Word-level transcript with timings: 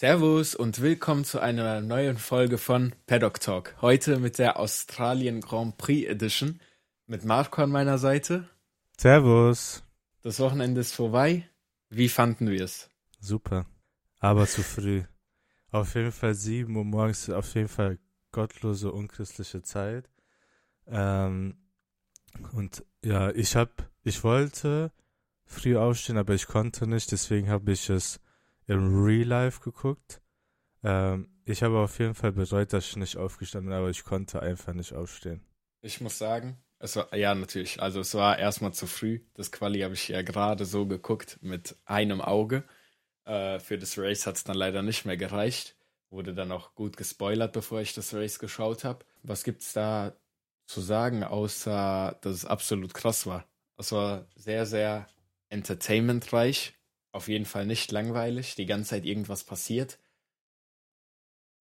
Servus 0.00 0.54
und 0.54 0.80
willkommen 0.80 1.24
zu 1.24 1.40
einer 1.40 1.80
neuen 1.80 2.18
Folge 2.18 2.56
von 2.56 2.94
Paddock 3.08 3.40
Talk. 3.40 3.74
Heute 3.80 4.20
mit 4.20 4.38
der 4.38 4.56
Australien 4.60 5.40
Grand 5.40 5.76
Prix 5.76 6.08
Edition 6.08 6.60
mit 7.08 7.24
Marco 7.24 7.62
an 7.62 7.70
meiner 7.70 7.98
Seite. 7.98 8.48
Servus. 8.96 9.82
Das 10.22 10.38
Wochenende 10.38 10.82
ist 10.82 10.94
vorbei. 10.94 11.48
Wie 11.90 12.08
fanden 12.08 12.48
wir 12.48 12.62
es? 12.62 12.88
Super. 13.18 13.66
Aber 14.20 14.46
zu 14.46 14.62
früh. 14.62 15.02
Auf 15.72 15.96
jeden 15.96 16.12
Fall 16.12 16.34
7 16.34 16.76
Uhr 16.76 16.84
morgens, 16.84 17.28
auf 17.28 17.52
jeden 17.56 17.66
Fall 17.66 17.98
gottlose, 18.30 18.92
unchristliche 18.92 19.62
Zeit. 19.62 20.08
Ähm, 20.86 21.56
und 22.52 22.84
ja, 23.04 23.32
ich 23.32 23.56
hab, 23.56 23.90
ich 24.04 24.22
wollte 24.22 24.92
früh 25.44 25.76
aufstehen, 25.76 26.18
aber 26.18 26.34
ich 26.34 26.46
konnte 26.46 26.86
nicht, 26.86 27.10
deswegen 27.10 27.48
habe 27.48 27.72
ich 27.72 27.90
es 27.90 28.20
im 28.68 29.02
Real 29.02 29.26
Life 29.26 29.60
geguckt. 29.60 30.20
Ähm, 30.84 31.28
ich 31.44 31.62
habe 31.62 31.78
auf 31.78 31.98
jeden 31.98 32.14
Fall 32.14 32.32
bereut, 32.32 32.72
dass 32.72 32.86
ich 32.86 32.96
nicht 32.96 33.16
aufgestanden 33.16 33.70
bin, 33.70 33.78
aber 33.78 33.90
ich 33.90 34.04
konnte 34.04 34.40
einfach 34.40 34.74
nicht 34.74 34.92
aufstehen. 34.92 35.44
Ich 35.80 36.00
muss 36.00 36.18
sagen, 36.18 36.58
es 36.78 36.94
war, 36.94 37.14
ja, 37.14 37.34
natürlich. 37.34 37.82
Also, 37.82 38.00
es 38.00 38.14
war 38.14 38.38
erstmal 38.38 38.72
zu 38.72 38.86
früh. 38.86 39.20
Das 39.34 39.50
Quali 39.50 39.80
habe 39.80 39.94
ich 39.94 40.08
ja 40.08 40.22
gerade 40.22 40.64
so 40.64 40.86
geguckt 40.86 41.38
mit 41.40 41.76
einem 41.84 42.20
Auge. 42.20 42.64
Äh, 43.24 43.58
für 43.58 43.78
das 43.78 43.98
Race 43.98 44.26
hat 44.26 44.36
es 44.36 44.44
dann 44.44 44.56
leider 44.56 44.82
nicht 44.82 45.04
mehr 45.04 45.16
gereicht. 45.16 45.76
Wurde 46.10 46.34
dann 46.34 46.52
auch 46.52 46.74
gut 46.74 46.96
gespoilert, 46.96 47.52
bevor 47.52 47.80
ich 47.80 47.94
das 47.94 48.14
Race 48.14 48.38
geschaut 48.38 48.84
habe. 48.84 49.04
Was 49.22 49.44
gibt 49.44 49.62
es 49.62 49.72
da 49.72 50.14
zu 50.66 50.80
sagen, 50.80 51.24
außer 51.24 52.18
dass 52.20 52.34
es 52.34 52.44
absolut 52.44 52.94
krass 52.94 53.26
war? 53.26 53.44
Es 53.76 53.92
war 53.92 54.26
sehr, 54.36 54.66
sehr 54.66 55.06
entertainmentreich. 55.48 56.77
Auf 57.12 57.28
jeden 57.28 57.46
Fall 57.46 57.66
nicht 57.66 57.90
langweilig. 57.92 58.54
Die 58.54 58.66
ganze 58.66 58.90
Zeit 58.90 59.04
irgendwas 59.04 59.44
passiert. 59.44 59.98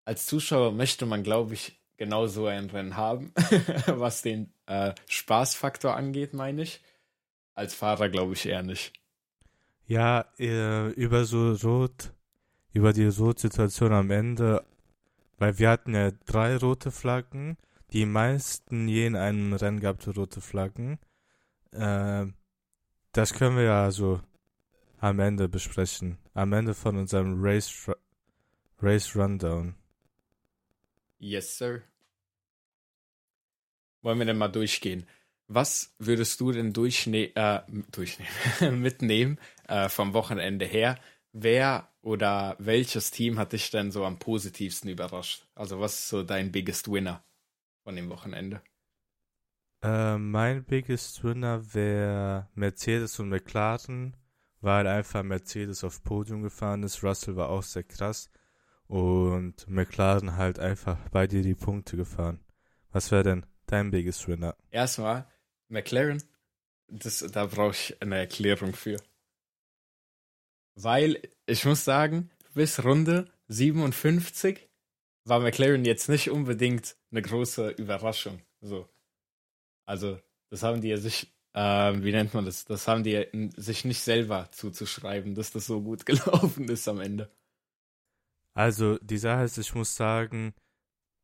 Als 0.05 0.25
Zuschauer 0.25 0.71
möchte 0.71 1.05
man, 1.05 1.23
glaube 1.23 1.53
ich, 1.53 1.79
genau 1.97 2.27
so 2.27 2.45
ein 2.45 2.69
Rennen 2.69 2.95
haben, 2.95 3.33
was 3.87 4.21
den 4.21 4.53
äh, 4.67 4.93
Spaßfaktor 5.07 5.95
angeht, 5.95 6.33
meine 6.33 6.61
ich. 6.61 6.81
Als 7.55 7.73
Fahrer 7.73 8.09
glaube 8.09 8.33
ich 8.33 8.45
eher 8.45 8.63
nicht. 8.63 8.93
Ja, 9.87 10.25
äh, 10.37 10.89
über 10.91 11.25
so 11.25 11.53
Rot, 11.53 12.11
über 12.73 12.93
die 12.93 13.07
Rotsituation 13.07 13.93
am 13.93 14.11
Ende, 14.11 14.63
weil 15.37 15.57
wir 15.59 15.69
hatten 15.69 15.95
ja 15.95 16.11
drei 16.25 16.57
rote 16.57 16.91
Flaggen, 16.91 17.57
die 17.93 18.05
meisten 18.05 18.87
je 18.87 19.07
in 19.07 19.15
einem 19.15 19.53
Rennen 19.53 19.79
gab 19.79 20.05
rote 20.15 20.41
Flaggen. 20.41 20.99
Äh, 21.71 22.27
das 23.13 23.33
können 23.33 23.55
wir 23.55 23.63
ja 23.63 23.91
so 23.91 24.19
am 24.99 25.19
Ende 25.19 25.47
besprechen. 25.47 26.17
Am 26.33 26.53
Ende 26.53 26.73
von 26.73 26.97
unserem 26.97 27.35
Race, 27.43 27.89
Race 28.79 29.15
Rundown. 29.15 29.75
Yes, 31.19 31.57
sir. 31.57 31.81
Wollen 34.01 34.19
wir 34.19 34.25
denn 34.25 34.37
mal 34.37 34.47
durchgehen? 34.47 35.07
Was 35.47 35.95
würdest 35.97 36.39
du 36.41 36.51
denn 36.51 36.73
durchne 36.73 37.35
äh, 37.35 37.61
durchnehmen, 37.91 38.81
mitnehmen 38.81 39.39
äh, 39.67 39.89
vom 39.89 40.13
Wochenende 40.13 40.65
her? 40.65 40.99
Wer 41.31 41.89
oder 42.01 42.55
welches 42.59 43.11
Team 43.11 43.37
hat 43.37 43.53
dich 43.53 43.69
denn 43.69 43.91
so 43.91 44.05
am 44.05 44.19
positivsten 44.19 44.89
überrascht? 44.89 45.45
Also 45.55 45.79
was 45.79 45.99
ist 45.99 46.09
so 46.09 46.23
dein 46.23 46.51
biggest 46.51 46.91
winner 46.91 47.23
von 47.83 47.95
dem 47.95 48.09
Wochenende? 48.09 48.61
Äh, 49.81 50.17
mein 50.17 50.63
biggest 50.63 51.23
winner 51.23 51.73
wäre 51.73 52.49
Mercedes 52.55 53.19
und 53.19 53.29
McLaren, 53.29 54.15
weil 54.67 54.85
einfach 54.85 55.23
Mercedes 55.23 55.85
auf 55.85 56.03
Podium 56.03 56.43
gefahren 56.43 56.83
ist. 56.83 57.01
Russell 57.01 57.37
war 57.37 57.47
auch 57.47 57.63
sehr 57.63 57.83
krass 57.83 58.29
und 58.87 59.65
McLaren 59.69 60.35
halt 60.35 60.59
einfach 60.59 60.97
bei 61.09 61.25
dir 61.25 61.41
die 61.41 61.55
Punkte 61.55 61.95
gefahren. 61.95 62.41
Was 62.91 63.09
wäre 63.09 63.23
denn 63.23 63.45
dein 63.65 63.91
biggest 63.91 64.27
winner? 64.27 64.57
Erstmal, 64.69 65.25
McLaren, 65.69 66.21
das, 66.89 67.19
da 67.19 67.45
brauche 67.45 67.71
ich 67.71 68.01
eine 68.01 68.17
Erklärung 68.17 68.73
für. 68.73 68.97
Weil 70.75 71.21
ich 71.45 71.63
muss 71.63 71.85
sagen, 71.85 72.29
bis 72.53 72.83
Runde 72.83 73.31
57 73.47 74.67
war 75.23 75.39
McLaren 75.39 75.85
jetzt 75.85 76.09
nicht 76.09 76.29
unbedingt 76.29 76.97
eine 77.09 77.21
große 77.21 77.69
Überraschung. 77.69 78.41
So. 78.59 78.85
Also, 79.85 80.19
das 80.49 80.61
haben 80.61 80.81
die 80.81 80.89
ja 80.89 80.97
sich, 80.97 81.33
äh, 81.57 82.03
wie 82.03 82.11
nennt 82.11 82.35
man 82.35 82.45
das? 82.45 82.65
Das 82.65 82.87
haben 82.87 83.03
die 83.03 83.49
sich 83.55 83.83
nicht 83.83 84.01
selber 84.01 84.47
zuzuschreiben, 84.51 85.33
dass 85.33 85.51
das 85.51 85.65
so 85.65 85.81
gut 85.81 86.05
gelaufen 86.05 86.69
ist 86.69 86.87
am 86.87 87.01
Ende. 87.01 87.31
Also, 88.53 88.99
die 88.99 89.17
Sache 89.17 89.43
ist, 89.43 89.57
ich 89.57 89.73
muss 89.73 89.95
sagen, 89.95 90.53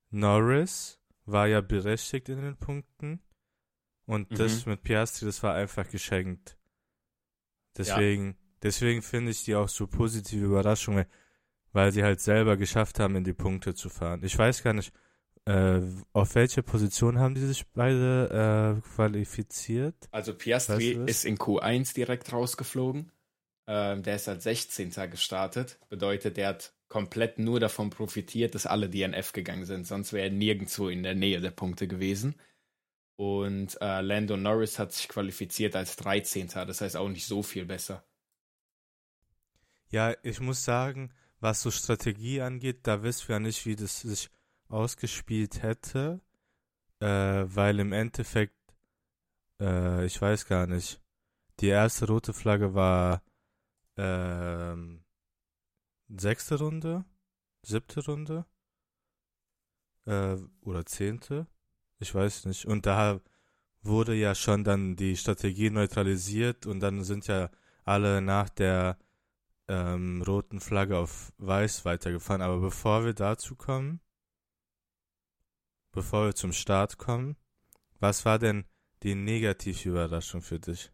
Norris 0.09 0.99
war 1.25 1.47
ja 1.47 1.61
berechtigt 1.61 2.29
in 2.29 2.41
den 2.41 2.57
Punkten. 2.57 3.21
Und 4.05 4.31
mhm. 4.31 4.35
das 4.35 4.65
mit 4.65 4.81
Piastri, 4.81 5.27
das 5.27 5.43
war 5.43 5.53
einfach 5.53 5.87
geschenkt. 5.87 6.57
Deswegen, 7.77 8.31
ja. 8.31 8.35
deswegen 8.63 9.01
finde 9.01 9.31
ich 9.31 9.43
die 9.43 9.55
auch 9.55 9.69
so 9.69 9.87
positive 9.87 10.45
Überraschungen, 10.45 11.05
weil 11.71 11.91
sie 11.91 12.03
halt 12.03 12.21
selber 12.21 12.57
geschafft 12.57 12.99
haben, 12.99 13.15
in 13.15 13.23
die 13.23 13.33
Punkte 13.33 13.75
zu 13.75 13.89
fahren. 13.89 14.23
Ich 14.23 14.37
weiß 14.37 14.63
gar 14.63 14.73
nicht, 14.73 14.91
äh, 15.45 15.81
auf 16.13 16.35
welche 16.35 16.63
Position 16.63 17.19
haben 17.19 17.35
die 17.35 17.45
sich 17.45 17.67
beide 17.73 18.79
äh, 18.81 18.89
qualifiziert? 18.95 19.95
Also 20.11 20.33
Piastri 20.33 20.75
weißt 20.75 20.95
du 20.95 21.05
ist 21.05 21.25
in 21.25 21.37
Q1 21.37 21.93
direkt 21.93 22.31
rausgeflogen. 22.31 23.11
Ähm, 23.67 24.03
der 24.03 24.15
ist 24.15 24.27
als 24.27 24.43
16. 24.43 24.91
gestartet. 25.09 25.79
Bedeutet, 25.89 26.37
der 26.37 26.49
hat 26.49 26.73
komplett 26.87 27.39
nur 27.39 27.59
davon 27.59 27.89
profitiert, 27.89 28.55
dass 28.55 28.65
alle 28.65 28.89
DNF 28.89 29.33
gegangen 29.33 29.65
sind. 29.65 29.87
Sonst 29.87 30.13
wäre 30.13 30.27
er 30.27 30.31
nirgendwo 30.31 30.89
in 30.89 31.03
der 31.03 31.15
Nähe 31.15 31.41
der 31.41 31.51
Punkte 31.51 31.87
gewesen. 31.87 32.35
Und 33.15 33.77
äh, 33.81 34.01
Lando 34.01 34.37
Norris 34.37 34.79
hat 34.79 34.91
sich 34.93 35.07
qualifiziert 35.07 35.75
als 35.75 35.95
13. 35.97 36.49
Das 36.49 36.81
heißt 36.81 36.95
auch 36.95 37.09
nicht 37.09 37.25
so 37.25 37.43
viel 37.43 37.65
besser. 37.65 38.03
Ja, 39.89 40.13
ich 40.23 40.39
muss 40.39 40.63
sagen, 40.63 41.11
was 41.39 41.61
so 41.61 41.69
Strategie 41.69 42.41
angeht, 42.41 42.79
da 42.83 43.03
wissen 43.03 43.27
wir 43.27 43.35
ja 43.35 43.39
nicht, 43.39 43.65
wie 43.65 43.75
das 43.75 44.01
sich 44.01 44.29
ausgespielt 44.73 45.61
hätte. 45.61 46.21
Äh, 46.99 47.45
weil 47.55 47.79
im 47.79 47.91
Endeffekt, 47.93 48.55
äh, 49.59 50.05
ich 50.05 50.21
weiß 50.21 50.45
gar 50.47 50.67
nicht, 50.67 51.01
die 51.59 51.67
erste 51.67 52.07
rote 52.07 52.33
Flagge 52.33 52.73
war 52.73 53.21
ähm, 53.97 55.03
sechste 56.07 56.59
Runde, 56.59 57.05
siebte 57.61 58.03
Runde 58.05 58.45
äh, 60.05 60.37
oder 60.61 60.85
zehnte, 60.85 61.47
ich 61.99 62.13
weiß 62.13 62.45
nicht. 62.45 62.65
Und 62.65 62.85
da 62.85 63.21
wurde 63.81 64.13
ja 64.15 64.35
schon 64.35 64.63
dann 64.63 64.95
die 64.95 65.17
Strategie 65.17 65.69
neutralisiert 65.69 66.65
und 66.65 66.79
dann 66.79 67.03
sind 67.03 67.27
ja 67.27 67.49
alle 67.83 68.21
nach 68.21 68.49
der 68.49 68.97
ähm, 69.67 70.21
roten 70.21 70.59
Flagge 70.59 70.97
auf 70.97 71.33
weiß 71.37 71.85
weitergefahren. 71.85 72.41
Aber 72.41 72.59
bevor 72.59 73.05
wir 73.05 73.13
dazu 73.13 73.55
kommen, 73.55 74.01
bevor 75.93 76.25
wir 76.25 76.35
zum 76.35 76.51
Start 76.51 76.97
kommen, 76.97 77.37
was 77.99 78.25
war 78.25 78.39
denn 78.39 78.65
die 79.03 79.15
negative 79.15 79.89
Überraschung 79.89 80.41
für 80.41 80.59
dich? 80.59 80.91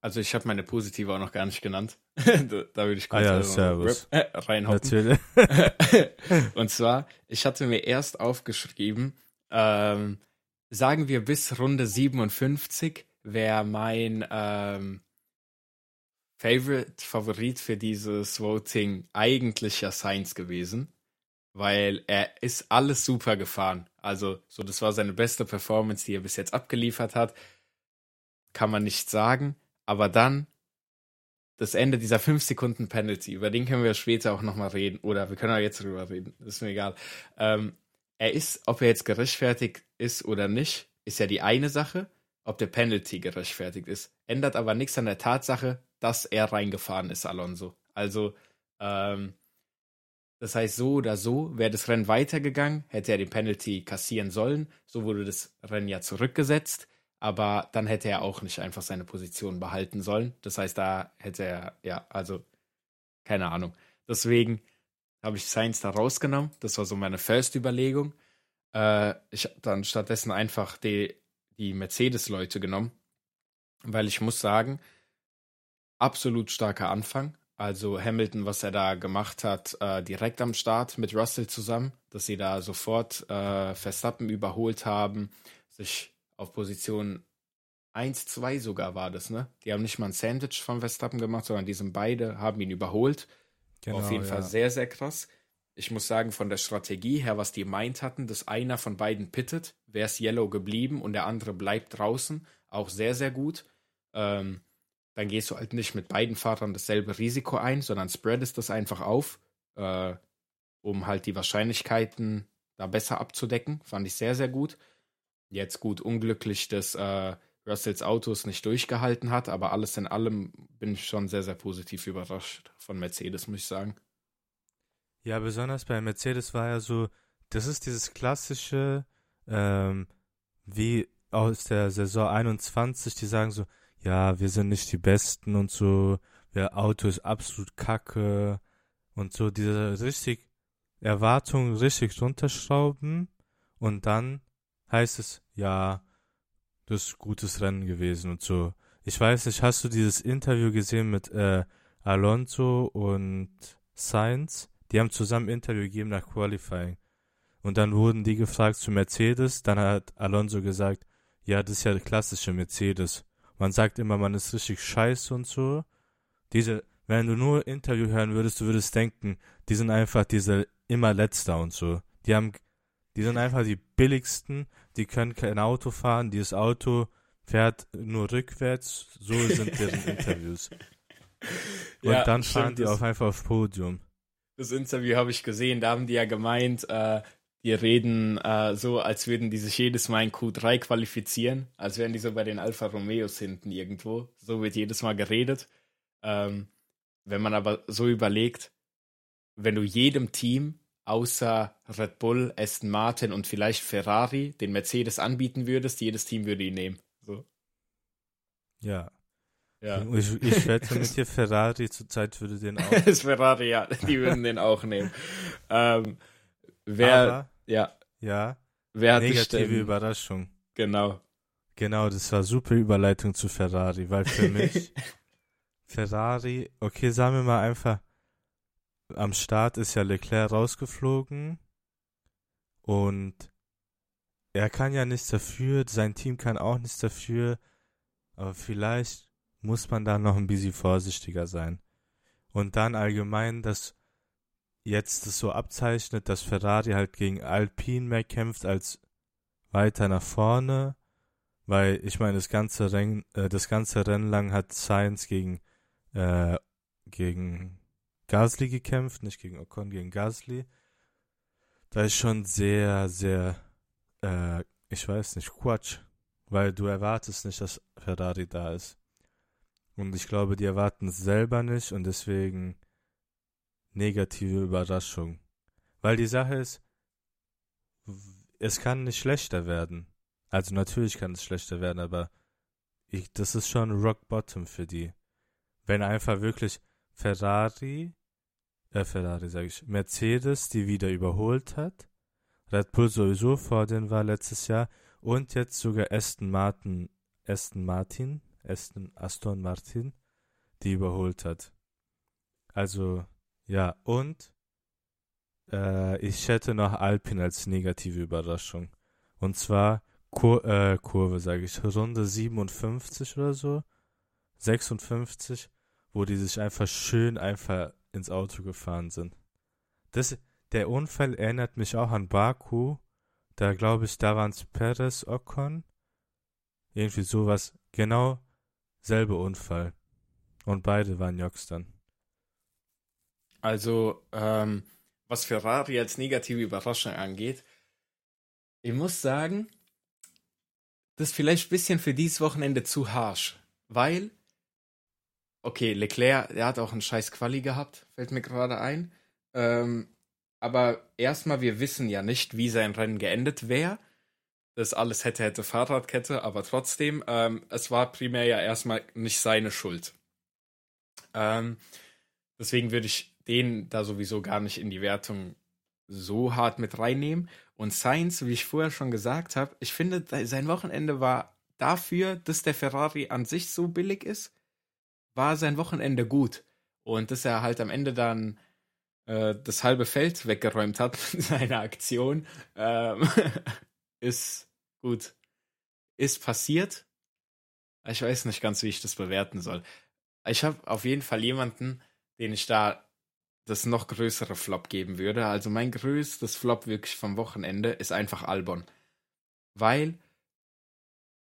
Also 0.00 0.20
ich 0.20 0.34
habe 0.34 0.46
meine 0.46 0.62
positive 0.62 1.12
auch 1.12 1.18
noch 1.18 1.32
gar 1.32 1.46
nicht 1.46 1.60
genannt. 1.60 1.98
da, 2.16 2.86
würde 2.86 2.94
ich 2.94 3.08
kurz 3.08 3.26
ah 3.26 3.36
ja, 3.36 3.42
servus. 3.42 4.08
Rip, 4.12 4.34
äh, 4.34 4.38
reinhoppen. 4.38 4.80
Natürlich. 4.82 5.18
und 6.54 6.70
zwar, 6.70 7.08
ich 7.26 7.44
hatte 7.46 7.66
mir 7.66 7.84
erst 7.84 8.20
aufgeschrieben, 8.20 9.16
ähm, 9.50 10.18
sagen 10.70 11.08
wir 11.08 11.24
bis 11.24 11.58
Runde 11.58 11.86
57 11.86 13.06
wäre 13.24 13.64
mein 13.64 14.24
ähm, 14.30 15.00
Favorite, 16.40 17.04
Favorit 17.04 17.58
für 17.58 17.76
dieses 17.76 18.40
Voting 18.40 19.08
eigentlich 19.12 19.80
ja 19.80 19.90
Science 19.90 20.36
gewesen, 20.36 20.92
weil 21.52 22.04
er 22.06 22.42
ist 22.42 22.70
alles 22.70 23.04
super 23.04 23.36
gefahren. 23.36 23.88
Also, 23.96 24.42
so, 24.48 24.62
das 24.62 24.82
war 24.82 24.92
seine 24.92 25.12
beste 25.12 25.44
Performance, 25.44 26.06
die 26.06 26.14
er 26.14 26.20
bis 26.20 26.36
jetzt 26.36 26.54
abgeliefert 26.54 27.14
hat. 27.14 27.34
Kann 28.52 28.70
man 28.70 28.84
nicht 28.84 29.10
sagen. 29.10 29.56
Aber 29.86 30.08
dann 30.08 30.46
das 31.58 31.74
Ende 31.74 31.98
dieser 31.98 32.18
5 32.20 32.42
Sekunden 32.42 32.88
Penalty, 32.88 33.32
über 33.32 33.50
den 33.50 33.66
können 33.66 33.82
wir 33.82 33.94
später 33.94 34.32
auch 34.32 34.42
nochmal 34.42 34.68
reden. 34.68 34.98
Oder 35.02 35.28
wir 35.28 35.36
können 35.36 35.52
auch 35.52 35.58
jetzt 35.58 35.82
drüber 35.82 36.08
reden, 36.08 36.34
ist 36.46 36.62
mir 36.62 36.68
egal. 36.68 36.94
Ähm, 37.36 37.76
er 38.18 38.32
ist, 38.32 38.62
ob 38.66 38.80
er 38.80 38.88
jetzt 38.88 39.04
gerechtfertigt 39.04 39.84
ist 39.98 40.24
oder 40.24 40.48
nicht, 40.48 40.88
ist 41.04 41.18
ja 41.18 41.26
die 41.26 41.40
eine 41.42 41.68
Sache. 41.68 42.08
Ob 42.44 42.58
der 42.58 42.66
Penalty 42.66 43.20
gerechtfertigt 43.20 43.88
ist, 43.88 44.14
ändert 44.26 44.56
aber 44.56 44.74
nichts 44.74 44.96
an 44.96 45.04
der 45.04 45.18
Tatsache, 45.18 45.82
dass 46.00 46.24
er 46.24 46.46
reingefahren 46.46 47.10
ist, 47.10 47.26
Alonso. 47.26 47.76
Also, 47.92 48.34
ähm, 48.80 49.34
das 50.38 50.54
heißt, 50.54 50.76
so 50.76 50.94
oder 50.94 51.16
so 51.16 51.56
wäre 51.58 51.70
das 51.70 51.88
Rennen 51.88 52.08
weitergegangen, 52.08 52.84
hätte 52.88 53.12
er 53.12 53.18
den 53.18 53.30
Penalty 53.30 53.84
kassieren 53.84 54.30
sollen. 54.30 54.68
So 54.86 55.04
wurde 55.04 55.24
das 55.24 55.56
Rennen 55.62 55.88
ja 55.88 56.00
zurückgesetzt 56.00 56.88
aber 57.20 57.68
dann 57.72 57.86
hätte 57.86 58.08
er 58.08 58.22
auch 58.22 58.42
nicht 58.42 58.60
einfach 58.60 58.82
seine 58.82 59.04
Position 59.04 59.60
behalten 59.60 60.02
sollen. 60.02 60.34
Das 60.42 60.58
heißt, 60.58 60.78
da 60.78 61.12
hätte 61.18 61.44
er, 61.44 61.78
ja, 61.82 62.06
also, 62.10 62.44
keine 63.24 63.50
Ahnung. 63.50 63.74
Deswegen, 64.06 64.60
habe 65.22 65.36
ich 65.36 65.46
Sainz 65.46 65.80
da 65.80 65.90
rausgenommen. 65.90 66.52
Das 66.60 66.78
war 66.78 66.84
so 66.84 66.96
meine 66.96 67.18
First-Überlegung. 67.18 68.14
Äh, 68.72 69.14
ich 69.30 69.44
habe 69.44 69.56
dann 69.62 69.84
stattdessen 69.84 70.30
einfach 70.30 70.76
die, 70.76 71.14
die 71.58 71.74
Mercedes-Leute 71.74 72.60
genommen, 72.60 72.92
weil 73.82 74.06
ich 74.06 74.20
muss 74.20 74.40
sagen, 74.40 74.80
absolut 75.98 76.52
starker 76.52 76.90
Anfang. 76.90 77.36
Also 77.58 78.00
Hamilton, 78.00 78.46
was 78.46 78.62
er 78.62 78.70
da 78.70 78.94
gemacht 78.94 79.42
hat, 79.42 79.76
äh, 79.80 80.00
direkt 80.04 80.40
am 80.40 80.54
Start 80.54 80.96
mit 80.96 81.12
Russell 81.12 81.48
zusammen, 81.48 81.92
dass 82.08 82.24
sie 82.24 82.36
da 82.36 82.62
sofort 82.62 83.28
äh, 83.28 83.74
Verstappen 83.74 84.30
überholt 84.30 84.86
haben, 84.86 85.30
sich 85.68 86.14
auf 86.36 86.52
Position 86.52 87.24
1, 87.94 88.26
2 88.26 88.60
sogar 88.60 88.94
war 88.94 89.10
das, 89.10 89.28
ne? 89.28 89.48
Die 89.64 89.72
haben 89.72 89.82
nicht 89.82 89.98
mal 89.98 90.06
ein 90.06 90.12
Sandwich 90.12 90.62
von 90.62 90.78
Verstappen 90.78 91.18
gemacht, 91.18 91.46
sondern 91.46 91.66
die 91.66 91.74
sind 91.74 91.92
beide, 91.92 92.38
haben 92.38 92.60
ihn 92.60 92.70
überholt. 92.70 93.26
Genau, 93.80 93.98
auf 93.98 94.10
jeden 94.12 94.22
ja. 94.22 94.34
Fall 94.34 94.44
sehr, 94.44 94.70
sehr 94.70 94.86
krass. 94.86 95.26
Ich 95.74 95.90
muss 95.90 96.06
sagen, 96.06 96.30
von 96.30 96.48
der 96.48 96.58
Strategie 96.58 97.18
her, 97.18 97.38
was 97.38 97.50
die 97.50 97.64
meint 97.64 98.02
hatten, 98.02 98.28
dass 98.28 98.46
einer 98.46 98.78
von 98.78 98.96
beiden 98.96 99.32
pittet, 99.32 99.74
wäre 99.88 100.06
es 100.06 100.20
Yellow 100.20 100.48
geblieben 100.48 101.02
und 101.02 101.12
der 101.12 101.26
andere 101.26 101.52
bleibt 101.54 101.98
draußen, 101.98 102.46
auch 102.68 102.88
sehr, 102.88 103.16
sehr 103.16 103.32
gut. 103.32 103.64
Ähm, 104.12 104.60
dann 105.18 105.26
gehst 105.26 105.50
du 105.50 105.56
halt 105.56 105.72
nicht 105.72 105.96
mit 105.96 106.06
beiden 106.06 106.36
Fahrern 106.36 106.72
dasselbe 106.72 107.18
Risiko 107.18 107.56
ein, 107.56 107.82
sondern 107.82 108.08
spreadest 108.08 108.56
das 108.56 108.70
einfach 108.70 109.00
auf, 109.00 109.40
äh, 109.74 110.14
um 110.80 111.08
halt 111.08 111.26
die 111.26 111.34
Wahrscheinlichkeiten 111.34 112.46
da 112.76 112.86
besser 112.86 113.20
abzudecken. 113.20 113.80
Fand 113.84 114.06
ich 114.06 114.14
sehr, 114.14 114.36
sehr 114.36 114.46
gut. 114.46 114.78
Jetzt 115.50 115.80
gut, 115.80 116.00
unglücklich, 116.00 116.68
dass 116.68 116.94
äh, 116.94 117.34
Russells 117.66 118.04
Autos 118.04 118.46
nicht 118.46 118.64
durchgehalten 118.64 119.30
hat, 119.30 119.48
aber 119.48 119.72
alles 119.72 119.96
in 119.96 120.06
allem 120.06 120.52
bin 120.78 120.92
ich 120.92 121.04
schon 121.04 121.26
sehr, 121.26 121.42
sehr 121.42 121.56
positiv 121.56 122.06
überrascht 122.06 122.72
von 122.78 122.96
Mercedes, 122.96 123.48
muss 123.48 123.58
ich 123.58 123.66
sagen. 123.66 123.96
Ja, 125.24 125.40
besonders 125.40 125.84
bei 125.84 126.00
Mercedes 126.00 126.54
war 126.54 126.68
ja 126.68 126.78
so, 126.78 127.08
das 127.50 127.66
ist 127.66 127.86
dieses 127.86 128.14
klassische, 128.14 129.04
ähm, 129.48 130.06
wie 130.64 131.08
aus 131.32 131.64
der 131.64 131.90
Saison 131.90 132.28
21, 132.28 133.16
die 133.16 133.26
sagen 133.26 133.50
so, 133.50 133.66
ja, 134.00 134.38
wir 134.38 134.48
sind 134.48 134.68
nicht 134.68 134.90
die 134.92 134.98
Besten 134.98 135.56
und 135.56 135.70
so, 135.70 136.18
der 136.54 136.76
Auto 136.76 137.08
ist 137.08 137.20
absolut 137.20 137.76
kacke 137.76 138.60
und 139.14 139.32
so, 139.32 139.50
diese 139.50 140.00
richtig 140.00 140.48
Erwartungen 141.00 141.76
richtig 141.76 142.20
runterschrauben 142.20 143.28
und 143.78 144.06
dann 144.06 144.40
heißt 144.90 145.18
es, 145.18 145.42
ja, 145.54 146.02
das 146.86 147.08
ist 147.08 147.18
gutes 147.18 147.60
Rennen 147.60 147.86
gewesen 147.86 148.30
und 148.30 148.40
so. 148.40 148.72
Ich 149.04 149.20
weiß 149.20 149.46
nicht, 149.46 149.62
hast 149.62 149.84
du 149.84 149.88
dieses 149.88 150.20
Interview 150.20 150.72
gesehen 150.72 151.10
mit 151.10 151.30
äh, 151.30 151.64
Alonso 152.02 152.84
und 152.86 153.50
Sainz? 153.94 154.70
Die 154.90 155.00
haben 155.00 155.10
zusammen 155.10 155.48
Interview 155.48 155.82
gegeben 155.82 156.10
nach 156.10 156.26
Qualifying. 156.26 156.96
Und 157.62 157.76
dann 157.76 157.94
wurden 157.94 158.24
die 158.24 158.36
gefragt 158.36 158.76
zu 158.76 158.90
Mercedes. 158.90 159.62
Dann 159.62 159.78
hat 159.78 160.12
Alonso 160.16 160.62
gesagt, 160.62 161.06
ja, 161.44 161.62
das 161.62 161.78
ist 161.78 161.84
ja 161.84 161.92
der 161.92 162.00
klassische 162.00 162.52
Mercedes. 162.52 163.24
Man 163.58 163.72
sagt 163.72 163.98
immer, 163.98 164.16
man 164.18 164.34
ist 164.34 164.54
richtig 164.54 164.80
scheiße 164.80 165.34
und 165.34 165.46
so. 165.46 165.84
Diese, 166.52 166.84
wenn 167.06 167.26
du 167.26 167.34
nur 167.34 167.66
Interview 167.66 168.06
hören 168.06 168.32
würdest, 168.32 168.60
du 168.60 168.66
würdest 168.66 168.94
denken, 168.94 169.38
die 169.68 169.74
sind 169.74 169.90
einfach 169.90 170.24
diese 170.24 170.68
immer 170.86 171.12
letzter 171.12 171.60
und 171.60 171.72
so. 171.72 172.00
Die 172.26 172.34
haben, 172.34 172.52
die 173.16 173.22
sind 173.22 173.36
einfach 173.36 173.64
die 173.64 173.76
billigsten, 173.76 174.66
die 174.96 175.06
können 175.06 175.34
kein 175.34 175.58
Auto 175.58 175.90
fahren, 175.90 176.30
dieses 176.30 176.54
Auto 176.54 177.08
fährt 177.44 177.86
nur 177.92 178.30
rückwärts, 178.30 179.06
so 179.20 179.34
sind 179.34 179.78
deren 179.78 180.04
Interviews. 180.06 180.70
Und 182.02 182.12
ja, 182.12 182.24
dann 182.24 182.42
fahren 182.42 182.74
die 182.74 182.86
auch 182.86 183.00
einfach 183.00 183.26
aufs 183.26 183.42
Podium. 183.42 184.00
Das 184.56 184.72
Interview 184.72 185.16
habe 185.16 185.30
ich 185.30 185.42
gesehen, 185.42 185.80
da 185.80 185.90
haben 185.90 186.06
die 186.06 186.14
ja 186.14 186.24
gemeint, 186.24 186.88
äh, 186.88 187.22
die 187.64 187.72
reden 187.72 188.38
äh, 188.38 188.76
so, 188.76 189.00
als 189.00 189.26
würden 189.26 189.50
die 189.50 189.58
sich 189.58 189.76
jedes 189.78 190.08
Mal 190.08 190.22
in 190.22 190.32
Q3 190.32 190.78
qualifizieren, 190.78 191.66
als 191.76 191.98
wären 191.98 192.12
die 192.12 192.18
so 192.18 192.32
bei 192.32 192.44
den 192.44 192.58
Alfa 192.58 192.86
Romeos 192.86 193.38
hinten 193.38 193.72
irgendwo. 193.72 194.28
So 194.36 194.62
wird 194.62 194.76
jedes 194.76 195.02
Mal 195.02 195.16
geredet. 195.16 195.68
Ähm, 196.22 196.68
wenn 197.24 197.42
man 197.42 197.54
aber 197.54 197.84
so 197.88 198.08
überlegt, 198.08 198.72
wenn 199.56 199.74
du 199.74 199.82
jedem 199.82 200.30
Team 200.32 200.78
außer 201.04 201.74
Red 201.88 202.18
Bull, 202.18 202.52
Aston 202.56 202.90
Martin 202.90 203.32
und 203.32 203.46
vielleicht 203.46 203.82
Ferrari 203.82 204.54
den 204.60 204.72
Mercedes 204.72 205.18
anbieten 205.18 205.66
würdest, 205.66 206.00
jedes 206.00 206.24
Team 206.26 206.46
würde 206.46 206.64
ihn 206.64 206.74
nehmen. 206.74 206.98
So. 207.26 207.44
Ja. 208.80 209.10
Ja. 209.80 210.04
Ich, 210.12 210.42
ich 210.42 210.66
wette 210.66 210.94
mit 210.96 211.16
dir, 211.16 211.24
Ferrari 211.24 211.88
zurzeit 211.88 212.40
würde 212.40 212.58
den 212.58 212.78
auch. 212.78 212.90
das 213.04 213.22
Ferrari, 213.22 213.70
ja, 213.70 213.86
die 213.86 214.18
würden 214.18 214.42
den 214.42 214.58
auch 214.58 214.84
nehmen. 214.84 215.10
Ähm, 215.70 216.16
Wer, 216.90 217.14
Aber, 217.14 217.50
ja. 217.66 217.92
Ja. 218.20 218.56
Wer 218.94 219.16
hat 219.16 219.22
Negative 219.22 219.78
Überraschung. 219.78 220.48
Genau. 220.72 221.20
Genau, 221.76 222.08
das 222.08 222.32
war 222.32 222.42
super 222.42 222.74
Überleitung 222.74 223.34
zu 223.34 223.48
Ferrari, 223.48 224.08
weil 224.08 224.24
für 224.24 224.48
mich 224.48 224.94
Ferrari, 225.84 226.70
okay, 226.80 227.10
sagen 227.10 227.36
wir 227.36 227.42
mal 227.42 227.60
einfach, 227.60 228.00
am 229.14 229.34
Start 229.34 229.76
ist 229.76 229.94
ja 229.96 230.02
Leclerc 230.02 230.50
rausgeflogen 230.50 231.58
und 232.80 233.52
er 234.54 234.70
kann 234.70 234.94
ja 234.94 235.04
nichts 235.04 235.28
dafür, 235.28 235.84
sein 235.86 236.14
Team 236.14 236.38
kann 236.38 236.56
auch 236.56 236.78
nichts 236.78 236.98
dafür, 236.98 237.58
aber 238.34 238.54
vielleicht 238.54 239.28
muss 239.60 239.90
man 239.90 240.06
da 240.06 240.18
noch 240.18 240.36
ein 240.36 240.46
bisschen 240.46 240.72
vorsichtiger 240.72 241.46
sein. 241.46 241.80
Und 242.50 242.76
dann 242.76 242.94
allgemein, 242.94 243.62
dass 243.62 243.97
jetzt 244.84 245.26
es 245.26 245.38
so 245.38 245.52
abzeichnet, 245.52 246.28
dass 246.28 246.42
Ferrari 246.42 246.92
halt 246.92 247.12
gegen 247.12 247.42
Alpine 247.42 248.06
mehr 248.06 248.24
kämpft 248.24 248.64
als 248.64 249.00
weiter 249.70 250.08
nach 250.08 250.22
vorne, 250.22 250.96
weil 251.66 252.00
ich 252.04 252.18
meine, 252.18 252.34
das 252.34 252.48
ganze 252.48 252.92
Rennen, 252.92 253.24
äh, 253.34 253.48
das 253.48 253.68
ganze 253.68 254.06
Rennen 254.06 254.30
lang 254.30 254.52
hat 254.52 254.72
Sainz 254.72 255.26
gegen, 255.26 255.60
äh, 256.14 256.56
gegen 257.06 257.78
Gasly 258.28 258.68
gekämpft, 258.68 259.22
nicht 259.22 259.40
gegen 259.40 259.58
Ocon, 259.58 259.90
gegen 259.90 260.10
Gasly. 260.10 260.66
Da 261.90 262.02
ist 262.02 262.14
schon 262.14 262.44
sehr, 262.44 263.08
sehr, 263.08 263.56
äh, 264.22 264.64
ich 264.88 265.06
weiß 265.08 265.36
nicht, 265.36 265.50
Quatsch, 265.50 265.98
weil 266.46 266.72
du 266.72 266.86
erwartest 266.86 267.44
nicht, 267.44 267.60
dass 267.60 267.82
Ferrari 267.98 268.46
da 268.46 268.72
ist. 268.72 268.98
Und 269.96 270.14
ich 270.14 270.28
glaube, 270.28 270.56
die 270.56 270.64
erwarten 270.64 271.08
es 271.08 271.18
selber 271.18 271.62
nicht 271.62 271.92
und 271.92 272.04
deswegen 272.04 272.76
negative 273.98 274.62
Überraschung. 274.62 275.40
Weil 276.00 276.16
die 276.16 276.26
Sache 276.26 276.54
ist, 276.54 276.82
es 278.58 278.80
kann 278.80 279.04
nicht 279.04 279.18
schlechter 279.18 279.66
werden. 279.66 280.06
Also 280.48 280.74
natürlich 280.74 281.18
kann 281.18 281.32
es 281.32 281.44
schlechter 281.44 281.80
werden, 281.80 281.98
aber 281.98 282.30
ich, 283.08 283.30
das 283.32 283.54
ist 283.54 283.68
schon 283.68 283.90
Rock 283.90 284.26
Bottom 284.28 284.66
für 284.66 284.86
die. 284.86 285.12
Wenn 285.84 286.02
einfach 286.02 286.40
wirklich 286.40 286.80
Ferrari, 287.12 288.14
äh 288.90 289.04
Ferrari 289.04 289.48
sage 289.48 289.66
ich, 289.66 289.86
Mercedes 289.86 290.68
die 290.68 290.86
wieder 290.86 291.10
überholt 291.10 291.76
hat, 291.76 292.08
Red 292.70 292.92
Bull 292.92 293.08
sowieso 293.08 293.56
vor 293.56 293.86
denen 293.86 294.10
war 294.10 294.24
letztes 294.24 294.68
Jahr 294.68 294.88
und 295.20 295.54
jetzt 295.54 295.78
sogar 295.78 296.12
Aston 296.12 296.50
Martin, 296.50 297.10
Aston 297.46 297.84
Martin, 297.84 298.42
Aston, 298.62 299.10
Aston 299.14 299.60
Martin, 299.60 300.12
die 300.82 300.92
überholt 300.92 301.44
hat. 301.44 301.72
Also 302.74 303.24
ja, 303.68 303.94
und 304.02 304.52
äh, 305.70 306.18
ich 306.18 306.48
hätte 306.48 306.74
noch 306.74 306.94
Alpin 306.94 307.40
als 307.40 307.66
negative 307.68 308.20
Überraschung. 308.20 308.90
Und 309.38 309.56
zwar 309.56 310.02
Kur 310.30 310.64
äh, 310.64 310.98
Kurve, 311.00 311.38
sage 311.38 311.62
ich, 311.62 311.82
Runde 311.84 312.26
57 312.26 313.36
oder 313.38 313.54
so, 313.54 313.82
56, 314.58 315.70
wo 316.12 316.24
die 316.24 316.36
sich 316.36 316.60
einfach 316.60 316.88
schön 316.88 317.38
einfach 317.38 317.92
ins 318.12 318.30
Auto 318.30 318.64
gefahren 318.64 319.10
sind. 319.10 319.36
Das, 320.10 320.36
der 320.72 320.90
Unfall 320.90 321.34
erinnert 321.34 321.76
mich 321.76 321.94
auch 321.94 322.10
an 322.10 322.28
Baku. 322.28 322.96
Da 323.54 323.74
glaube 323.74 324.06
ich, 324.06 324.18
da 324.18 324.34
waren 324.34 324.50
es 324.50 324.64
Perez, 324.64 325.24
Ocon. 325.26 325.84
Irgendwie 326.94 327.22
sowas. 327.22 327.72
Genau 327.92 328.40
selbe 329.08 329.36
Unfall. 329.36 329.92
Und 330.64 330.82
beide 330.82 331.18
waren 331.18 331.38
Jocks 331.38 331.66
dann. 331.66 331.97
Also, 333.60 334.22
ähm, 334.32 334.84
was 335.28 335.44
Ferrari 335.44 335.98
als 335.98 336.18
negative 336.18 336.60
Überraschung 336.60 337.12
angeht, 337.12 337.64
ich 338.82 338.92
muss 338.92 339.20
sagen, 339.20 339.68
das 341.16 341.30
ist 341.30 341.34
vielleicht 341.34 341.66
ein 341.66 341.70
bisschen 341.70 341.98
für 341.98 342.14
dieses 342.14 342.40
Wochenende 342.40 342.84
zu 342.84 343.12
harsch, 343.12 343.58
weil, 343.88 344.30
okay, 345.62 345.92
Leclerc, 345.92 346.54
der 346.54 346.66
hat 346.66 346.78
auch 346.78 346.92
einen 346.92 347.02
scheiß 347.02 347.32
Quali 347.32 347.60
gehabt, 347.60 348.06
fällt 348.14 348.30
mir 348.30 348.40
gerade 348.40 348.80
ein. 348.80 349.12
Ähm, 349.52 350.08
aber 350.60 351.02
erstmal, 351.16 351.60
wir 351.60 351.80
wissen 351.80 352.08
ja 352.08 352.22
nicht, 352.22 352.56
wie 352.56 352.68
sein 352.68 352.92
Rennen 352.92 353.18
geendet 353.18 353.68
wäre. 353.68 353.98
Das 354.74 354.94
alles 354.94 355.24
hätte, 355.24 355.42
hätte 355.42 355.64
Fahrradkette, 355.64 356.44
aber 356.44 356.62
trotzdem, 356.62 357.24
ähm, 357.26 357.64
es 357.68 357.90
war 357.90 358.12
primär 358.12 358.44
ja 358.44 358.60
erstmal 358.60 359.02
nicht 359.14 359.40
seine 359.40 359.72
Schuld. 359.72 360.14
Ähm, 361.34 361.78
deswegen 362.60 362.92
würde 362.92 363.06
ich 363.06 363.34
den 363.48 363.88
da 363.88 364.04
sowieso 364.04 364.42
gar 364.42 364.60
nicht 364.60 364.78
in 364.78 364.90
die 364.90 365.00
Wertung 365.00 365.56
so 366.06 366.54
hart 366.54 366.78
mit 366.78 366.98
reinnehmen. 366.98 367.48
Und 367.76 367.92
Sainz, 367.92 368.44
wie 368.44 368.52
ich 368.52 368.64
vorher 368.64 368.90
schon 368.90 369.10
gesagt 369.10 369.56
habe, 369.56 369.76
ich 369.80 369.92
finde, 369.92 370.24
sein 370.46 370.66
Wochenende 370.68 371.20
war 371.20 371.56
dafür, 371.76 372.36
dass 372.36 372.62
der 372.62 372.74
Ferrari 372.74 373.28
an 373.28 373.44
sich 373.44 373.70
so 373.70 373.88
billig 373.88 374.24
ist, 374.24 374.52
war 375.34 375.56
sein 375.56 375.76
Wochenende 375.76 376.26
gut. 376.26 376.64
Und 377.04 377.30
dass 377.30 377.44
er 377.44 377.62
halt 377.62 377.80
am 377.80 377.90
Ende 377.90 378.12
dann 378.12 378.58
äh, 379.26 379.54
das 379.62 379.84
halbe 379.84 380.04
Feld 380.04 380.46
weggeräumt 380.46 381.00
hat 381.00 381.16
mit 381.32 381.42
seiner 381.42 381.80
Aktion, 381.80 382.46
ähm, 382.74 383.28
ist 384.20 384.68
gut. 385.00 385.34
Ist 386.16 386.42
passiert. 386.42 387.06
Ich 388.06 388.22
weiß 388.22 388.46
nicht 388.46 388.60
ganz, 388.60 388.82
wie 388.82 388.88
ich 388.88 389.00
das 389.00 389.14
bewerten 389.14 389.60
soll. 389.60 389.82
Ich 390.46 390.64
habe 390.64 390.78
auf 390.86 391.04
jeden 391.04 391.22
Fall 391.22 391.44
jemanden, 391.44 392.02
den 392.38 392.52
ich 392.52 392.66
da 392.66 393.07
das 393.68 393.86
noch 393.86 394.06
größere 394.06 394.56
Flop 394.56 394.88
geben 394.88 395.18
würde. 395.18 395.46
Also 395.46 395.70
mein 395.70 395.90
größtes 395.90 396.56
Flop 396.56 396.86
wirklich 396.86 397.16
vom 397.16 397.36
Wochenende 397.36 397.90
ist 397.90 398.12
einfach 398.12 398.42
Albon. 398.42 398.84
Weil 399.74 400.18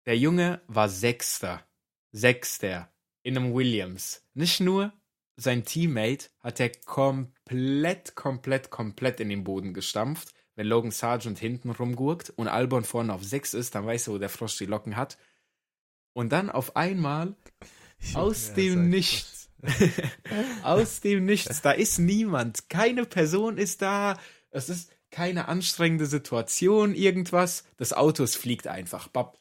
der 0.07 0.19
Junge 0.19 0.61
war 0.67 0.89
Sechster. 0.89 1.65
Sechster 2.13 2.91
in 3.23 3.37
einem 3.37 3.55
Williams. 3.55 4.25
Nicht 4.35 4.61
nur 4.61 4.93
sein 5.37 5.65
Teammate 5.65 6.29
hat 6.41 6.61
er 6.61 6.71
komplett, 6.85 8.15
komplett, 8.15 8.71
komplett 8.71 9.21
in 9.21 9.29
den 9.29 9.45
Boden 9.45 9.73
gestampft. 9.73 10.35
Wenn 10.57 10.67
Logan 10.67 10.91
Sargent 10.91 11.39
hinten 11.39 11.71
rumgurkt 11.71 12.31
und 12.31 12.49
Albon 12.49 12.85
vorne 12.85 13.15
auf 13.15 13.25
6 13.25 13.55
ist, 13.55 13.75
dann 13.75 13.87
weiß 13.87 14.09
er, 14.09 14.15
wo 14.15 14.19
der 14.19 14.29
Frosch 14.29 14.59
die 14.59 14.67
Locken 14.67 14.97
hat. 14.97 15.17
Und 16.13 16.33
dann 16.33 16.51
auf 16.51 16.77
einmal 16.77 17.37
aus 18.15 18.53
dem 18.55 18.91
Nichts 18.91 19.40
Aus 20.63 21.01
dem 21.01 21.25
Nichts. 21.25 21.63
Da 21.63 21.73
ist 21.73 21.99
niemand. 21.99 22.69
Keine 22.69 23.05
Person 23.05 23.59
ist 23.59 23.83
da. 23.83 24.19
Es 24.51 24.69
ist 24.69 24.93
keine 25.11 25.49
anstrengende 25.49 26.07
Situation, 26.07 26.95
irgendwas. 26.95 27.65
Das 27.77 27.93
Auto 27.93 28.27
fliegt 28.27 28.67
einfach. 28.67 29.09
Bap. 29.09 29.37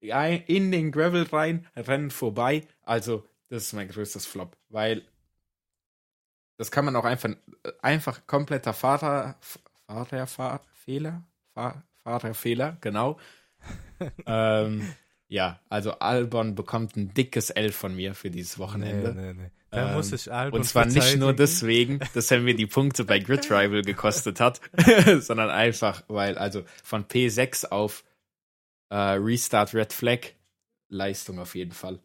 In 0.00 0.70
den 0.70 0.92
Gravel 0.92 1.22
rein, 1.22 1.66
rennen 1.74 2.10
vorbei. 2.10 2.66
Also, 2.82 3.26
das 3.48 3.64
ist 3.64 3.72
mein 3.72 3.88
größtes 3.88 4.26
Flop. 4.26 4.56
Weil 4.68 5.02
das 6.58 6.70
kann 6.70 6.84
man 6.84 6.94
auch 6.96 7.04
einfach, 7.04 7.30
einfach 7.80 8.26
kompletter 8.26 8.74
Fahrer, 8.74 9.36
Fahrer, 9.86 10.26
Fahr, 10.26 10.60
Fehler, 10.72 11.24
Fahr, 11.54 11.82
Fahrerfehler, 12.02 12.76
genau. 12.80 13.18
ähm, 14.26 14.94
ja, 15.34 15.58
also 15.68 15.98
Albon 15.98 16.54
bekommt 16.54 16.94
ein 16.94 17.12
dickes 17.12 17.50
L 17.50 17.72
von 17.72 17.96
mir 17.96 18.14
für 18.14 18.30
dieses 18.30 18.56
Wochenende. 18.60 19.12
Nee, 19.12 19.32
nee, 19.32 19.42
nee. 19.42 19.50
Da 19.68 19.88
ähm, 19.88 19.96
muss 19.96 20.12
ich 20.12 20.32
Albon 20.32 20.60
Und 20.60 20.64
zwar 20.64 20.86
nicht 20.86 21.16
nur 21.16 21.32
deswegen, 21.32 21.98
dass 22.14 22.30
er 22.30 22.38
mir 22.38 22.54
die 22.54 22.68
Punkte 22.68 23.04
bei 23.04 23.18
Grid 23.18 23.44
Rival 23.50 23.82
gekostet 23.82 24.38
hat, 24.38 24.60
sondern 25.18 25.50
einfach, 25.50 26.04
weil 26.06 26.38
also 26.38 26.62
von 26.84 27.06
P6 27.06 27.66
auf 27.66 28.04
äh, 28.90 28.94
Restart 28.94 29.74
Red 29.74 29.92
Flag 29.92 30.20
Leistung 30.88 31.40
auf 31.40 31.56
jeden 31.56 31.72
Fall. 31.72 31.98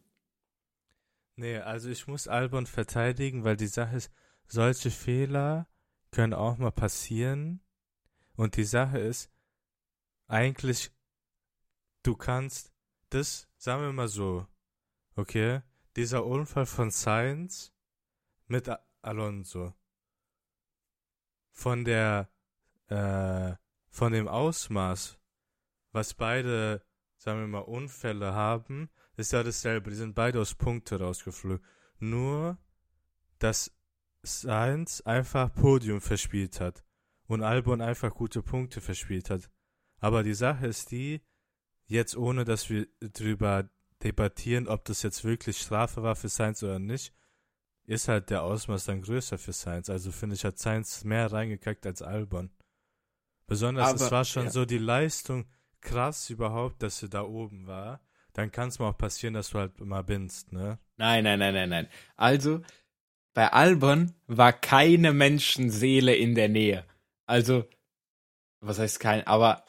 Nee, 1.36 1.58
also 1.58 1.88
ich 1.88 2.08
muss 2.08 2.26
Albon 2.26 2.66
verteidigen, 2.66 3.44
weil 3.44 3.56
die 3.56 3.68
Sache 3.68 3.94
ist, 3.94 4.10
solche 4.48 4.90
Fehler 4.90 5.68
können 6.10 6.34
auch 6.34 6.58
mal 6.58 6.72
passieren. 6.72 7.60
Und 8.34 8.56
die 8.56 8.64
Sache 8.64 8.98
ist, 8.98 9.30
eigentlich, 10.26 10.90
du 12.02 12.16
kannst 12.16 12.72
das, 13.10 13.48
sagen 13.56 13.82
wir 13.82 13.92
mal 13.92 14.08
so, 14.08 14.46
okay, 15.16 15.62
dieser 15.96 16.24
Unfall 16.24 16.66
von 16.66 16.90
Sainz 16.90 17.72
mit 18.46 18.70
Alonso, 19.02 19.74
von 21.52 21.84
der, 21.84 22.30
äh, 22.88 23.54
von 23.90 24.12
dem 24.12 24.28
Ausmaß, 24.28 25.18
was 25.92 26.14
beide, 26.14 26.84
sagen 27.16 27.40
wir 27.40 27.48
mal, 27.48 27.58
Unfälle 27.60 28.32
haben, 28.32 28.90
ist 29.16 29.32
ja 29.32 29.42
dasselbe. 29.42 29.90
Die 29.90 29.96
sind 29.96 30.14
beide 30.14 30.40
aus 30.40 30.54
Punkte 30.54 30.98
rausgeflogen. 30.98 31.64
Nur, 31.98 32.58
dass 33.38 33.72
Sainz 34.22 35.00
einfach 35.02 35.52
Podium 35.52 36.00
verspielt 36.00 36.60
hat 36.60 36.84
und 37.26 37.42
Albon 37.42 37.80
einfach 37.80 38.14
gute 38.14 38.42
Punkte 38.42 38.80
verspielt 38.80 39.30
hat. 39.30 39.50
Aber 39.98 40.22
die 40.22 40.34
Sache 40.34 40.66
ist 40.66 40.90
die, 40.90 41.20
jetzt 41.90 42.16
ohne 42.16 42.44
dass 42.44 42.70
wir 42.70 42.86
drüber 43.00 43.68
debattieren, 44.02 44.68
ob 44.68 44.84
das 44.84 45.02
jetzt 45.02 45.24
wirklich 45.24 45.58
Strafe 45.58 46.02
war 46.02 46.16
für 46.16 46.28
Sainz 46.28 46.62
oder 46.62 46.78
nicht, 46.78 47.12
ist 47.84 48.08
halt 48.08 48.30
der 48.30 48.42
Ausmaß 48.42 48.84
dann 48.84 49.02
größer 49.02 49.36
für 49.36 49.52
Sainz. 49.52 49.90
Also 49.90 50.12
finde 50.12 50.36
ich, 50.36 50.44
hat 50.44 50.58
Sainz 50.58 51.04
mehr 51.04 51.30
reingekackt 51.30 51.84
als 51.86 52.00
Albon. 52.00 52.50
Besonders, 53.46 53.88
Aber, 53.88 53.96
es 53.96 54.10
war 54.10 54.24
schon 54.24 54.44
ja. 54.44 54.50
so 54.50 54.64
die 54.64 54.78
Leistung 54.78 55.46
krass 55.80 56.30
überhaupt, 56.30 56.82
dass 56.82 57.00
sie 57.00 57.08
da 57.08 57.22
oben 57.22 57.66
war. 57.66 58.00
Dann 58.32 58.52
kann 58.52 58.68
es 58.68 58.78
mal 58.78 58.90
auch 58.90 58.98
passieren, 58.98 59.34
dass 59.34 59.50
du 59.50 59.58
halt 59.58 59.80
mal 59.80 60.04
binst, 60.04 60.52
ne? 60.52 60.78
Nein, 60.96 61.24
nein, 61.24 61.40
nein, 61.40 61.54
nein, 61.54 61.68
nein. 61.68 61.88
Also, 62.16 62.62
bei 63.34 63.52
Albon 63.52 64.14
war 64.28 64.52
keine 64.52 65.12
Menschenseele 65.12 66.14
in 66.14 66.36
der 66.36 66.48
Nähe. 66.48 66.86
Also, 67.26 67.68
was 68.60 68.78
heißt 68.78 69.00
kein, 69.00 69.26
aber 69.26 69.64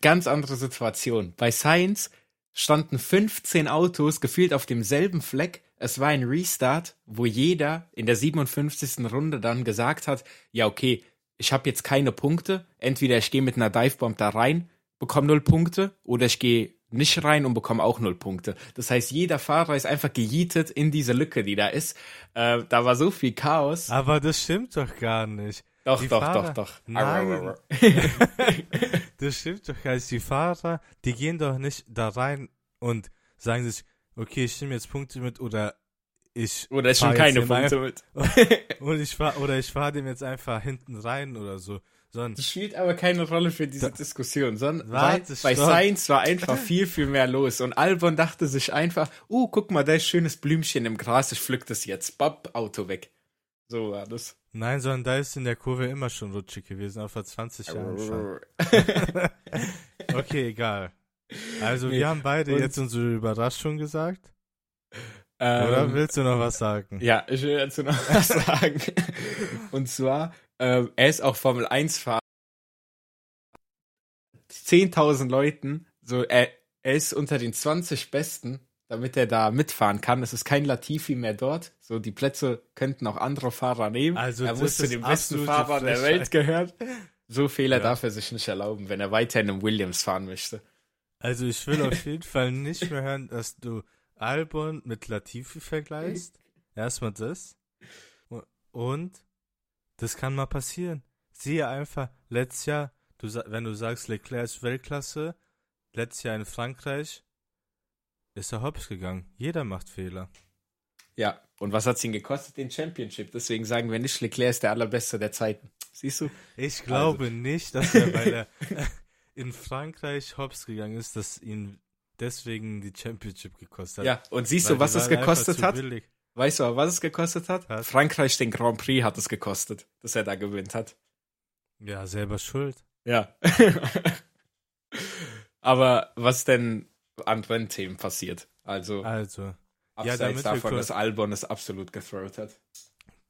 ganz 0.00 0.26
andere 0.26 0.56
Situation. 0.56 1.34
Bei 1.36 1.50
Science 1.50 2.10
standen 2.52 2.98
15 2.98 3.68
Autos 3.68 4.20
gefühlt 4.20 4.52
auf 4.52 4.66
demselben 4.66 5.22
Fleck. 5.22 5.62
Es 5.76 5.98
war 5.98 6.08
ein 6.08 6.24
Restart, 6.24 6.96
wo 7.06 7.26
jeder 7.26 7.88
in 7.92 8.06
der 8.06 8.16
57. 8.16 9.10
Runde 9.10 9.40
dann 9.40 9.64
gesagt 9.64 10.06
hat, 10.06 10.24
ja 10.52 10.66
okay, 10.66 11.02
ich 11.38 11.52
habe 11.52 11.68
jetzt 11.68 11.82
keine 11.82 12.12
Punkte. 12.12 12.66
Entweder 12.78 13.18
ich 13.18 13.30
gehe 13.30 13.42
mit 13.42 13.56
einer 13.56 13.70
Divebomb 13.70 14.16
da 14.16 14.28
rein, 14.28 14.70
bekomme 14.98 15.26
null 15.26 15.40
Punkte, 15.40 15.96
oder 16.04 16.26
ich 16.26 16.38
gehe 16.38 16.74
nicht 16.90 17.24
rein 17.24 17.46
und 17.46 17.54
bekomme 17.54 17.82
auch 17.82 17.98
null 17.98 18.14
Punkte. 18.14 18.54
Das 18.74 18.90
heißt, 18.90 19.10
jeder 19.10 19.38
Fahrer 19.38 19.74
ist 19.74 19.86
einfach 19.86 20.12
gejietet 20.12 20.70
in 20.70 20.90
diese 20.90 21.14
Lücke, 21.14 21.42
die 21.42 21.56
da 21.56 21.68
ist. 21.68 21.96
Äh, 22.34 22.62
da 22.68 22.84
war 22.84 22.96
so 22.96 23.10
viel 23.10 23.32
Chaos. 23.32 23.90
Aber 23.90 24.20
das 24.20 24.42
stimmt 24.42 24.76
doch 24.76 24.94
gar 24.98 25.26
nicht. 25.26 25.64
Doch, 25.84 26.00
die 26.00 26.08
doch, 26.08 26.20
Fahrer, 26.20 26.52
doch, 26.52 26.54
doch. 26.54 26.80
Nein. 26.86 27.54
das 29.22 29.38
stimmt 29.38 29.68
doch 29.68 29.84
nicht. 29.84 30.10
Die 30.10 30.20
Fahrer, 30.20 30.80
die 31.04 31.14
gehen 31.14 31.38
doch 31.38 31.58
nicht 31.58 31.84
da 31.88 32.08
rein 32.08 32.48
und 32.78 33.10
sagen 33.36 33.64
sich, 33.68 33.84
okay, 34.16 34.44
ich 34.44 34.60
nehme 34.60 34.74
jetzt 34.74 34.90
Punkte 34.90 35.20
mit 35.20 35.40
oder 35.40 35.74
ich 36.34 36.66
oder 36.70 36.90
ich 36.90 37.00
nehme 37.02 37.14
keine 37.14 37.42
Punkte 37.42 37.78
mit. 37.78 38.02
und 38.80 39.00
ich 39.00 39.14
fahr, 39.14 39.40
oder 39.40 39.58
ich 39.58 39.70
fahre 39.70 39.92
dem 39.92 40.06
jetzt 40.06 40.22
einfach 40.22 40.62
hinten 40.62 40.96
rein 40.96 41.36
oder 41.36 41.58
so. 41.58 41.80
Sondern, 42.10 42.34
das 42.34 42.50
spielt 42.50 42.74
aber 42.74 42.92
keine 42.92 43.26
Rolle 43.26 43.50
für 43.50 43.66
diese 43.66 43.90
da, 43.90 43.96
Diskussion, 43.96 44.58
sondern 44.58 44.90
warte, 44.90 45.34
bei 45.42 45.54
Science 45.56 46.10
war 46.10 46.20
einfach 46.20 46.58
viel, 46.58 46.86
viel 46.86 47.06
mehr 47.06 47.26
los. 47.26 47.62
Und 47.62 47.72
Albon 47.72 48.16
dachte 48.16 48.48
sich 48.48 48.70
einfach, 48.74 49.10
uh, 49.30 49.48
guck 49.48 49.70
mal, 49.70 49.82
da 49.82 49.94
ist 49.94 50.06
schönes 50.06 50.36
Blümchen 50.36 50.84
im 50.84 50.98
Gras, 50.98 51.32
ich 51.32 51.40
pflück 51.40 51.64
das 51.64 51.86
jetzt. 51.86 52.18
Bab, 52.18 52.50
Auto 52.54 52.88
weg. 52.88 53.12
So 53.68 53.92
war 53.92 54.06
das. 54.06 54.36
Nein, 54.52 54.80
sondern 54.80 55.04
da 55.04 55.16
ist 55.16 55.36
in 55.36 55.44
der 55.44 55.56
Kurve 55.56 55.86
immer 55.86 56.10
schon 56.10 56.32
rutschig 56.32 56.66
gewesen, 56.66 57.00
auch 57.00 57.10
vor 57.10 57.24
20 57.24 57.68
Jahren 57.68 57.98
schon. 57.98 58.40
okay, 60.14 60.48
egal. 60.48 60.92
Also 61.62 61.88
nee. 61.88 61.98
wir 61.98 62.08
haben 62.08 62.22
beide 62.22 62.58
jetzt 62.58 62.76
unsere 62.76 63.14
Überraschung 63.14 63.78
gesagt. 63.78 64.32
Ähm, 65.38 65.68
Oder 65.68 65.92
willst 65.94 66.16
du 66.16 66.22
noch 66.22 66.38
was 66.38 66.58
sagen? 66.58 67.00
Ja, 67.00 67.26
ich 67.28 67.42
will 67.42 67.56
dazu 67.56 67.82
noch 67.82 67.96
was 68.14 68.28
sagen. 68.28 68.80
Und 69.70 69.88
zwar, 69.88 70.34
ähm, 70.58 70.92
er 70.96 71.08
ist 71.08 71.22
auch 71.22 71.36
Formel 71.36 71.66
1 71.66 71.98
Fahrer. 71.98 72.20
10.000 74.50 75.30
Leuten, 75.30 75.86
so 76.02 76.22
er, 76.24 76.50
er 76.82 76.94
ist 76.94 77.14
unter 77.14 77.38
den 77.38 77.54
20 77.54 78.10
Besten 78.10 78.60
damit 78.92 79.16
er 79.16 79.26
da 79.26 79.50
mitfahren 79.50 80.02
kann. 80.02 80.22
Es 80.22 80.34
ist 80.34 80.44
kein 80.44 80.66
Latifi 80.66 81.14
mehr 81.14 81.32
dort. 81.32 81.72
So, 81.80 81.98
die 81.98 82.12
Plätze 82.12 82.62
könnten 82.74 83.06
auch 83.06 83.16
andere 83.16 83.50
Fahrer 83.50 83.88
nehmen. 83.88 84.18
Also 84.18 84.44
er 84.44 84.54
muss 84.54 84.76
zu 84.76 84.86
den 84.86 85.00
besten 85.00 85.46
Fahrern 85.46 85.86
der 85.86 86.02
Welt 86.02 86.30
gehören. 86.30 86.70
So 87.26 87.48
Fehler 87.48 87.78
ja. 87.78 87.82
darf 87.82 88.02
er 88.02 88.10
sich 88.10 88.30
nicht 88.32 88.46
erlauben, 88.48 88.90
wenn 88.90 89.00
er 89.00 89.10
weiterhin 89.10 89.48
im 89.48 89.62
Williams 89.62 90.02
fahren 90.02 90.26
möchte. 90.26 90.60
Also 91.18 91.46
ich 91.46 91.66
will 91.66 91.80
auf 91.80 92.04
jeden 92.04 92.22
Fall 92.22 92.52
nicht 92.52 92.90
mehr 92.90 93.00
hören, 93.00 93.28
dass 93.28 93.56
du 93.56 93.82
Albon 94.16 94.82
mit 94.84 95.08
Latifi 95.08 95.60
vergleichst. 95.60 96.38
Erstmal 96.74 97.12
das. 97.12 97.56
Und 98.72 99.24
das 99.96 100.16
kann 100.16 100.34
mal 100.34 100.44
passieren. 100.44 101.02
Siehe 101.30 101.66
einfach, 101.66 102.10
letztes 102.28 102.66
Jahr, 102.66 102.92
du, 103.16 103.28
wenn 103.46 103.64
du 103.64 103.72
sagst, 103.72 104.08
Leclerc 104.08 104.44
ist 104.44 104.62
Weltklasse, 104.62 105.34
letztes 105.94 106.24
Jahr 106.24 106.36
in 106.36 106.44
Frankreich, 106.44 107.24
ist 108.34 108.52
er 108.52 108.62
hops 108.62 108.88
gegangen. 108.88 109.30
Jeder 109.36 109.64
macht 109.64 109.88
Fehler. 109.88 110.30
Ja, 111.16 111.40
und 111.58 111.72
was 111.72 111.86
hat 111.86 111.96
es 111.96 112.04
ihn 112.04 112.12
gekostet? 112.12 112.56
Den 112.56 112.70
Championship. 112.70 113.32
Deswegen 113.32 113.64
sagen 113.64 113.90
wir 113.90 113.98
nicht, 113.98 114.20
Leclerc 114.20 114.50
ist 114.50 114.62
der 114.62 114.70
allerbeste 114.70 115.18
der 115.18 115.32
Zeiten. 115.32 115.70
Siehst 115.92 116.22
du? 116.22 116.30
Ich 116.56 116.84
glaube 116.84 117.24
also. 117.24 117.36
nicht, 117.36 117.74
dass 117.74 117.94
er, 117.94 118.14
weil 118.14 118.32
er 118.32 118.48
in 119.34 119.52
Frankreich 119.52 120.38
hops 120.38 120.66
gegangen 120.66 120.96
ist, 120.96 121.16
dass 121.16 121.40
ihn 121.40 121.78
deswegen 122.18 122.80
die 122.80 122.92
Championship 122.96 123.58
gekostet 123.58 123.98
hat. 123.98 124.06
Ja, 124.06 124.22
und 124.30 124.48
siehst 124.48 124.70
du, 124.70 124.78
was 124.78 124.94
es 124.94 125.08
gekostet 125.08 125.62
hat? 125.62 125.74
Billig. 125.74 126.04
Weißt 126.34 126.60
du, 126.60 126.76
was 126.76 126.94
es 126.94 127.00
gekostet 127.00 127.48
hat? 127.48 127.68
Was? 127.68 127.88
Frankreich 127.88 128.38
den 128.38 128.50
Grand 128.50 128.78
Prix 128.78 129.04
hat 129.04 129.18
es 129.18 129.28
gekostet, 129.28 129.86
dass 130.00 130.16
er 130.16 130.24
da 130.24 130.34
gewinnt 130.34 130.74
hat. 130.74 130.96
Ja, 131.78 132.06
selber 132.06 132.38
schuld. 132.38 132.76
Ja. 133.04 133.36
Aber 135.60 136.12
was 136.16 136.44
denn 136.44 136.88
an 137.26 137.44
Rennthemen 137.44 137.96
passiert? 137.96 138.48
Also, 138.64 139.02
Also, 139.02 139.42
ja, 139.42 139.56
abseits 139.94 140.18
damit 140.18 140.36
wir 140.36 140.42
davon, 140.42 140.76
dass 140.76 140.90
Albon 140.90 141.32
es 141.32 141.44
absolut 141.44 141.92
gethrowt 141.92 142.38
hat. 142.38 142.60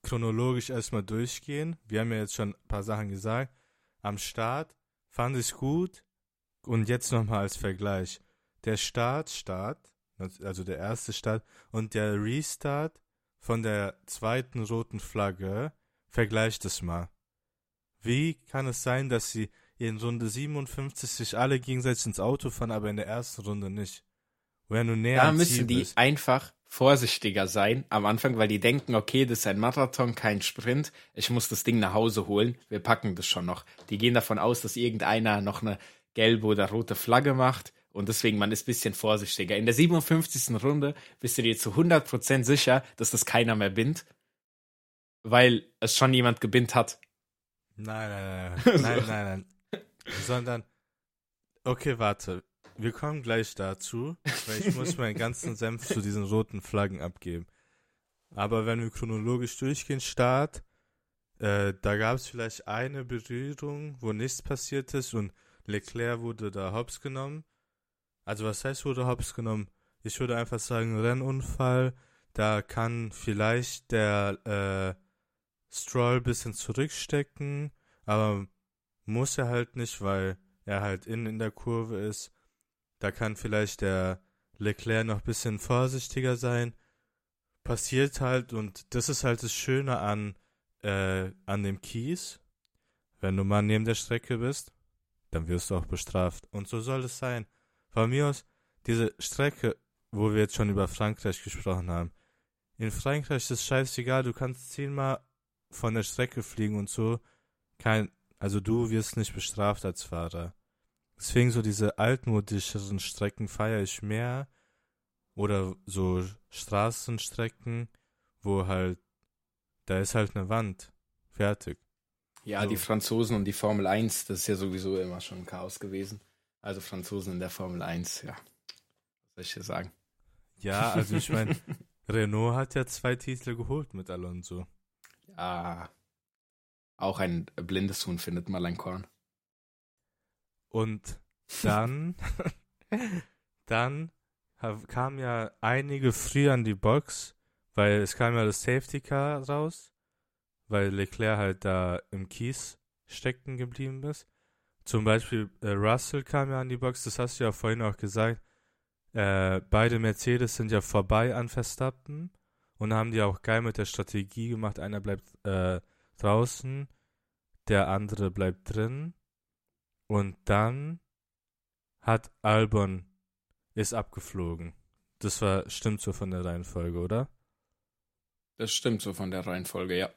chronologisch 0.03 0.71
erstmal 0.71 1.03
durchgehen. 1.03 1.77
Wir 1.87 2.01
haben 2.01 2.13
ja 2.13 2.19
jetzt 2.19 2.35
schon 2.35 2.51
ein 2.51 2.69
paar 2.69 2.83
Sachen 2.83 3.09
gesagt. 3.09 3.55
Am 4.03 4.19
Start 4.19 4.75
fand 5.09 5.37
ich 5.37 5.53
gut. 5.53 6.05
Und 6.65 6.89
jetzt 6.89 7.11
nochmal 7.13 7.41
als 7.41 7.57
Vergleich. 7.57 8.21
Der 8.65 8.77
Start, 8.77 9.31
Start, 9.31 9.93
also 10.19 10.63
der 10.63 10.79
erste 10.79 11.13
Start 11.13 11.45
und 11.73 11.95
der 11.95 12.23
Restart 12.23 13.01
von 13.41 13.63
der 13.65 13.99
zweiten 14.07 14.63
roten 14.63 15.01
Flagge, 15.01 15.73
vergleicht 16.07 16.65
es 16.65 16.81
mal. 16.83 17.09
Wie 18.01 18.35
kann 18.35 18.67
es 18.69 18.83
sein, 18.83 19.09
dass 19.09 19.33
sie 19.33 19.51
in 19.89 19.99
Runde 19.99 20.29
57 20.29 21.11
sich 21.11 21.39
alle 21.39 21.61
gegenseitig 21.61 22.07
ins 22.07 22.21
Auto 22.21 22.51
fahren, 22.51 22.71
aber 22.71 22.91
in 22.91 22.97
der 22.97 23.07
ersten 23.07 23.43
Runde 23.43 23.71
nicht? 23.71 24.05
Er 24.69 24.85
nur 24.85 24.97
näher 24.97 25.23
Da 25.23 25.33
müssen 25.33 25.55
Ziel 25.55 25.67
die 25.67 25.79
bist. 25.81 25.99
einfach 25.99 26.53
vorsichtiger 26.67 27.47
sein 27.47 27.85
am 27.91 28.07
Anfang, 28.07 28.39
weil 28.39 28.49
die 28.49 28.61
denken, 28.61 28.95
okay, 28.95 29.27
das 29.27 29.41
ist 29.41 29.47
ein 29.47 29.59
Marathon, 29.59 30.15
kein 30.15 30.41
Sprint. 30.41 30.93
Ich 31.13 31.29
muss 31.29 31.49
das 31.49 31.65
Ding 31.65 31.79
nach 31.79 31.93
Hause 31.93 32.27
holen. 32.27 32.57
Wir 32.71 32.81
packen 32.81 33.15
das 33.15 33.27
schon 33.27 33.45
noch. 33.45 33.67
Die 33.91 33.99
gehen 33.99 34.15
davon 34.15 34.39
aus, 34.39 34.63
dass 34.63 34.77
irgendeiner 34.77 35.43
noch 35.43 35.61
eine 35.61 35.79
gelbe 36.15 36.47
oder 36.47 36.71
rote 36.71 36.95
Flagge 36.95 37.35
macht. 37.35 37.75
Und 37.93 38.09
deswegen, 38.09 38.39
man 38.39 38.53
ist 38.53 38.63
ein 38.63 38.67
bisschen 38.67 38.95
vorsichtiger. 38.95 39.57
In 39.57 39.67
der 39.67 39.75
57. 39.75 40.63
Runde 40.63 40.95
bist 41.21 41.37
du 41.37 41.43
dir 41.43 41.59
zu 41.59 41.73
100% 41.73 42.45
sicher, 42.45 42.83
dass 42.97 43.11
das 43.11 43.27
keiner 43.27 43.55
mehr 43.55 43.71
bindet, 43.71 44.07
weil 45.23 45.67
es 45.81 45.95
schon 45.95 46.15
jemand 46.15 46.41
gebindet 46.41 46.75
hat. 46.75 46.99
Nein, 47.77 48.09
nein, 48.09 48.25
nein, 48.25 48.63
nein, 48.65 48.65
nein, 48.83 49.05
nein, 49.07 49.25
nein. 49.25 49.52
Sondern, 50.27 50.65
okay, 51.65 51.99
warte. 51.99 52.45
Wir 52.77 52.93
kommen 52.93 53.23
gleich 53.23 53.55
dazu, 53.55 54.17
weil 54.47 54.61
ich 54.61 54.75
muss 54.75 54.97
meinen 54.97 55.17
ganzen 55.17 55.57
Senf 55.57 55.87
zu 55.87 56.01
diesen 56.01 56.25
roten 56.25 56.61
Flaggen 56.61 57.01
abgeben. 57.03 57.47
Aber 58.35 58.65
wenn 58.65 58.81
wir 58.81 58.91
chronologisch 58.91 59.59
durchgehen, 59.59 60.01
Start, 60.01 60.63
äh, 61.39 61.75
da 61.83 61.97
gab 61.97 62.17
es 62.17 62.27
vielleicht 62.27 62.67
eine 62.67 63.05
Berührung, 63.05 63.97
wo 64.01 64.13
nichts 64.13 64.43
passiert 64.43 64.95
ist 64.95 65.13
und 65.13 65.33
Leclerc 65.67 66.21
wurde 66.21 66.51
da 66.51 66.73
hops 66.73 67.01
genommen. 67.01 67.45
Also 68.25 68.45
was 68.45 68.65
heißt 68.65 68.85
wurde 68.85 69.07
hops 69.07 69.35
genommen? 69.35 69.69
Ich 70.03 70.19
würde 70.19 70.37
einfach 70.37 70.59
sagen 70.59 71.01
Rennunfall. 71.01 71.95
Da 72.33 72.63
kann 72.63 73.13
vielleicht 73.13 73.93
der 73.93 74.97
äh, 74.97 75.03
Stroll 75.75 76.21
bisschen 76.21 76.55
zurückstecken, 76.55 77.73
aber 78.07 78.47
muss 79.05 79.39
er 79.39 79.49
halt 79.49 79.77
nicht, 79.77 80.01
weil 80.01 80.39
er 80.65 80.81
halt 80.81 81.07
innen 81.07 81.27
in 81.27 81.39
der 81.39 81.51
Kurve 81.51 81.99
ist. 81.99 82.33
Da 82.99 83.11
kann 83.11 83.37
vielleicht 83.37 83.81
der 83.81 84.23
Leclerc 84.59 85.07
noch 85.07 85.19
ein 85.19 85.25
bisschen 85.25 85.59
vorsichtiger 85.59 86.37
sein. 86.37 86.75
Passiert 87.65 88.21
halt 88.21 88.53
und 88.53 88.95
das 88.95 89.09
ist 89.09 89.25
halt 89.25 89.43
das 89.43 89.53
Schöne 89.53 89.99
an, 89.99 90.37
äh, 90.83 91.31
an 91.47 91.63
dem 91.63 91.81
Kies. 91.81 92.41
Wenn 93.21 93.37
du 93.37 93.45
mal 93.45 93.63
neben 93.63 93.85
der 93.85 93.95
Strecke 93.95 94.39
bist, 94.39 94.73
dann 95.31 95.49
wirst 95.49 95.71
du 95.71 95.77
auch 95.77 95.87
bestraft. 95.87 96.47
Und 96.51 96.69
so 96.69 96.81
soll 96.81 97.05
es 97.05 97.19
sein. 97.19 97.47
Von 97.89 98.11
mir 98.11 98.29
aus, 98.29 98.45
diese 98.87 99.15
Strecke, 99.19 99.77
wo 100.11 100.33
wir 100.33 100.41
jetzt 100.41 100.55
schon 100.55 100.71
über 100.71 100.89
Frankreich 100.89 101.43
gesprochen 101.43 101.91
haben. 101.91 102.13
In 102.79 102.91
Frankreich 102.91 103.45
ist 103.45 103.51
es 103.51 103.65
scheißegal, 103.65 104.25
du 104.25 104.33
kannst 104.33 104.73
zehnmal 104.73 105.21
von 105.71 105.95
der 105.95 106.03
Strecke 106.03 106.43
fliegen 106.43 106.77
und 106.77 106.91
so. 106.91 107.21
Kein, 107.79 108.11
also 108.43 108.59
du 108.59 108.91
wirst 108.91 109.17
nicht 109.17 109.35
bestraft 109.35 109.85
als 109.85 110.03
Fahrer. 110.03 110.53
Deswegen 111.17 111.53
so 111.53 111.63
diese 111.63 112.01
altmodischeren 112.01 112.99
Strecken 112.99 113.47
feiere 113.47 113.83
ich 113.83 114.03
mehr. 114.03 114.49
Oder 115.37 115.77
so 115.87 116.29
Straßenstrecken, 116.51 117.89
wo 118.41 118.67
halt, 118.67 118.99
da 119.85 120.01
ist 120.01 120.17
halt 120.17 120.35
eine 120.35 120.49
Wand. 120.49 120.93
Fertig. 121.31 121.79
Ja, 122.45 122.65
So. 122.65 122.71
die 122.71 122.77
Franzosen 122.79 123.37
und 123.37 123.45
die 123.45 123.53
Formel 123.53 123.87
1, 123.87 124.25
das 124.25 124.41
ist 124.41 124.47
ja 124.49 124.57
sowieso 124.57 124.99
immer 124.99 125.21
schon 125.21 125.39
ein 125.39 125.47
Chaos 125.47 125.79
gewesen. 125.79 126.21
Also 126.63 126.81
Franzosen 126.81 127.35
in 127.35 127.39
der 127.39 127.49
Formel 127.49 127.81
1, 127.81 128.23
ja. 128.23 128.33
Was 128.35 129.35
soll 129.37 129.45
ich 129.45 129.55
dir 129.55 129.63
sagen? 129.63 129.93
Ja, 130.57 130.95
also 130.95 131.15
ich 131.15 131.29
meine, 131.31 131.57
Renault 132.09 132.57
hat 132.57 132.75
ja 132.75 132.85
zwei 132.87 133.15
Titel 133.15 133.55
geholt 133.55 133.95
mit 133.95 134.11
Alonso. 134.11 134.67
Ja. 135.29 135.89
Auch 137.03 137.19
ein 137.19 137.47
blindes 137.57 138.07
Huhn 138.07 138.19
findet 138.19 138.49
mal 138.49 138.65
ein 138.65 138.77
Korn. 138.77 139.07
Und 140.69 141.21
dann, 141.63 142.15
dann 143.67 144.13
ha- 144.59 144.81
kam 144.87 145.19
ja 145.19 145.51
einige 145.61 146.13
früh 146.13 146.49
an 146.49 146.65
die 146.65 146.75
Box, 146.75 147.35
weil 147.75 148.01
es 148.01 148.17
kam 148.17 148.35
ja 148.35 148.45
das 148.45 148.63
Safety 148.63 149.01
Car 149.01 149.47
raus, 149.49 149.93
weil 150.69 150.89
Leclerc 150.91 151.39
halt 151.39 151.65
da 151.65 152.01
im 152.11 152.29
Kies 152.29 152.79
stecken 153.07 153.57
geblieben 153.57 154.03
ist. 154.05 154.27
Zum 154.85 155.05
Beispiel 155.05 155.51
äh, 155.61 155.71
Russell 155.71 156.23
kam 156.23 156.51
ja 156.51 156.61
an 156.61 156.69
die 156.69 156.77
Box, 156.77 157.05
das 157.05 157.19
hast 157.19 157.39
du 157.41 157.45
ja 157.45 157.53
vorhin 157.53 157.83
auch 157.83 157.97
gesagt. 157.97 158.41
Äh, 159.13 159.61
beide 159.71 159.99
Mercedes 159.99 160.57
sind 160.57 160.71
ja 160.71 160.81
vorbei 160.81 161.35
an 161.35 161.49
Verstappen 161.49 162.31
und 162.79 162.95
haben 162.95 163.11
die 163.11 163.23
auch 163.23 163.43
geil 163.43 163.61
mit 163.61 163.77
der 163.77 163.85
Strategie 163.85 164.49
gemacht. 164.49 164.79
Einer 164.81 165.01
bleibt 165.01 165.37
äh, 165.45 165.81
draußen, 166.19 166.89
der 167.69 167.89
andere 167.89 168.31
bleibt 168.31 168.75
drin. 168.75 169.15
Und 170.07 170.37
dann 170.45 171.01
hat 172.01 172.33
Albon 172.43 173.07
ist 173.75 173.95
abgeflogen. 173.95 174.75
Das 175.19 175.41
war 175.41 175.69
stimmt 175.71 176.01
so 176.01 176.13
von 176.13 176.31
der 176.31 176.45
Reihenfolge, 176.45 176.99
oder? 176.99 177.29
Das 178.59 178.73
stimmt 178.73 179.01
so 179.01 179.15
von 179.15 179.31
der 179.31 179.47
Reihenfolge, 179.47 179.97
ja. 179.97 180.11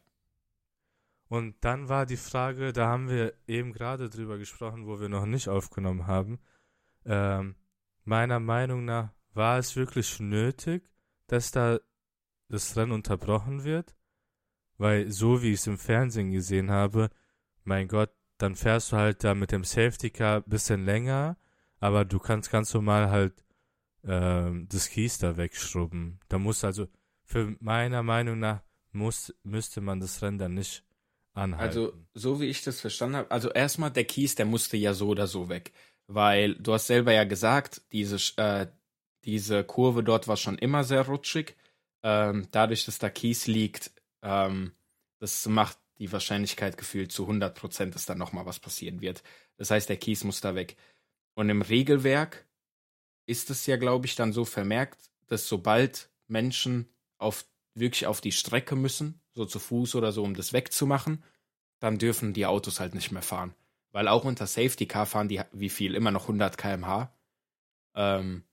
Und 1.27 1.55
dann 1.61 1.89
war 1.89 2.05
die 2.05 2.17
Frage, 2.17 2.73
da 2.73 2.87
haben 2.87 3.09
wir 3.09 3.33
eben 3.47 3.73
gerade 3.73 4.09
drüber 4.09 4.37
gesprochen, 4.37 4.85
wo 4.85 4.99
wir 4.99 5.09
noch 5.09 5.25
nicht 5.25 5.47
aufgenommen 5.47 6.07
haben. 6.07 6.39
Ähm, 7.05 7.55
meiner 8.03 8.39
Meinung 8.39 8.85
nach 8.85 9.11
war 9.33 9.57
es 9.57 9.75
wirklich 9.75 10.19
nötig, 10.19 10.89
dass 11.27 11.51
da 11.51 11.79
das 12.47 12.77
Rennen 12.77 12.91
unterbrochen 12.91 13.63
wird, 13.63 13.95
weil 14.77 15.11
so 15.11 15.41
wie 15.41 15.53
ich 15.53 15.59
es 15.59 15.67
im 15.67 15.77
Fernsehen 15.77 16.31
gesehen 16.31 16.71
habe, 16.71 17.09
mein 17.63 17.87
Gott, 17.87 18.11
dann 18.37 18.55
fährst 18.55 18.91
du 18.91 18.97
halt 18.97 19.23
da 19.23 19.33
mit 19.33 19.51
dem 19.51 19.63
Safety 19.63 20.09
Car 20.09 20.37
ein 20.37 20.49
bisschen 20.49 20.85
länger, 20.85 21.37
aber 21.79 22.05
du 22.05 22.19
kannst 22.19 22.51
ganz 22.51 22.73
normal 22.73 23.09
halt 23.09 23.45
ähm, 24.03 24.67
das 24.69 24.89
Kies 24.89 25.17
da 25.17 25.37
wegschrubben. 25.37 26.19
Da 26.27 26.37
muss 26.37 26.63
also, 26.63 26.87
für 27.23 27.55
meiner 27.59 28.03
Meinung 28.03 28.39
nach, 28.39 28.61
muss, 28.91 29.33
müsste 29.43 29.81
man 29.81 29.99
das 29.99 30.21
Rennen 30.21 30.37
dann 30.37 30.53
nicht 30.53 30.83
anhalten. 31.33 31.63
Also, 31.63 31.93
so 32.13 32.39
wie 32.39 32.45
ich 32.45 32.63
das 32.63 32.81
verstanden 32.81 33.17
habe, 33.17 33.31
also 33.31 33.51
erstmal 33.51 33.91
der 33.91 34.05
Kies, 34.05 34.35
der 34.35 34.45
musste 34.45 34.77
ja 34.77 34.93
so 34.93 35.09
oder 35.09 35.27
so 35.27 35.49
weg. 35.49 35.71
Weil 36.07 36.55
du 36.55 36.73
hast 36.73 36.87
selber 36.87 37.13
ja 37.13 37.23
gesagt, 37.23 37.81
diese, 37.91 38.17
äh, 38.37 38.67
diese 39.25 39.63
Kurve 39.63 40.03
dort 40.03 40.27
war 40.27 40.37
schon 40.37 40.57
immer 40.57 40.83
sehr 40.83 41.07
rutschig. 41.07 41.55
Ähm, 42.03 42.47
dadurch, 42.51 42.85
dass 42.85 42.99
da 42.99 43.09
Kies 43.09 43.47
liegt, 43.47 43.91
ähm, 44.25 44.73
das 45.19 45.45
macht 45.47 45.77
die 45.99 46.11
Wahrscheinlichkeit 46.11 46.77
gefühlt 46.77 47.11
zu 47.11 47.23
100 47.23 47.57
Prozent, 47.57 47.95
dass 47.95 48.05
da 48.05 48.15
nochmal 48.15 48.45
was 48.45 48.59
passieren 48.59 48.99
wird. 48.99 49.23
Das 49.55 49.71
heißt, 49.71 49.87
der 49.87 49.97
Kies 49.97 50.25
muss 50.25 50.41
da 50.41 50.55
weg. 50.55 50.75
Und 51.35 51.49
im 51.49 51.61
Regelwerk 51.61 52.45
ist 53.25 53.49
es 53.49 53.65
ja, 53.65 53.77
glaube 53.77 54.05
ich, 54.05 54.15
dann 54.15 54.33
so 54.33 54.43
vermerkt, 54.43 55.09
dass 55.27 55.47
sobald 55.47 56.09
Menschen 56.27 56.89
auf, 57.17 57.45
wirklich 57.73 58.07
auf 58.07 58.19
die 58.19 58.33
Strecke 58.33 58.75
müssen, 58.75 59.21
so 59.33 59.45
zu 59.45 59.59
Fuß 59.59 59.95
oder 59.95 60.11
so, 60.11 60.23
um 60.23 60.33
das 60.33 60.53
wegzumachen, 60.53 61.23
dann 61.79 61.97
dürfen 61.97 62.33
die 62.33 62.45
Autos 62.45 62.79
halt 62.79 62.95
nicht 62.95 63.11
mehr 63.11 63.21
fahren. 63.21 63.55
Weil 63.91 64.07
auch 64.07 64.25
unter 64.25 64.47
Safety 64.47 64.87
Car 64.87 65.05
fahren 65.05 65.29
die, 65.29 65.41
wie 65.53 65.69
viel, 65.69 65.95
immer 65.95 66.11
noch 66.11 66.23
100 66.23 66.57
km/h. 66.57 67.13
Ähm, 67.95 68.43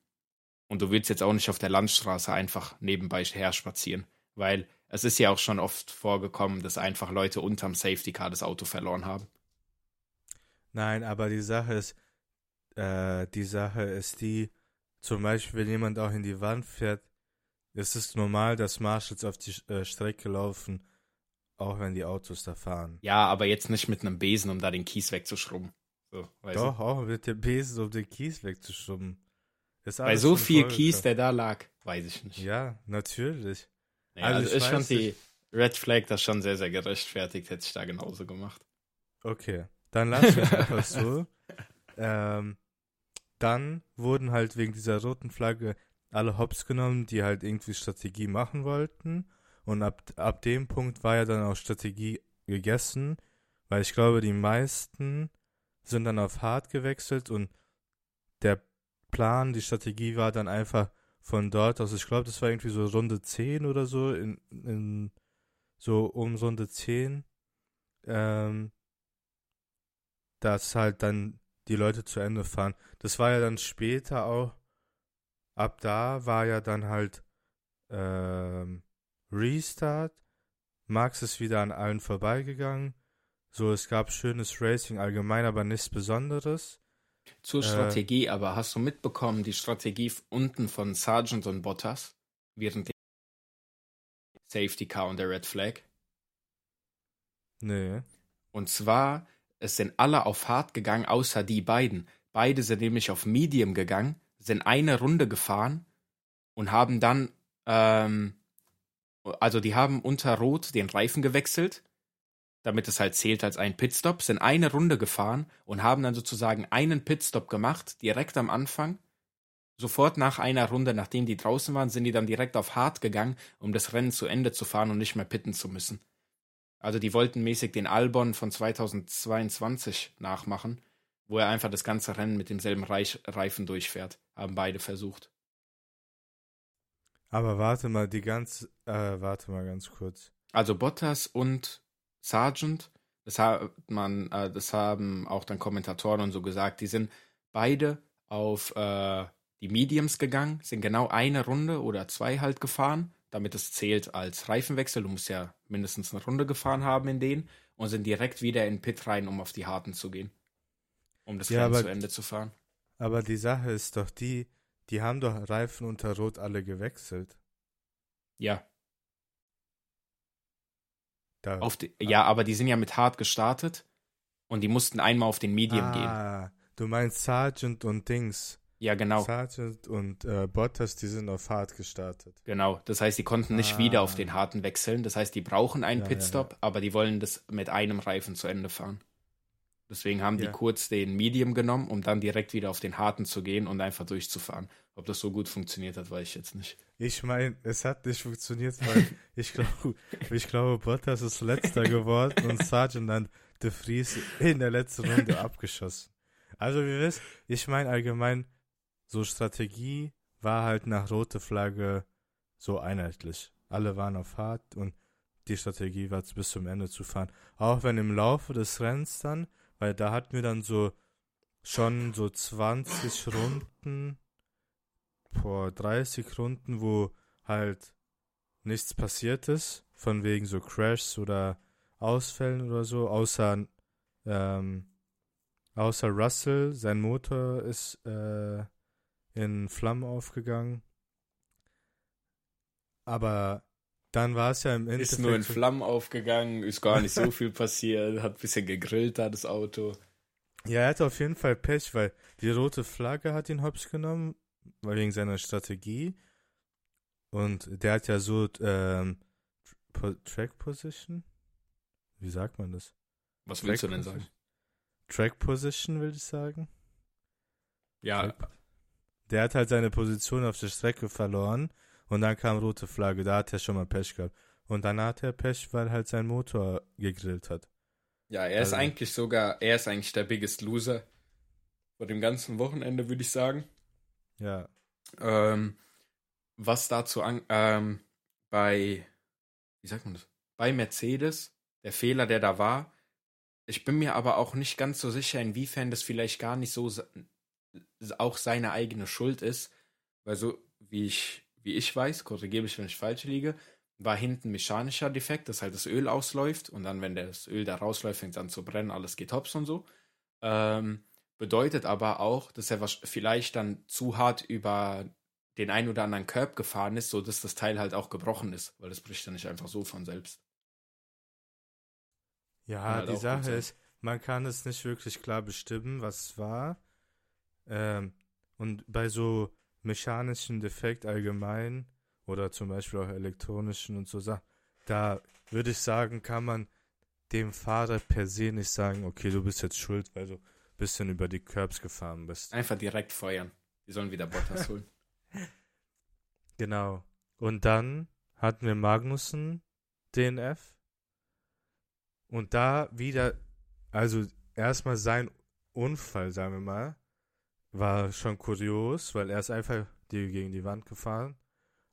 und 0.69 0.81
du 0.81 0.91
willst 0.91 1.11
jetzt 1.11 1.23
auch 1.23 1.33
nicht 1.33 1.51
auf 1.51 1.59
der 1.59 1.69
Landstraße 1.71 2.33
einfach 2.33 2.81
nebenbei 2.81 3.25
her 3.25 3.53
spazieren. 3.53 4.07
Weil 4.35 4.69
es 4.93 5.05
ist 5.05 5.19
ja 5.19 5.31
auch 5.31 5.39
schon 5.39 5.59
oft 5.59 5.91
vorgekommen, 5.91 6.63
dass 6.63 6.77
einfach 6.77 7.11
Leute 7.11 7.41
unterm 7.41 7.75
Safety 7.75 8.13
Car 8.13 8.29
das 8.29 8.43
Auto 8.43 8.67
verloren 8.67 9.07
haben. 9.07 9.27
Nein, 10.73 11.03
aber 11.03 11.31
die 11.31 11.41
Sache 11.41 11.73
ist, 11.73 11.97
äh, 12.77 13.27
die 13.29 13.45
Sache 13.45 13.83
ist 13.85 14.21
die, 14.21 14.51
zum 15.01 15.23
Beispiel, 15.23 15.61
wenn 15.61 15.69
jemand 15.69 15.99
auch 15.99 16.13
in 16.13 16.23
die 16.23 16.41
Wand 16.41 16.67
fährt, 16.67 17.03
ist 17.73 17.97
es 17.97 18.15
normal, 18.17 18.57
dass 18.57 18.81
Marshals 18.81 19.25
auf 19.25 19.39
die 19.39 19.55
äh, 19.73 19.87
Strecke 19.87 20.29
laufen, 20.29 20.87
auch 21.57 21.81
wenn 21.81 21.95
die 21.95 22.05
Autos 22.05 22.43
da 22.43 22.55
fahren. 22.55 22.99
Ja, 23.01 23.25
aber 23.27 23.47
jetzt 23.47 23.71
nicht 23.71 23.89
mit 23.89 24.03
einem 24.03 24.19
Besen, 24.19 24.51
um 24.51 24.61
da 24.61 24.71
den 24.71 24.85
Kies 24.85 25.11
wegzuschrubben. 25.11 25.73
So, 26.11 26.29
Doch, 26.43 26.79
auch 26.79 27.01
mit 27.07 27.27
dem 27.27 27.41
Besen, 27.41 27.83
um 27.83 27.91
den 27.91 28.11
Kies 28.11 28.45
wegzuschrubben. 28.45 29.17
Ist 29.85 30.01
du? 30.01 30.03
Bei 30.03 30.19
so 30.19 30.37
viel. 30.37 30.69
Kies, 30.69 31.01
der 31.01 31.15
da 31.15 31.31
lag, 31.31 31.65
weiß 31.85 32.05
ich 32.05 32.25
nicht. 32.25 32.39
Ja, 32.39 32.79
natürlich. 32.85 33.71
Ja, 34.15 34.25
also, 34.25 34.39
also 34.41 34.57
ich, 34.57 34.63
ich 34.63 34.69
fand 34.69 34.91
die 34.91 35.15
Red 35.53 35.77
Flag 35.77 36.07
das 36.07 36.23
schon 36.23 36.43
sehr, 36.43 36.57
sehr 36.57 36.71
gerechtfertigt, 36.71 37.51
hätte 37.51 37.67
ich 37.67 37.73
da 37.73 37.85
genauso 37.85 38.27
gemacht. 38.27 38.63
Okay, 39.23 39.67
dann 39.91 40.11
lass 40.11 40.37
mich 40.37 40.53
einfach 40.53 40.85
so. 40.85 41.27
Ähm, 41.97 42.57
dann 43.39 43.83
wurden 43.97 44.31
halt 44.31 44.57
wegen 44.57 44.73
dieser 44.73 45.01
roten 45.03 45.31
Flagge 45.31 45.77
alle 46.11 46.39
Hops 46.39 46.67
genommen, 46.67 47.07
die 47.07 47.23
halt 47.23 47.43
irgendwie 47.43 47.75
Strategie 47.75 48.29
machen 48.29 48.65
wollten. 48.65 49.29
Und 49.65 49.83
ab, 49.83 50.03
ab 50.17 50.43
dem 50.43 50.69
Punkt 50.69 51.05
war 51.05 51.17
ja 51.17 51.25
dann 51.25 51.43
auch 51.45 51.57
Strategie 51.57 52.21
gegessen, 52.47 53.17
weil 53.69 53.83
ich 53.83 53.95
glaube, 53.95 54.21
die 54.21 54.33
meisten 54.33 55.31
sind 55.85 56.05
dann 56.05 56.19
auf 56.19 56.43
Hard 56.43 56.71
gewechselt 56.71 57.31
und 57.31 57.51
der 58.43 58.63
Plan, 59.11 59.53
die 59.53 59.63
Strategie 59.63 60.17
war 60.17 60.33
dann 60.33 60.49
einfach 60.49 60.91
von 61.23 61.51
dort 61.51 61.81
aus, 61.81 61.93
ich 61.93 62.07
glaube, 62.07 62.25
das 62.25 62.43
war 62.43 62.51
irgendwie 62.51 62.69
so 62.69 62.85
Runde 62.87 63.23
10 63.23 63.65
oder 63.65 63.87
so, 63.87 64.13
in, 64.13 64.39
in 64.51 65.13
so 65.79 66.07
um 66.07 66.35
Runde 66.35 66.69
10, 66.69 67.25
ähm, 68.07 68.73
dass 70.41 70.75
halt 70.75 71.03
dann 71.03 71.39
die 71.69 71.77
Leute 71.77 72.05
zu 72.05 72.21
Ende 72.21 72.45
fahren. 72.45 72.75
Das 72.99 73.19
war 73.19 73.31
ja 73.31 73.41
dann 73.41 73.57
später 73.57 74.27
auch, 74.27 74.57
ab 75.55 75.81
da 75.81 76.27
war 76.27 76.45
ja 76.45 76.61
dann 76.61 76.87
halt 76.87 77.23
ähm, 77.89 78.83
Restart. 79.31 80.13
Max 80.87 81.23
ist 81.23 81.41
wieder 81.41 81.63
an 81.63 81.73
allen 81.73 82.01
vorbeigegangen. 82.01 82.95
So, 83.51 83.73
es 83.73 83.89
gab 83.89 84.11
schönes 84.11 84.61
Racing 84.61 84.99
allgemein, 84.99 85.45
aber 85.45 85.63
nichts 85.63 85.89
Besonderes. 85.89 86.82
Zur 87.43 87.61
äh, 87.61 87.67
Strategie, 87.67 88.29
aber 88.29 88.57
hast 88.57 88.75
du 88.75 88.79
mitbekommen, 88.79 89.43
die 89.43 89.53
Strategie 89.53 90.13
unten 90.29 90.69
von 90.69 90.95
Sargent 90.95 91.47
und 91.47 91.63
Bottas 91.63 92.17
während 92.57 92.89
der 92.89 92.95
Safety 94.49 94.87
Car 94.87 95.09
und 95.09 95.19
der 95.19 95.29
Red 95.29 95.47
Flag? 95.47 95.81
Nee. 97.61 98.03
Und 98.51 98.69
zwar, 98.69 99.27
es 99.59 99.77
sind 99.77 99.95
alle 99.97 100.27
auf 100.27 100.49
Hard 100.49 100.75
gegangen, 100.75 101.07
außer 101.07 101.43
die 101.43 101.63
beiden. 101.63 102.09
Beide 102.33 102.63
sind 102.63 102.81
nämlich 102.81 103.11
auf 103.11 103.27
Medium 103.27 103.75
gegangen, 103.75 104.21
sind 104.39 104.63
eine 104.63 104.99
Runde 104.99 105.29
gefahren 105.29 105.87
und 106.55 106.71
haben 106.71 107.01
dann 107.01 107.31
ähm, 107.67 108.35
also 109.25 109.61
die 109.61 109.75
haben 109.75 110.01
unter 110.01 110.39
Rot 110.39 110.75
den 110.75 110.91
Reifen 110.91 111.23
gewechselt, 111.23 111.83
damit 112.63 112.89
es 112.89 113.01
halt 113.01 113.15
zählt 113.15 113.45
als 113.45 113.57
ein 113.57 113.77
Pitstop, 113.77 114.23
sind 114.23 114.39
eine 114.39 114.71
Runde 114.71 114.99
gefahren 114.99 115.47
und 115.65 115.83
haben 115.83 116.03
dann 116.03 116.15
sozusagen 116.15 116.67
einen 116.71 117.05
Pitstop 117.05 117.49
gemacht, 117.49 118.01
direkt 118.03 118.37
am 118.37 118.51
Anfang. 118.51 118.99
Sofort 119.79 120.17
nach 120.17 120.39
einer 120.39 120.69
Runde, 120.69 120.95
nachdem 120.95 121.27
die 121.27 121.37
draußen 121.37 121.75
waren, 121.75 121.91
sind 121.91 122.05
die 122.05 122.13
dann 122.13 122.27
direkt 122.27 122.57
auf 122.57 122.77
Hard 122.77 123.01
gegangen, 123.01 123.37
um 123.59 123.73
das 123.73 123.93
Rennen 123.93 124.13
zu 124.13 124.27
Ende 124.27 124.53
zu 124.53 124.65
fahren 124.65 124.91
und 124.91 124.99
nicht 124.99 125.17
mehr 125.17 125.25
pitten 125.25 125.55
zu 125.55 125.69
müssen. 125.69 126.01
Also 126.79 126.99
die 126.99 127.15
wollten 127.15 127.43
mäßig 127.43 127.73
den 127.73 127.87
Albon 127.87 128.35
von 128.35 128.51
2022 128.51 130.15
nachmachen, 130.19 130.81
wo 131.27 131.39
er 131.39 131.49
einfach 131.49 131.71
das 131.71 131.85
ganze 131.85 132.17
Rennen 132.17 132.37
mit 132.37 132.51
demselben 132.51 132.85
Reifen 132.85 133.67
durchfährt. 133.67 134.19
Haben 134.37 134.55
beide 134.55 134.79
versucht. 134.79 135.31
Aber 137.29 137.57
warte 137.57 137.89
mal, 137.89 138.09
die 138.09 138.21
ganz, 138.21 138.69
äh, 138.85 138.93
warte 138.93 139.51
mal 139.51 139.65
ganz 139.65 139.91
kurz. 139.91 140.33
Also 140.53 140.75
Bottas 140.75 141.27
und 141.27 141.83
Sargent, 142.23 142.91
das 143.25 143.39
hat 143.39 143.71
man, 143.89 144.31
äh, 144.31 144.51
das 144.51 144.73
haben 144.73 145.29
auch 145.29 145.45
dann 145.45 145.59
Kommentatoren 145.59 146.23
und 146.23 146.33
so 146.33 146.41
gesagt, 146.41 146.81
die 146.81 146.87
sind 146.87 147.11
beide 147.53 147.99
auf 148.29 148.75
äh, 148.75 149.27
die 149.61 149.69
Mediums 149.69 150.19
gegangen, 150.19 150.61
sind 150.63 150.81
genau 150.81 151.09
eine 151.09 151.45
Runde 151.45 151.83
oder 151.83 152.09
zwei 152.09 152.39
halt 152.39 152.61
gefahren, 152.61 153.13
damit 153.31 153.55
es 153.55 153.73
zählt 153.73 154.15
als 154.15 154.49
Reifenwechsel. 154.49 155.03
Du 155.03 155.09
musst 155.09 155.29
ja 155.29 155.55
mindestens 155.69 156.15
eine 156.15 156.25
Runde 156.25 156.47
gefahren 156.47 156.85
haben 156.85 157.09
in 157.09 157.21
denen 157.21 157.49
und 157.77 157.89
sind 157.89 158.05
direkt 158.05 158.43
wieder 158.43 158.67
in 158.67 158.81
Pit 158.81 159.07
rein, 159.07 159.29
um 159.29 159.41
auf 159.41 159.53
die 159.53 159.67
Harten 159.67 159.93
zu 159.93 160.11
gehen. 160.11 160.31
Um 161.25 161.39
das 161.39 161.49
ja, 161.49 161.63
Rennen 161.63 161.75
aber, 161.75 161.83
zu 161.83 161.91
Ende 161.91 162.09
zu 162.09 162.23
fahren. 162.23 162.53
Aber 162.99 163.23
die 163.23 163.37
Sache 163.37 163.71
ist 163.71 163.97
doch 163.97 164.11
die, 164.11 164.49
die 164.91 165.03
haben 165.03 165.21
doch 165.21 165.49
Reifen 165.49 165.87
unter 165.87 166.17
Rot 166.17 166.39
alle 166.39 166.65
gewechselt. 166.65 167.37
Ja. 168.39 168.67
Da, 171.43 171.59
die, 171.81 171.95
ja, 172.01 172.23
aber 172.25 172.45
die 172.45 172.55
sind 172.55 172.69
ja 172.69 172.77
mit 172.77 172.97
Hard 172.97 173.19
gestartet 173.19 173.85
und 174.47 174.61
die 174.61 174.69
mussten 174.69 175.01
einmal 175.01 175.29
auf 175.29 175.39
den 175.39 175.55
Medium 175.55 175.85
ah, 175.85 175.93
gehen. 175.93 176.51
Du 176.77 176.87
meinst 176.87 177.25
Sargent 177.25 177.85
und 177.85 178.09
Dings. 178.09 178.61
Ja, 178.79 178.95
genau. 178.95 179.23
Sargent 179.23 179.87
und 179.87 180.25
äh, 180.25 180.47
Bottas, 180.47 180.97
die 180.97 181.07
sind 181.07 181.29
auf 181.29 181.51
Hard 181.51 181.77
gestartet. 181.77 182.35
Genau, 182.45 182.81
das 182.85 183.01
heißt, 183.01 183.19
die 183.19 183.23
konnten 183.23 183.57
nicht 183.57 183.75
ah. 183.75 183.79
wieder 183.79 184.03
auf 184.03 184.15
den 184.15 184.33
Harten 184.33 184.63
wechseln. 184.63 185.03
Das 185.03 185.15
heißt, 185.15 185.35
die 185.35 185.41
brauchen 185.41 185.85
einen 185.85 186.01
ja, 186.01 186.09
Pitstop, 186.09 186.51
ja, 186.51 186.55
ja. 186.55 186.59
aber 186.63 186.81
die 186.81 186.93
wollen 186.93 187.21
das 187.21 187.45
mit 187.49 187.69
einem 187.69 188.01
Reifen 188.01 188.35
zu 188.35 188.49
Ende 188.49 188.69
fahren. 188.69 189.01
Deswegen 189.93 190.23
haben 190.23 190.39
die 190.39 190.47
kurz 190.47 190.89
den 190.89 191.17
Medium 191.17 191.53
genommen, 191.53 191.89
um 191.89 192.01
dann 192.01 192.19
direkt 192.19 192.55
wieder 192.55 192.71
auf 192.71 192.81
den 192.81 192.97
Harten 192.97 193.27
zu 193.27 193.43
gehen 193.43 193.67
und 193.67 193.79
einfach 193.83 194.07
durchzufahren. 194.07 194.71
Ob 194.95 195.05
das 195.05 195.21
so 195.21 195.31
gut 195.31 195.51
funktioniert 195.51 195.99
hat, 195.99 196.11
weiß 196.11 196.29
ich 196.29 196.35
jetzt 196.35 196.55
nicht. 196.55 196.79
Ich 196.97 197.23
meine, 197.23 197.57
es 197.63 197.85
hat 197.85 198.07
nicht 198.07 198.23
funktioniert, 198.23 198.75
weil 198.87 199.07
ich 199.37 199.53
glaube, 199.53 199.95
ich 200.31 200.49
glaube, 200.49 200.83
Bottas 200.83 201.21
ist 201.21 201.43
letzter 201.43 201.83
geworden 201.83 202.51
und 202.51 202.65
Sargent 202.65 203.11
dann 203.11 203.29
De 203.63 203.71
Vries 203.71 204.17
in 204.39 204.61
der 204.61 204.71
letzten 204.71 205.11
Runde 205.11 205.39
abgeschossen. 205.39 206.11
Also, 206.57 206.81
wie 206.81 206.99
wisst, 206.99 207.21
ich 207.47 207.69
meine 207.69 207.91
allgemein, 207.91 208.47
so 209.05 209.25
Strategie 209.25 210.15
war 210.41 210.65
halt 210.65 210.87
nach 210.87 211.11
rote 211.11 211.39
Flagge 211.39 212.07
so 212.57 212.79
einheitlich. 212.79 213.53
Alle 213.69 213.99
waren 213.99 214.17
auf 214.17 214.39
hart 214.39 214.75
und 214.75 214.95
die 215.49 215.59
Strategie 215.59 216.11
war 216.11 216.23
bis 216.35 216.49
zum 216.49 216.67
Ende 216.67 216.89
zu 216.89 217.05
fahren. 217.05 217.31
Auch 217.59 217.83
wenn 217.83 217.99
im 217.99 218.17
Laufe 218.17 218.55
des 218.55 218.81
Rennens 218.81 219.19
dann 219.19 219.49
weil 219.83 219.95
da 219.95 220.13
hatten 220.13 220.33
wir 220.35 220.43
dann 220.43 220.63
so 220.63 220.93
schon 221.65 222.15
so 222.15 222.31
20 222.31 223.35
Runden, 223.35 224.17
vor 225.33 225.73
30 225.73 226.39
Runden, 226.39 226.81
wo 226.81 227.11
halt 227.43 227.93
nichts 228.63 228.95
passiert 228.95 229.49
ist, 229.49 229.85
von 229.93 230.23
wegen 230.23 230.47
so 230.47 230.61
Crashs 230.61 231.19
oder 231.19 231.59
Ausfällen 231.99 232.71
oder 232.71 232.85
so, 232.85 233.09
außer, 233.09 233.67
ähm, 234.25 234.87
außer 235.75 236.11
Russell, 236.11 236.75
sein 236.75 237.01
Motor 237.01 237.63
ist 237.63 237.99
äh, 238.07 238.65
in 239.35 239.69
Flammen 239.69 240.05
aufgegangen. 240.05 240.85
Aber 243.05 243.65
dann 244.13 244.35
war 244.35 244.51
es 244.51 244.63
ja 244.63 244.77
im 244.77 244.89
Endeffekt. 244.89 245.13
Ist 245.13 245.19
nur 245.19 245.35
in 245.35 245.43
Flammen 245.43 245.83
aufgegangen, 245.83 246.63
ist 246.63 246.83
gar 246.83 247.01
nicht 247.01 247.15
so 247.15 247.31
viel 247.31 247.51
passiert, 247.51 248.23
hat 248.23 248.35
ein 248.37 248.41
bisschen 248.41 248.67
gegrillt 248.67 249.19
da, 249.19 249.31
das 249.31 249.47
Auto. 249.47 249.97
Ja, 250.67 250.83
er 250.83 250.89
hatte 250.89 251.07
auf 251.07 251.19
jeden 251.19 251.35
Fall 251.35 251.57
Pech, 251.57 251.95
weil 251.95 252.13
die 252.41 252.51
rote 252.51 252.85
Flagge 252.85 253.33
hat 253.35 253.49
ihn 253.49 253.63
hops 253.63 253.91
genommen, 253.91 254.37
wegen 254.83 255.11
seiner 255.11 255.39
Strategie. 255.39 256.15
Und 257.31 257.83
der 257.83 257.95
hat 257.95 258.07
ja 258.09 258.19
so 258.19 258.49
ähm, 258.61 259.19
Track 260.25 260.59
Position? 260.59 261.25
Wie 262.19 262.31
sagt 262.31 262.59
man 262.59 262.73
das? 262.73 262.95
Was 263.47 263.61
Track 263.61 263.71
willst 263.71 263.83
du 263.83 263.89
denn 263.89 264.03
sagen? 264.03 264.27
Track 265.09 265.39
Position, 265.39 266.01
will 266.01 266.11
ich 266.11 266.23
sagen. 266.23 266.69
Ja. 268.03 268.35
Der 269.31 269.43
hat 269.43 269.55
halt 269.55 269.71
seine 269.71 269.91
Position 269.91 270.45
auf 270.45 270.59
der 270.59 270.69
Strecke 270.69 271.09
verloren 271.09 271.73
und 272.13 272.21
dann 272.21 272.37
kam 272.37 272.59
rote 272.59 272.87
Flagge, 272.87 273.25
da 273.25 273.37
hat 273.37 273.55
er 273.55 273.59
schon 273.59 273.75
mal 273.75 273.87
Pech 273.87 274.15
gehabt. 274.15 274.37
Und 274.67 274.85
dann 274.85 275.01
hat 275.01 275.23
er 275.23 275.33
Pech, 275.33 275.73
weil 275.73 275.91
halt 275.91 276.09
sein 276.09 276.27
Motor 276.27 276.83
gegrillt 276.99 277.49
hat. 277.49 277.67
Ja, 278.29 278.47
er 278.47 278.59
also, 278.59 278.77
ist 278.77 278.79
eigentlich 278.79 279.13
sogar, 279.15 279.63
er 279.63 279.77
ist 279.77 279.89
eigentlich 279.89 280.13
der 280.13 280.25
Biggest 280.25 280.61
Loser 280.61 281.05
vor 281.97 282.07
dem 282.07 282.21
ganzen 282.21 282.59
Wochenende, 282.59 283.09
würde 283.09 283.23
ich 283.23 283.31
sagen. 283.31 283.65
Ja. 284.39 284.69
Ähm, 285.23 285.79
was 286.59 286.89
dazu 286.89 287.23
an, 287.23 287.41
ähm, 287.49 288.01
bei, 288.51 289.07
wie 289.81 289.89
sagt 289.89 290.05
man 290.05 290.13
das? 290.13 290.29
Bei 290.59 290.71
Mercedes, 290.71 291.57
der 291.83 291.95
Fehler, 291.95 292.27
der 292.27 292.41
da 292.41 292.59
war, 292.59 292.93
ich 293.65 293.85
bin 293.85 293.99
mir 293.99 294.17
aber 294.17 294.37
auch 294.37 294.55
nicht 294.55 294.77
ganz 294.77 295.01
so 295.01 295.11
sicher, 295.11 295.41
inwiefern 295.41 295.91
das 295.91 296.03
vielleicht 296.03 296.39
gar 296.39 296.57
nicht 296.57 296.73
so 296.73 296.93
auch 298.19 298.37
seine 298.37 298.73
eigene 298.73 299.07
Schuld 299.07 299.41
ist, 299.41 299.73
weil 300.25 300.37
so 300.37 300.63
wie 300.79 301.07
ich 301.07 301.43
wie 301.63 301.75
ich 301.75 301.95
weiß, 301.95 302.25
korrigiere 302.25 302.63
mich, 302.63 302.79
wenn 302.79 302.87
ich 302.87 302.97
falsch 302.97 303.25
liege, 303.25 303.55
war 303.99 304.17
hinten 304.17 304.51
mechanischer 304.51 305.11
Defekt, 305.11 305.49
dass 305.49 305.63
halt 305.63 305.75
das 305.75 305.87
Öl 305.87 306.09
ausläuft 306.09 306.71
und 306.71 306.83
dann, 306.83 307.01
wenn 307.01 307.15
das 307.15 307.47
Öl 307.47 307.65
da 307.65 307.77
rausläuft, 307.77 308.21
fängt 308.21 308.35
es 308.35 308.39
an 308.39 308.49
zu 308.49 308.65
brennen, 308.65 308.91
alles 308.91 309.17
geht 309.17 309.33
hops 309.33 309.55
und 309.55 309.67
so. 309.67 309.85
Ähm, 310.41 311.05
bedeutet 311.39 311.87
aber 311.87 312.21
auch, 312.21 312.53
dass 312.53 312.71
er 312.71 312.87
vielleicht 312.87 313.57
dann 313.57 313.85
zu 313.87 314.17
hart 314.17 314.43
über 314.43 315.05
den 315.59 315.71
einen 315.71 315.89
oder 315.89 316.05
anderen 316.05 316.27
Curb 316.27 316.57
gefahren 316.57 316.97
ist, 316.97 317.11
sodass 317.11 317.41
das 317.41 317.55
Teil 317.55 317.79
halt 317.79 317.95
auch 317.95 318.11
gebrochen 318.11 318.53
ist, 318.53 318.75
weil 318.79 318.91
es 318.91 319.01
bricht 319.01 319.27
ja 319.27 319.33
nicht 319.33 319.47
einfach 319.47 319.69
so 319.69 319.85
von 319.85 320.05
selbst. 320.05 320.41
Ja, 322.67 322.83
halt 322.83 323.09
die 323.09 323.17
Sache 323.17 323.51
ist, 323.53 323.77
man 324.01 324.21
kann 324.21 324.47
es 324.47 324.65
nicht 324.65 324.85
wirklich 324.85 325.21
klar 325.21 325.43
bestimmen, 325.43 326.01
was 326.01 326.21
es 326.21 326.39
war. 326.39 326.81
Ähm, 327.67 328.15
und 328.57 328.85
bei 328.87 329.09
so 329.09 329.53
mechanischen 329.83 330.61
Defekt 330.61 331.07
allgemein 331.07 331.87
oder 332.27 332.51
zum 332.51 332.69
Beispiel 332.69 333.01
auch 333.01 333.09
elektronischen 333.09 333.97
und 333.97 334.09
so 334.09 334.21
Sachen, 334.21 334.43
da 334.87 335.21
würde 335.51 335.71
ich 335.71 335.79
sagen, 335.79 336.23
kann 336.23 336.45
man 336.45 336.69
dem 337.33 337.53
Fahrer 337.53 337.99
per 337.99 338.27
se 338.27 338.53
nicht 338.53 338.69
sagen, 338.69 339.05
okay, 339.05 339.31
du 339.31 339.43
bist 339.43 339.63
jetzt 339.63 339.79
schuld, 339.79 340.15
weil 340.15 340.27
du 340.27 340.35
ein 340.35 340.77
bisschen 340.77 341.09
über 341.09 341.29
die 341.29 341.41
Curbs 341.41 341.81
gefahren 341.81 342.27
bist. 342.27 342.53
Einfach 342.53 342.77
direkt 342.77 343.13
feuern. 343.13 343.51
Die 343.87 343.93
sollen 343.93 344.11
wieder 344.11 344.27
Bottas 344.27 344.69
holen. 344.69 344.87
Genau. 346.59 347.03
Und 347.39 347.65
dann 347.65 348.07
hatten 348.37 348.67
wir 348.67 348.75
Magnussen, 348.77 349.63
DNF. 350.15 350.77
Und 352.29 352.55
da 352.55 352.89
wieder, 352.93 353.35
also 353.91 354.27
erstmal 354.55 354.97
sein 354.97 355.31
Unfall, 355.73 356.31
sagen 356.31 356.53
wir 356.53 356.61
mal, 356.61 356.97
war 357.73 358.13
schon 358.13 358.39
kurios, 358.39 359.15
weil 359.15 359.31
er 359.31 359.39
ist 359.39 359.51
einfach 359.51 359.87
die, 360.11 360.31
gegen 360.31 360.53
die 360.53 360.65
Wand 360.65 360.87
gefahren. 360.87 361.37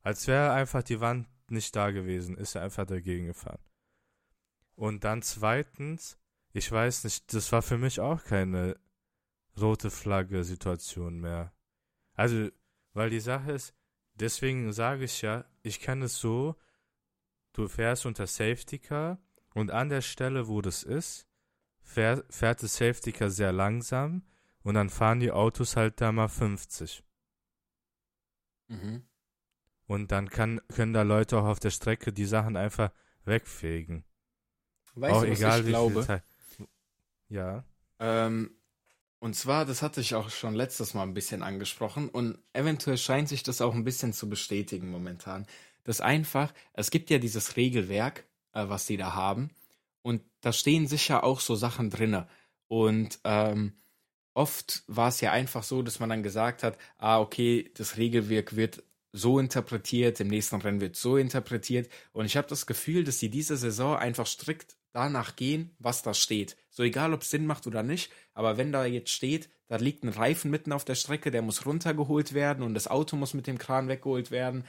Als 0.01 0.27
wäre 0.27 0.51
einfach 0.51 0.83
die 0.83 0.99
Wand 0.99 1.27
nicht 1.49 1.75
da 1.75 1.91
gewesen, 1.91 2.37
ist 2.37 2.55
er 2.55 2.63
einfach 2.63 2.85
dagegen 2.85 3.27
gefahren. 3.27 3.63
Und 4.75 5.03
dann 5.03 5.21
zweitens, 5.21 6.17
ich 6.51 6.71
weiß 6.71 7.05
nicht, 7.05 7.33
das 7.33 7.51
war 7.51 7.61
für 7.61 7.77
mich 7.77 7.99
auch 7.99 8.23
keine 8.23 8.77
rote 9.59 9.89
Flagge-Situation 9.89 11.19
mehr. 11.19 11.53
Also, 12.13 12.49
weil 12.93 13.09
die 13.09 13.19
Sache 13.19 13.51
ist, 13.53 13.73
deswegen 14.13 14.71
sage 14.73 15.05
ich 15.05 15.21
ja, 15.21 15.45
ich 15.63 15.79
kenne 15.79 16.05
es 16.05 16.17
so, 16.17 16.55
du 17.53 17.67
fährst 17.67 18.05
unter 18.05 18.27
Safety 18.27 18.79
Car 18.79 19.19
und 19.53 19.71
an 19.71 19.89
der 19.89 20.01
Stelle, 20.01 20.47
wo 20.47 20.61
das 20.61 20.83
ist, 20.83 21.27
fährt, 21.81 22.33
fährt 22.33 22.63
das 22.63 22.75
Safety 22.75 23.11
Car 23.11 23.29
sehr 23.29 23.51
langsam 23.51 24.23
und 24.63 24.75
dann 24.75 24.89
fahren 24.89 25.19
die 25.19 25.31
Autos 25.31 25.75
halt 25.75 26.01
da 26.01 26.11
mal 26.11 26.27
50. 26.27 27.03
Mhm. 28.67 29.03
Und 29.87 30.11
dann 30.11 30.29
kann, 30.29 30.61
können 30.67 30.93
da 30.93 31.01
Leute 31.01 31.37
auch 31.39 31.45
auf 31.45 31.59
der 31.59 31.71
Strecke 31.71 32.13
die 32.13 32.25
Sachen 32.25 32.55
einfach 32.55 32.91
wegfegen. 33.25 34.05
Weißt 34.95 35.15
auch 35.15 35.23
du, 35.23 35.31
was 35.31 35.39
egal 35.39 35.59
ich 35.61 35.67
glaube? 35.67 36.05
Zeit. 36.05 36.23
Ja. 37.29 37.63
Ähm, 37.99 38.51
und 39.19 39.35
zwar, 39.35 39.65
das 39.65 39.81
hatte 39.81 40.01
ich 40.01 40.15
auch 40.15 40.29
schon 40.29 40.55
letztes 40.55 40.93
Mal 40.93 41.03
ein 41.03 41.13
bisschen 41.13 41.43
angesprochen 41.43 42.09
und 42.09 42.37
eventuell 42.53 42.97
scheint 42.97 43.29
sich 43.29 43.43
das 43.43 43.61
auch 43.61 43.73
ein 43.73 43.83
bisschen 43.83 44.13
zu 44.13 44.29
bestätigen 44.29 44.89
momentan. 44.89 45.45
Das 45.83 46.01
einfach, 46.01 46.53
es 46.73 46.91
gibt 46.91 47.09
ja 47.09 47.17
dieses 47.17 47.55
Regelwerk, 47.55 48.25
äh, 48.53 48.69
was 48.69 48.85
die 48.85 48.97
da 48.97 49.13
haben 49.13 49.49
und 50.01 50.21
da 50.41 50.53
stehen 50.53 50.87
sicher 50.87 51.23
auch 51.23 51.39
so 51.39 51.55
Sachen 51.55 51.89
drinne. 51.89 52.27
Und 52.67 53.19
ähm, 53.23 53.73
oft 54.39 54.83
war 54.87 55.09
es 55.09 55.19
ja 55.19 55.33
einfach 55.33 55.63
so, 55.63 55.81
dass 55.81 55.99
man 55.99 56.09
dann 56.09 56.23
gesagt 56.23 56.63
hat, 56.63 56.77
ah, 56.97 57.19
okay, 57.19 57.69
das 57.75 57.97
Regelwerk 57.97 58.55
wird 58.55 58.81
so 59.11 59.37
interpretiert, 59.37 60.21
im 60.21 60.29
nächsten 60.29 60.61
Rennen 60.61 60.79
wird 60.79 60.95
so 60.95 61.17
interpretiert. 61.17 61.91
Und 62.13 62.25
ich 62.25 62.37
habe 62.37 62.47
das 62.47 62.65
Gefühl, 62.65 63.03
dass 63.03 63.19
sie 63.19 63.29
diese 63.29 63.57
Saison 63.57 63.97
einfach 63.97 64.27
strikt 64.27 64.77
danach 64.93 65.35
gehen, 65.35 65.75
was 65.77 66.03
da 66.03 66.13
steht. 66.13 66.55
So 66.69 66.83
egal, 66.83 67.13
ob 67.13 67.23
es 67.23 67.31
Sinn 67.31 67.47
macht 67.47 67.67
oder 67.67 67.83
nicht, 67.83 68.13
aber 68.33 68.57
wenn 68.57 68.71
da 68.71 68.85
jetzt 68.85 69.11
steht, 69.11 69.49
da 69.67 69.75
liegt 69.75 70.03
ein 70.03 70.09
Reifen 70.09 70.49
mitten 70.49 70.71
auf 70.71 70.85
der 70.85 70.95
Strecke, 70.95 71.31
der 71.31 71.41
muss 71.41 71.65
runtergeholt 71.65 72.33
werden 72.33 72.63
und 72.63 72.73
das 72.75 72.87
Auto 72.87 73.17
muss 73.17 73.33
mit 73.33 73.45
dem 73.45 73.57
Kran 73.57 73.89
weggeholt 73.89 74.31
werden, 74.31 74.63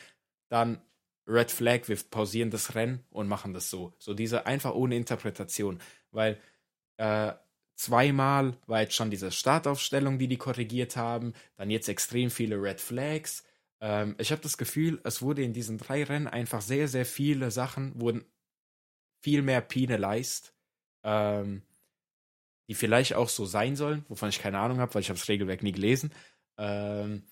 dann 0.48 0.82
Red 1.28 1.52
Flag, 1.52 1.86
wir 1.86 1.96
pausieren 2.10 2.50
das 2.50 2.74
Rennen 2.74 3.04
und 3.10 3.28
machen 3.28 3.54
das 3.54 3.70
so. 3.70 3.94
So 3.98 4.14
diese 4.14 4.46
einfach 4.46 4.74
ohne 4.74 4.96
Interpretation. 4.96 5.80
Weil 6.10 6.40
äh, 6.96 7.32
zweimal 7.80 8.58
war 8.66 8.82
jetzt 8.82 8.94
schon 8.94 9.10
diese 9.10 9.32
Startaufstellung, 9.32 10.18
die 10.18 10.28
die 10.28 10.36
korrigiert 10.36 10.96
haben, 10.96 11.32
dann 11.56 11.70
jetzt 11.70 11.88
extrem 11.88 12.30
viele 12.30 12.60
Red 12.60 12.78
Flags. 12.78 13.42
Ähm, 13.80 14.16
ich 14.18 14.32
habe 14.32 14.42
das 14.42 14.58
Gefühl, 14.58 15.00
es 15.04 15.22
wurde 15.22 15.42
in 15.42 15.54
diesen 15.54 15.78
drei 15.78 16.04
Rennen 16.04 16.28
einfach 16.28 16.60
sehr, 16.60 16.88
sehr 16.88 17.06
viele 17.06 17.50
Sachen 17.50 17.98
wurden 17.98 18.24
viel 19.22 19.40
mehr 19.40 19.62
penalized, 19.62 20.54
ähm, 21.04 21.62
die 22.68 22.74
vielleicht 22.74 23.14
auch 23.14 23.30
so 23.30 23.46
sein 23.46 23.76
sollen, 23.76 24.04
wovon 24.08 24.28
ich 24.28 24.40
keine 24.40 24.58
Ahnung 24.58 24.78
habe, 24.78 24.94
weil 24.94 25.02
ich 25.02 25.08
habe 25.08 25.18
das 25.18 25.28
Regelwerk 25.28 25.62
nie 25.62 25.72
gelesen. 25.72 26.12
Ähm, 26.58 27.24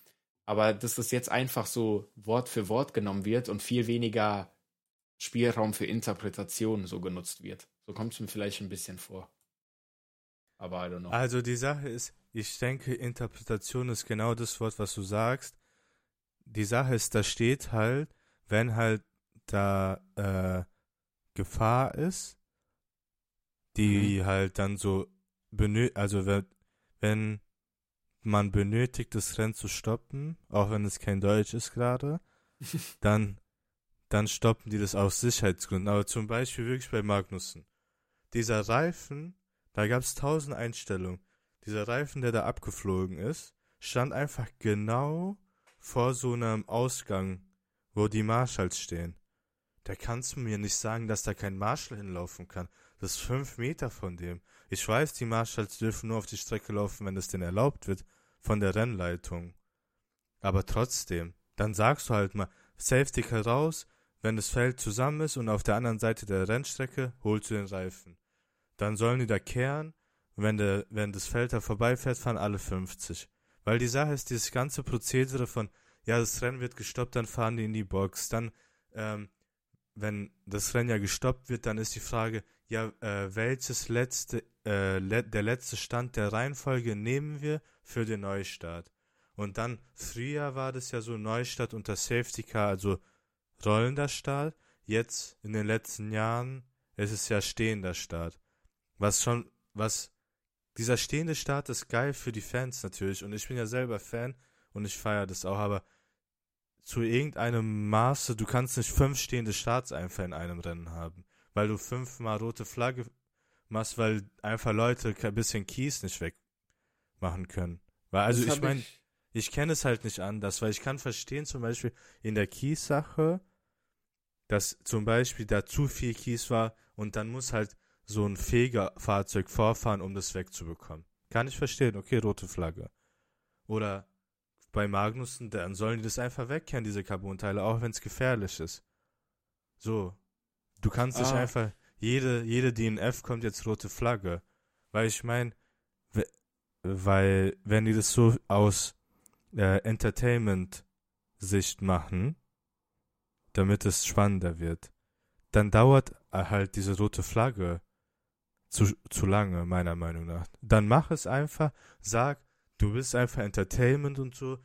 aber 0.47 0.73
dass 0.73 0.95
das 0.95 1.11
jetzt 1.11 1.31
einfach 1.31 1.67
so 1.67 2.11
Wort 2.17 2.49
für 2.49 2.71
Wort 2.71 2.95
genommen 2.95 3.27
wird 3.27 3.51
und 3.51 3.63
viel 3.63 3.87
weniger 3.87 4.51
Spielraum 5.19 5.75
für 5.75 5.85
Interpretation 5.85 6.87
so 6.87 7.01
genutzt 7.01 7.43
wird. 7.43 7.69
So 7.87 7.93
kommt 7.93 8.15
es 8.15 8.21
mir 8.21 8.29
vielleicht 8.29 8.63
ein 8.63 8.71
bisschen 8.71 8.99
vor. 8.99 9.31
Aber 10.59 10.87
I 10.87 10.91
don't 10.91 11.01
know. 11.01 11.11
Also 11.11 11.41
die 11.41 11.57
Sache 11.57 11.89
ist, 11.89 12.15
ich 12.33 12.59
denke, 12.59 12.95
Interpretation 12.95 13.89
ist 13.89 14.07
genau 14.07 14.35
das 14.35 14.61
Wort, 14.61 14.79
was 14.79 14.95
du 14.95 15.03
sagst. 15.03 15.57
Die 16.45 16.65
Sache 16.65 16.95
ist, 16.95 17.15
da 17.15 17.23
steht 17.23 17.73
halt, 17.73 18.15
wenn 18.49 18.75
halt 18.75 19.03
da 19.47 20.01
äh, 20.17 20.65
Gefahr 21.35 21.95
ist, 21.95 22.39
die 23.77 24.25
halt 24.25 24.59
dann 24.59 24.77
so 24.77 25.07
benö 25.51 25.91
also 25.95 26.27
wenn, 26.27 26.47
wenn 27.01 27.41
man 28.23 28.51
benötigt, 28.51 29.15
das 29.15 29.39
Rennen 29.39 29.55
zu 29.55 29.69
stoppen, 29.69 30.37
auch 30.49 30.71
wenn 30.71 30.85
es 30.85 30.99
kein 30.99 31.21
Deutsch 31.21 31.55
ist 31.55 31.73
gerade, 31.73 32.21
dann, 33.01 33.41
dann 34.09 34.27
stoppen 34.27 34.71
die 34.71 34.79
das 34.79 34.95
aus 34.95 35.21
Sicherheitsgründen. 35.21 35.89
Aber 35.89 36.07
zum 36.07 36.27
Beispiel 36.27 36.67
wirklich 36.67 36.91
bei 36.91 37.03
Magnussen. 37.03 37.67
Dieser 38.35 38.61
Reifen, 38.69 39.35
da 39.79 39.87
gab 39.87 40.03
es 40.03 40.17
tausend 40.17 40.57
Einstellungen. 40.57 41.21
Dieser 41.65 41.87
Reifen, 41.87 42.21
der 42.21 42.33
da 42.33 42.43
abgeflogen 42.43 43.17
ist, 43.17 43.55
stand 43.79 44.13
einfach 44.13 44.49
genau 44.59 45.39
vor 45.79 46.15
so 46.15 46.33
einem 46.33 46.69
Ausgang, 46.69 47.47
wo 47.93 48.09
die 48.09 48.25
Marshalls 48.25 48.77
stehen. 48.81 49.15
Da 49.85 49.95
kannst 49.95 50.35
du 50.35 50.41
mir 50.41 50.59
nicht 50.59 50.75
sagen, 50.75 51.07
dass 51.07 51.23
da 51.23 51.33
kein 51.33 51.57
Marshall 51.57 51.99
hinlaufen 51.99 52.49
kann. 52.49 52.69
Das 52.99 53.13
ist 53.13 53.21
fünf 53.21 53.57
Meter 53.57 53.89
von 53.89 54.17
dem. 54.17 54.41
Ich 54.69 54.89
weiß, 54.89 55.13
die 55.13 55.27
Marshalls 55.27 55.79
dürfen 55.79 56.09
nur 56.09 56.19
auf 56.19 56.27
die 56.27 56.39
Strecke 56.39 56.73
laufen, 56.73 57.07
wenn 57.07 57.17
es 57.17 57.29
denen 57.29 57.45
erlaubt 57.45 57.87
wird, 57.87 58.05
von 58.41 58.59
der 58.59 58.75
Rennleitung. 58.75 59.55
Aber 60.41 60.67
trotzdem, 60.67 61.35
dann 61.55 61.73
sagst 61.73 62.09
du 62.09 62.15
halt 62.15 62.35
mal, 62.35 62.51
Safety 62.79 63.23
Car 63.23 63.47
raus, 63.47 63.87
wenn 64.23 64.35
das 64.35 64.49
Feld 64.49 64.81
zusammen 64.81 65.21
ist 65.21 65.37
und 65.37 65.49
auf 65.49 65.63
der 65.63 65.77
anderen 65.77 66.01
Seite 66.01 66.27
der 66.27 66.49
Rennstrecke 66.49 67.13
holst 67.23 67.49
du 67.53 67.55
den 67.55 67.67
Reifen. 67.67 68.19
Dann 68.79 68.97
sollen 68.97 69.19
die 69.19 69.27
da 69.27 69.39
kehren, 69.39 69.93
wenn, 70.37 70.57
der, 70.57 70.87
wenn 70.89 71.13
das 71.13 71.27
Feld 71.27 71.53
da 71.53 71.61
vorbeifährt, 71.61 72.17
fahren 72.17 72.39
alle 72.39 72.59
50. 72.59 73.29
Weil 73.65 73.79
die 73.79 73.89
Sache 73.89 74.13
ist, 74.13 74.31
dieses 74.31 74.51
ganze 74.51 74.83
Prozedere 74.83 75.47
von, 75.47 75.69
ja, 76.07 76.19
das 76.19 76.41
Rennen 76.41 76.61
wird 76.61 76.77
gestoppt, 76.77 77.17
dann 77.17 77.27
fahren 77.27 77.57
die 77.57 77.65
in 77.65 77.73
die 77.73 77.85
Box, 77.85 78.29
dann, 78.29 78.53
ähm, 78.95 79.29
wenn 79.95 80.31
das 80.47 80.75
Rennen 80.75 80.91
ja 80.91 80.99
gestoppt 80.99 81.51
wird, 81.51 81.67
dann 81.67 81.77
ist 81.77 81.95
die 81.95 82.01
Frage, 82.01 82.45
ja, 82.69 82.93
äh, 83.01 83.35
welches 83.35 83.89
letzte, 83.89 84.45
äh, 84.65 84.99
le 84.99 85.25
der 85.25 85.43
letzte 85.43 85.77
Stand 85.77 86.17
der 86.17 86.33
Reihenfolge 86.33 86.95
nehmen 86.95 87.43
wir 87.43 87.61
für 87.83 88.05
den 88.05 88.21
Neustart? 88.21 88.93
Und 89.35 89.59
dann, 89.59 89.81
früher 89.95 90.55
war 90.55 90.73
das 90.73 90.91
ja 90.93 91.01
so 91.01 91.17
Neustart 91.17 91.75
unter 91.75 91.97
Safety 91.97 92.43
Car, 92.43 92.69
also 92.69 92.99
rollender 93.65 94.09
Start. 94.09 94.57
Jetzt, 94.85 95.37
in 95.43 95.53
den 95.53 95.67
letzten 95.67 96.13
Jahren, 96.13 96.65
ist 96.97 97.13
es 97.13 97.29
ja 97.29 97.41
stehender 97.41 97.95
Start. 97.95 98.39
Was 98.99 99.23
schon, 99.23 99.51
was, 99.73 100.13
dieser 100.77 100.97
stehende 100.97 101.35
Start 101.35 101.69
ist 101.69 101.89
geil 101.89 102.13
für 102.13 102.33
die 102.33 102.41
Fans 102.41 102.83
natürlich. 102.83 103.25
Und 103.25 103.33
ich 103.33 103.49
bin 103.49 103.57
ja 103.57 103.67
selber 103.67 103.99
Fan 103.99 104.37
und 104.73 104.85
ich 104.85 104.97
feiere 104.97 105.27
das 105.27 105.45
auch, 105.45 105.59
aber 105.59 105.85
zu 106.83 107.03
irgendeinem 107.03 107.89
Maße, 107.91 108.37
du 108.37 108.47
kannst 108.47 108.77
nicht 108.77 108.91
fünf 108.91 109.19
stehende 109.19 109.53
Starts 109.53 109.93
einfach 109.93 110.25
in 110.25 110.33
einem 110.33 110.61
Rennen 110.61 110.91
haben, 110.91 111.25
weil 111.53 111.69
du 111.69 111.77
fünfmal 111.77 112.39
rote 112.39 112.65
Flagge 112.65 113.05
machst, 113.69 113.99
weil 113.99 114.29
einfach 114.43 114.73
Leute 114.73 115.15
ein 115.23 115.35
bisschen 115.35 115.67
Kies 115.67 116.03
nicht 116.03 116.21
wegmachen 116.21 117.49
können. 117.49 117.81
Weil, 118.11 118.23
also 118.23 118.45
Das 118.45 118.57
ich 118.57 118.63
meine, 118.63 118.83
ich 119.33 119.51
kenne 119.51 119.73
es 119.73 119.85
halt 119.85 120.05
nicht 120.05 120.21
anders, 120.21 120.63
weil 120.63 120.71
ich 120.71 120.81
kann 120.81 120.99
verstehen, 120.99 121.45
zum 121.45 121.61
Beispiel 121.61 121.93
in 122.23 122.35
der 122.35 122.47
Kies-Sache, 122.47 123.41
dass 124.47 124.79
zum 124.85 125.05
Beispiel 125.05 125.45
da 125.45 125.67
zu 125.67 125.89
viel 125.89 126.15
Kies 126.15 126.49
war 126.49 126.75
und 126.95 127.17
dann 127.17 127.29
muss 127.29 127.53
halt 127.53 127.77
so 128.11 128.27
ein 128.27 128.39
Fegerfahrzeug 128.39 129.51
vorfahren, 129.51 130.01
um 130.01 130.15
das 130.15 130.35
wegzubekommen. 130.35 131.05
Kann 131.29 131.47
ich 131.47 131.59
verstehen, 131.59 131.95
okay, 131.95 132.17
rote 132.19 132.49
Flagge. 132.49 132.91
Oder 133.67 134.09
bei 134.73 134.89
Magnussen, 134.89 135.51
dann 135.51 135.75
sollen 135.75 135.99
die 135.99 136.05
das 136.05 136.19
einfach 136.19 136.49
wegkehren, 136.49 136.85
diese 136.85 137.05
Carbonteile, 137.05 137.63
auch 137.63 137.83
wenn 137.83 137.91
es 137.91 138.01
gefährlich 138.01 138.61
ist. 138.61 138.83
So. 139.77 140.17
Du 140.81 140.89
kannst 140.89 141.19
Ah. 141.19 141.35
einfach, 141.35 141.71
jede, 141.99 142.45
jede 142.45 142.73
DNF 142.73 143.23
kommt 143.23 143.45
jetzt 143.45 143.67
rote 143.67 143.91
Flagge. 143.91 144.43
Weil 144.91 145.07
ich 145.07 145.23
meine, 145.23 145.53
weil, 146.83 147.59
wenn 147.65 147.85
die 147.85 147.93
das 147.93 148.11
so 148.13 148.35
aus 148.47 148.95
äh, 149.55 149.83
Entertainment-Sicht 149.83 151.83
machen, 151.83 152.37
damit 153.53 153.85
es 153.85 154.07
spannender 154.07 154.61
wird, 154.61 154.93
dann 155.51 155.71
dauert 155.71 156.15
halt 156.33 156.77
diese 156.77 156.97
rote 156.97 157.23
Flagge 157.23 157.83
zu, 158.69 158.87
zu 159.11 159.27
lange, 159.27 159.65
meiner 159.65 159.97
Meinung 159.97 160.27
nach. 160.27 160.47
Dann 160.61 160.89
mach 160.89 161.11
es 161.11 161.27
einfach, 161.27 161.73
sag, 162.01 162.41
du 162.79 162.93
bist 162.93 163.15
einfach 163.15 163.43
Entertainment 163.43 164.19
und 164.19 164.35
so, 164.35 164.59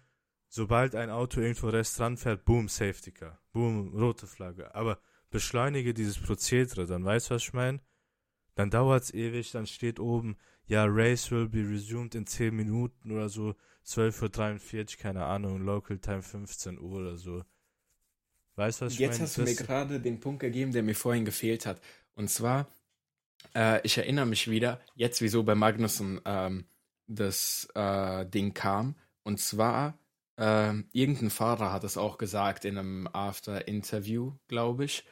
sobald 0.50 0.96
ein 0.96 1.10
Auto 1.10 1.42
irgendwo 1.42 1.70
rechts 1.70 2.00
ranfährt, 2.00 2.46
boom, 2.46 2.68
Safety 2.68 3.12
Car, 3.12 3.40
boom, 3.52 3.90
rote 3.96 4.28
Flagge. 4.28 4.74
Aber 4.76 5.00
beschleunige 5.30 5.94
dieses 5.94 6.20
Prozedere, 6.20 6.86
dann 6.86 7.04
weißt 7.04 7.30
du, 7.30 7.36
was 7.36 7.44
ich 7.44 7.54
meine? 7.54 7.80
Dann 8.56 8.70
dauert 8.70 9.04
es 9.04 9.14
ewig, 9.14 9.52
dann 9.52 9.66
steht 9.66 10.00
oben, 10.00 10.38
ja, 10.66 10.86
Race 10.88 11.32
will 11.32 11.50
be 11.50 11.68
resumed 11.68 12.16
in 12.16 12.28
10 12.28 12.56
Minuten 12.56 13.12
oder 13.12 13.30
so, 13.30 13.56
12.43 13.86 14.80
Uhr, 14.80 15.02
keine 15.02 15.26
Ahnung, 15.26 15.62
Local 15.66 15.98
Time 15.98 16.22
15 16.22 16.80
Uhr 16.80 17.00
oder 17.00 17.18
so. 17.18 17.44
Weißt 18.56 18.82
du, 18.82 18.86
was 18.86 18.94
ich 18.94 19.00
Jetzt 19.00 19.14
mein? 19.14 19.22
hast 19.22 19.38
du 19.38 19.42
mir 19.42 19.56
gerade 19.56 20.00
den 20.00 20.20
Punkt 20.20 20.42
gegeben, 20.42 20.72
der 20.72 20.84
mir 20.84 20.96
vorhin 20.96 21.26
gefehlt 21.26 21.66
hat. 21.66 21.82
Und 22.14 22.30
zwar, 22.30 22.68
äh, 23.56 23.82
ich 23.84 23.98
erinnere 23.98 24.26
mich 24.26 24.50
wieder, 24.50 24.80
jetzt 24.96 25.22
wieso 25.22 25.44
bei 25.44 25.56
Magnussen 25.56 26.22
ähm, 26.26 26.66
das 27.08 27.68
äh, 27.76 28.26
Ding 28.26 28.54
kam. 28.54 28.96
Und 29.24 29.40
zwar, 29.40 29.98
äh, 30.38 30.74
irgendein 30.92 31.30
Fahrer 31.30 31.72
hat 31.72 31.84
es 31.84 31.98
auch 31.98 32.18
gesagt 32.18 32.66
in 32.66 32.78
einem 32.78 33.08
After-Interview, 33.12 34.34
glaube 34.48 34.86
ich. 34.86 35.06